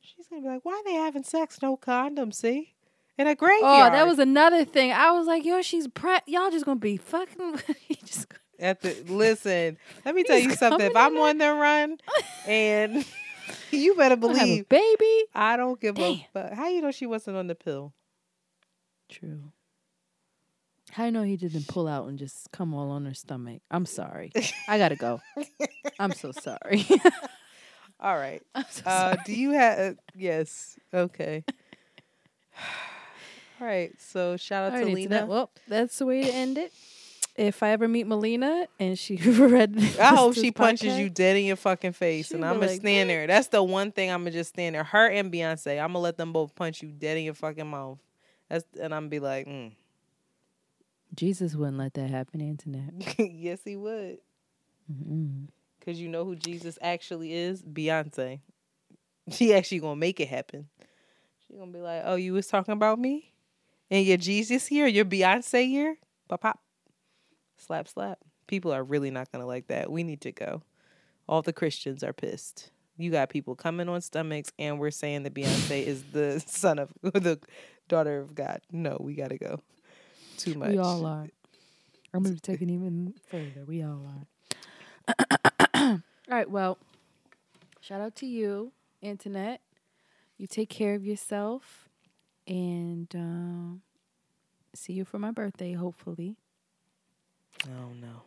She's 0.00 0.26
gonna 0.28 0.42
be 0.42 0.48
like, 0.48 0.64
"Why 0.64 0.72
are 0.72 0.84
they 0.84 0.94
having 0.94 1.24
sex? 1.24 1.60
No 1.60 1.76
condom? 1.76 2.32
See, 2.32 2.74
in 3.18 3.26
a 3.26 3.34
graveyard." 3.34 3.92
Oh, 3.92 3.96
that 3.96 4.06
was 4.06 4.18
another 4.18 4.64
thing. 4.64 4.92
I 4.92 5.10
was 5.10 5.26
like, 5.26 5.44
yo, 5.44 5.62
she's 5.62 5.88
pre 5.88 6.18
y'all 6.26 6.50
just 6.50 6.64
gonna 6.64 6.80
be 6.80 6.96
fucking 6.96 7.60
just 8.04 8.26
At 8.58 8.80
the 8.80 8.96
listen, 9.08 9.78
let 10.04 10.14
me 10.14 10.22
tell 10.22 10.38
you 10.38 10.52
something. 10.52 10.90
If 10.90 10.96
I'm 10.96 11.16
on 11.16 11.38
the 11.38 11.52
run, 11.52 11.98
and 12.46 13.04
you 13.70 13.94
better 13.94 14.16
gonna 14.16 14.38
have 14.38 14.42
a 14.42 14.62
believe 14.62 14.68
baby. 14.68 15.24
I 15.34 15.56
don't 15.56 15.80
give 15.80 15.96
Damn. 15.96 16.12
a 16.12 16.26
fuck. 16.32 16.52
How 16.52 16.68
you 16.68 16.80
know 16.80 16.90
she 16.90 17.06
wasn't 17.06 17.36
on 17.36 17.46
the 17.46 17.54
pill? 17.54 17.92
True. 19.08 19.52
How 20.96 21.04
you 21.04 21.10
know 21.10 21.24
he 21.24 21.36
didn't 21.36 21.68
pull 21.68 21.86
out 21.88 22.08
and 22.08 22.18
just 22.18 22.50
come 22.52 22.72
all 22.72 22.90
on 22.90 23.04
her 23.04 23.12
stomach? 23.12 23.60
I'm 23.70 23.84
sorry. 23.84 24.32
I 24.66 24.78
gotta 24.78 24.96
go. 24.96 25.20
I'm 25.98 26.12
so 26.12 26.32
sorry. 26.32 26.86
All 28.00 28.16
right. 28.16 28.42
So 28.70 28.82
Uh, 28.86 29.12
sorry. 29.12 29.16
do 29.26 29.34
you 29.34 29.50
have? 29.50 29.96
yes. 30.14 30.78
Okay. 30.94 31.44
All 33.60 33.66
right. 33.66 33.92
So 33.98 34.38
shout 34.38 34.64
out 34.64 34.72
All 34.72 34.78
to 34.80 34.86
right, 34.86 34.94
Lena. 34.94 35.02
Internet. 35.02 35.28
Well, 35.28 35.50
that's 35.68 35.98
the 35.98 36.06
way 36.06 36.22
to 36.24 36.30
end 36.34 36.56
it. 36.56 36.72
If 37.36 37.62
I 37.62 37.72
ever 37.72 37.86
meet 37.86 38.06
Melina 38.06 38.66
and 38.80 38.98
she 38.98 39.16
read, 39.16 39.76
I 40.00 40.14
hope 40.16 40.34
this 40.34 40.42
she 40.44 40.50
punches 40.50 40.98
you 40.98 41.10
dead 41.10 41.36
in 41.36 41.44
your 41.44 41.56
fucking 41.56 41.92
face, 41.92 42.30
and 42.30 42.42
I'm 42.42 42.54
gonna 42.54 42.68
like, 42.68 42.80
stand 42.80 43.10
there. 43.10 43.26
That's 43.26 43.48
the 43.48 43.62
one 43.62 43.92
thing 43.92 44.10
I'm 44.10 44.20
gonna 44.22 44.30
just 44.30 44.48
stand 44.54 44.74
there. 44.74 44.84
Her 44.84 45.10
and 45.10 45.30
Beyonce. 45.30 45.72
I'm 45.78 45.88
gonna 45.88 45.98
let 45.98 46.16
them 46.16 46.32
both 46.32 46.54
punch 46.54 46.80
you 46.82 46.90
dead 46.90 47.18
in 47.18 47.24
your 47.24 47.34
fucking 47.34 47.66
mouth. 47.66 47.98
That's 48.48 48.64
and 48.80 48.94
I'm 48.94 49.02
gonna 49.02 49.10
be 49.10 49.20
like, 49.20 49.46
mm. 49.46 49.72
Jesus 51.16 51.54
wouldn't 51.54 51.78
let 51.78 51.94
that 51.94 52.10
happen. 52.10 52.40
Internet. 52.40 53.18
yes, 53.18 53.60
he 53.64 53.74
would, 53.76 54.18
Mm-mm. 54.92 55.48
because 55.78 56.00
you 56.00 56.08
know 56.08 56.24
who 56.24 56.36
Jesus 56.36 56.78
actually 56.82 57.32
is, 57.32 57.62
Beyonce. 57.62 58.40
She 59.30 59.54
actually 59.54 59.80
gonna 59.80 59.96
make 59.96 60.20
it 60.20 60.28
happen. 60.28 60.68
She 61.46 61.54
gonna 61.54 61.72
be 61.72 61.80
like, 61.80 62.02
oh, 62.04 62.16
you 62.16 62.32
was 62.32 62.46
talking 62.46 62.72
about 62.72 62.98
me, 62.98 63.32
and 63.90 64.04
your 64.04 64.18
Jesus 64.18 64.66
here, 64.66 64.86
your 64.86 65.04
Beyonce 65.04 65.66
here, 65.66 65.96
pop 66.28 66.42
pop, 66.42 66.60
slap 67.56 67.88
slap. 67.88 68.18
People 68.46 68.72
are 68.72 68.84
really 68.84 69.10
not 69.10 69.32
gonna 69.32 69.46
like 69.46 69.68
that. 69.68 69.90
We 69.90 70.04
need 70.04 70.20
to 70.22 70.32
go. 70.32 70.62
All 71.28 71.42
the 71.42 71.52
Christians 71.52 72.04
are 72.04 72.12
pissed. 72.12 72.70
You 72.98 73.10
got 73.10 73.28
people 73.30 73.54
coming 73.56 73.88
on 73.88 74.00
stomachs, 74.00 74.52
and 74.58 74.78
we're 74.78 74.90
saying 74.90 75.24
that 75.24 75.34
Beyonce 75.34 75.84
is 75.84 76.02
the 76.12 76.40
son 76.46 76.78
of 76.78 76.92
the 77.02 77.40
daughter 77.88 78.20
of 78.20 78.34
God. 78.34 78.60
No, 78.70 78.98
we 79.00 79.14
gotta 79.14 79.38
go. 79.38 79.60
Too 80.36 80.54
much. 80.54 80.70
We 80.70 80.78
all 80.78 81.06
are. 81.06 81.28
I'm 82.12 82.22
going 82.22 82.34
to 82.34 82.40
take 82.40 82.62
it 82.62 82.70
even 82.70 83.14
further. 83.28 83.64
We 83.66 83.82
all 83.82 84.06
are. 85.08 85.26
all 85.74 86.00
right. 86.28 86.48
Well, 86.50 86.78
shout 87.80 88.00
out 88.00 88.14
to 88.16 88.26
you, 88.26 88.72
Internet. 89.02 89.60
You 90.38 90.46
take 90.46 90.68
care 90.68 90.94
of 90.94 91.04
yourself. 91.04 91.88
And 92.46 93.08
um, 93.14 93.82
see 94.74 94.92
you 94.92 95.04
for 95.04 95.18
my 95.18 95.30
birthday, 95.30 95.72
hopefully. 95.72 96.36
Oh 97.66 97.92
no. 98.00 98.22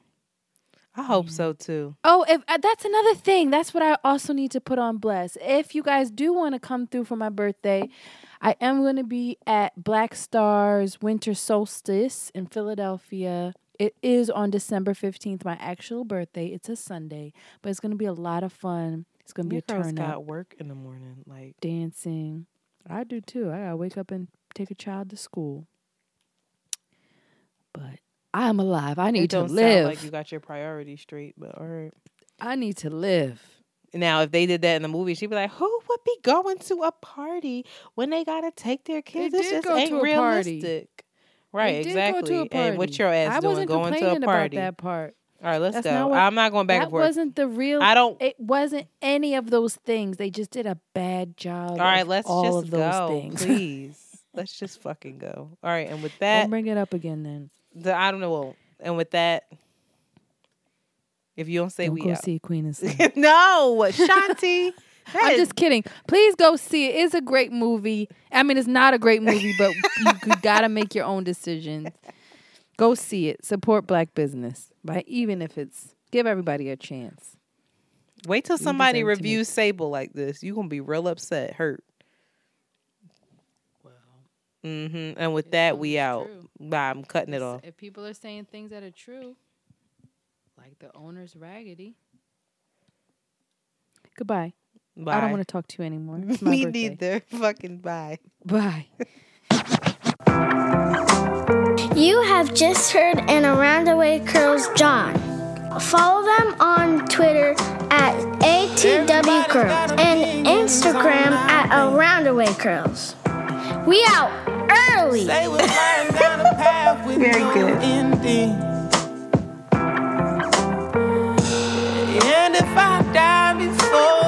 I 0.96 1.04
hope 1.04 1.30
so 1.30 1.54
too. 1.54 1.96
Oh, 2.04 2.26
if 2.28 2.42
uh, 2.48 2.58
that's 2.58 2.84
another 2.84 3.16
thing. 3.16 3.52
That's 3.52 3.74
what 3.74 3.84
I 3.84 3.98
also 4.04 4.34
need 4.34 4.52
to 4.52 4.60
put 4.60 4.80
on 4.80 4.98
Bless. 4.98 5.38
If 5.42 5.74
you 5.74 5.84
guys 5.84 6.12
do 6.12 6.34
want 6.34 6.56
to 6.56 6.60
come 6.60 6.88
through 6.88 7.06
for 7.06 7.16
my 7.16 7.30
birthday, 7.30 7.90
I 8.42 8.56
am 8.62 8.82
going 8.82 8.96
to 8.96 9.04
be 9.04 9.38
at 9.46 9.84
Black 9.84 10.16
Stars 10.16 11.02
Winter 11.02 11.34
Solstice 11.34 12.32
in 12.34 12.46
Philadelphia. 12.46 13.54
It 13.78 13.96
is 14.02 14.30
on 14.30 14.50
December 14.50 14.94
15th, 14.94 15.44
my 15.44 15.58
actual 15.60 16.06
birthday. 16.06 16.48
It's 16.48 16.70
a 16.70 16.76
Sunday, 16.76 17.34
but 17.62 17.70
it's 17.70 17.80
going 17.80 17.92
to 17.92 17.98
be 17.98 18.06
a 18.06 18.14
lot 18.14 18.44
of 18.44 18.54
fun. 18.54 19.06
It's 19.22 19.34
going 19.34 19.48
to 19.48 19.50
be 19.50 19.58
a 19.58 19.62
turn 19.62 19.96
got 19.96 20.16
up, 20.16 20.24
work 20.24 20.56
in 20.58 20.70
the 20.70 20.76
morning. 20.76 21.24
Like 21.26 21.56
dancing. 21.62 22.46
I 22.90 23.04
do 23.04 23.22
too. 23.22 23.52
I 23.52 23.60
got 23.60 23.70
to 23.72 23.78
wake 23.78 23.98
up 23.98 24.12
and 24.12 24.28
take 24.54 24.72
a 24.72 24.76
child 24.76 25.10
to 25.12 25.18
school. 25.18 25.68
But 27.74 28.00
I'm 28.34 28.60
alive. 28.60 29.00
I 29.00 29.12
need 29.12 29.30
to 29.32 29.44
live. 29.44 29.86
like 29.86 30.04
you 30.04 30.12
got 30.12 30.32
your 30.32 30.42
priorities 30.42 31.02
straight, 31.02 31.36
but 31.38 31.58
all 31.58 31.68
right. 31.68 31.94
I 32.40 32.56
need 32.56 32.78
to 32.78 32.90
live. 32.90 33.59
Now, 33.94 34.22
if 34.22 34.32
they 34.32 34.46
did 34.46 34.62
that 34.62 34.76
in 34.76 34.82
the 34.82 34.88
movie, 34.88 35.16
she'd 35.16 35.28
be 35.28 35.36
like, 35.36 35.52
"Who 35.52 35.80
would 35.90 36.00
be 36.06 36.18
going 36.24 36.58
to 36.60 36.84
a 36.84 36.92
party 36.92 37.66
when 37.96 38.10
they 38.10 38.24
gotta 38.24 38.52
take 38.52 38.84
their 38.86 39.02
kids? 39.02 39.34
This 39.34 39.50
did 39.50 39.64
just 39.64 39.78
ain't 39.78 39.90
to 39.90 39.98
a 39.98 40.16
party. 40.16 40.52
realistic." 40.62 41.06
Right, 41.52 41.84
We 41.86 41.94
did 41.94 42.14
go 42.14 42.22
to 42.22 42.34
exactly. 42.44 42.60
And 42.60 42.78
what 42.78 43.00
your 43.00 43.08
ass 43.08 43.38
I 43.38 43.40
doing 43.40 43.52
wasn't 43.54 43.70
going 43.70 43.94
to 43.94 44.16
a 44.16 44.20
party? 44.22 44.56
about 44.58 44.62
that 44.66 44.78
part. 44.78 45.16
All 45.44 45.50
right, 45.50 45.58
let's 45.58 45.74
That's 45.76 45.86
go. 45.88 45.94
not 45.94 46.10
what- 46.12 46.20
I'm 46.20 46.36
not 46.36 46.52
going 46.52 46.68
back 46.68 46.80
that 46.80 46.84
and 46.84 46.92
forth. 46.92 47.06
wasn't 47.06 47.36
the 47.36 47.48
real. 47.48 47.82
I 47.82 47.94
don't- 47.96 48.22
It 48.22 48.40
wasn't 48.40 48.86
any 49.02 49.34
of 49.36 49.50
those 49.50 49.76
things. 49.78 50.18
They 50.18 50.30
just 50.30 50.52
did 50.52 50.68
a 50.68 50.78
bad 50.94 51.38
job. 51.38 51.72
All 51.72 51.78
right, 51.78 52.06
let's 52.06 52.30
all 52.30 52.44
just 52.44 52.66
of 52.66 52.70
those 52.72 52.92
go, 52.94 53.08
things. 53.08 53.44
please. 53.46 54.06
let's 54.36 54.60
just 54.60 54.80
fucking 54.84 55.18
go. 55.18 55.50
All 55.64 55.70
right, 55.72 55.90
and 55.90 56.04
with 56.04 56.12
that, 56.20 56.34
Don't 56.42 56.44
that, 56.44 56.50
bring 56.52 56.68
it 56.68 56.78
up 56.78 56.94
again. 56.94 57.24
Then 57.24 57.50
the, 57.74 57.96
I 57.96 58.12
don't 58.12 58.20
know. 58.20 58.32
well, 58.32 58.56
And 58.80 58.96
with 58.96 59.10
that, 59.12 59.46
if 61.40 61.48
you 61.48 61.60
don't 61.60 61.70
say 61.70 61.86
don't 61.86 61.96
we 61.96 62.02
go 62.02 62.12
out, 62.12 62.24
see 62.24 62.38
Queen 62.38 62.66
and 62.66 62.76
Slim. 62.78 63.12
no, 63.16 63.78
Shanti. 63.92 64.74
that 64.74 64.74
I'm 65.16 65.38
just 65.38 65.56
kidding. 65.56 65.84
Please 66.08 66.36
go 66.36 66.58
see 66.58 66.88
it. 66.88 66.96
It's 67.06 67.14
a 67.14 67.22
great 67.22 67.52
movie. 67.52 68.10
I 68.32 68.44
mean, 68.44 68.58
it's 68.58 68.68
not 68.68 68.94
a 68.94 69.00
great 69.00 69.24
movie, 69.24 69.56
but 69.58 69.74
you, 70.00 70.12
you 70.26 70.34
gotta 70.42 70.68
make 70.68 70.94
your 70.94 71.06
own 71.06 71.24
decisions. 71.24 71.90
Go 72.78 72.94
see 72.94 73.30
it. 73.30 73.46
Support 73.46 73.88
black 73.88 74.14
business, 74.14 74.70
right? 74.84 75.06
Even 75.08 75.42
if 75.42 75.58
it's 75.58 75.96
give 76.12 76.28
everybody 76.28 76.70
a 76.70 76.76
chance. 76.76 77.38
Wait 78.28 78.44
till 78.44 78.58
You 78.58 78.64
somebody 78.64 79.04
reviews 79.04 79.48
Sable 79.48 79.90
like 79.90 80.12
this. 80.12 80.44
You 80.44 80.54
gonna 80.54 80.68
be 80.68 80.82
real 80.82 81.08
upset, 81.08 81.54
hurt. 81.54 81.84
Mm-hmm. 84.66 85.18
And 85.18 85.34
with 85.34 85.52
that, 85.52 85.78
we 85.78 85.98
out. 85.98 86.28
Bye. 86.60 86.90
I'm 86.90 87.06
cutting 87.06 87.34
it 87.34 87.42
off. 87.42 87.62
If 87.64 87.78
people 87.78 88.06
are 88.06 88.14
saying 88.14 88.48
things 88.52 88.72
that 88.72 88.84
are 88.84 88.92
true, 88.92 89.38
like 90.70 90.80
the 90.80 90.96
owner's 90.96 91.36
raggedy. 91.36 91.96
Goodbye. 94.16 94.54
Bye. 94.96 95.18
I 95.18 95.22
don't 95.22 95.32
want 95.32 95.42
to 95.42 95.52
talk 95.52 95.68
to 95.68 95.76
you 95.82 95.86
anymore. 95.86 96.22
It's 96.28 96.42
my 96.42 96.52
Me 96.52 96.66
birthday. 96.66 96.90
neither. 96.90 97.20
Fucking 97.32 97.78
bye. 97.80 98.20
Bye. 98.46 98.88
You 101.96 102.22
have 102.24 102.54
just 102.54 102.92
heard 102.92 103.18
an 103.30 103.46
Around 103.46 103.86
the 103.86 103.96
Way 103.96 104.20
Curls 104.20 104.68
John. 104.76 105.16
Follow 105.80 106.26
them 106.26 106.56
on 106.60 107.08
Twitter 107.08 107.56
at 107.90 108.14
ATW 108.42 109.48
Curls 109.50 109.92
and 109.98 110.46
Instagram 110.46 111.32
at 111.32 111.72
Around 111.72 112.26
the 112.26 112.36
Way 112.36 112.54
Curls. 112.54 113.16
We 113.88 114.04
out 114.10 114.32
early. 114.98 115.26
Very 117.18 117.54
good. 117.54 118.79
If 122.62 122.78
I 122.78 123.02
die 123.14 123.54
before 123.54 124.19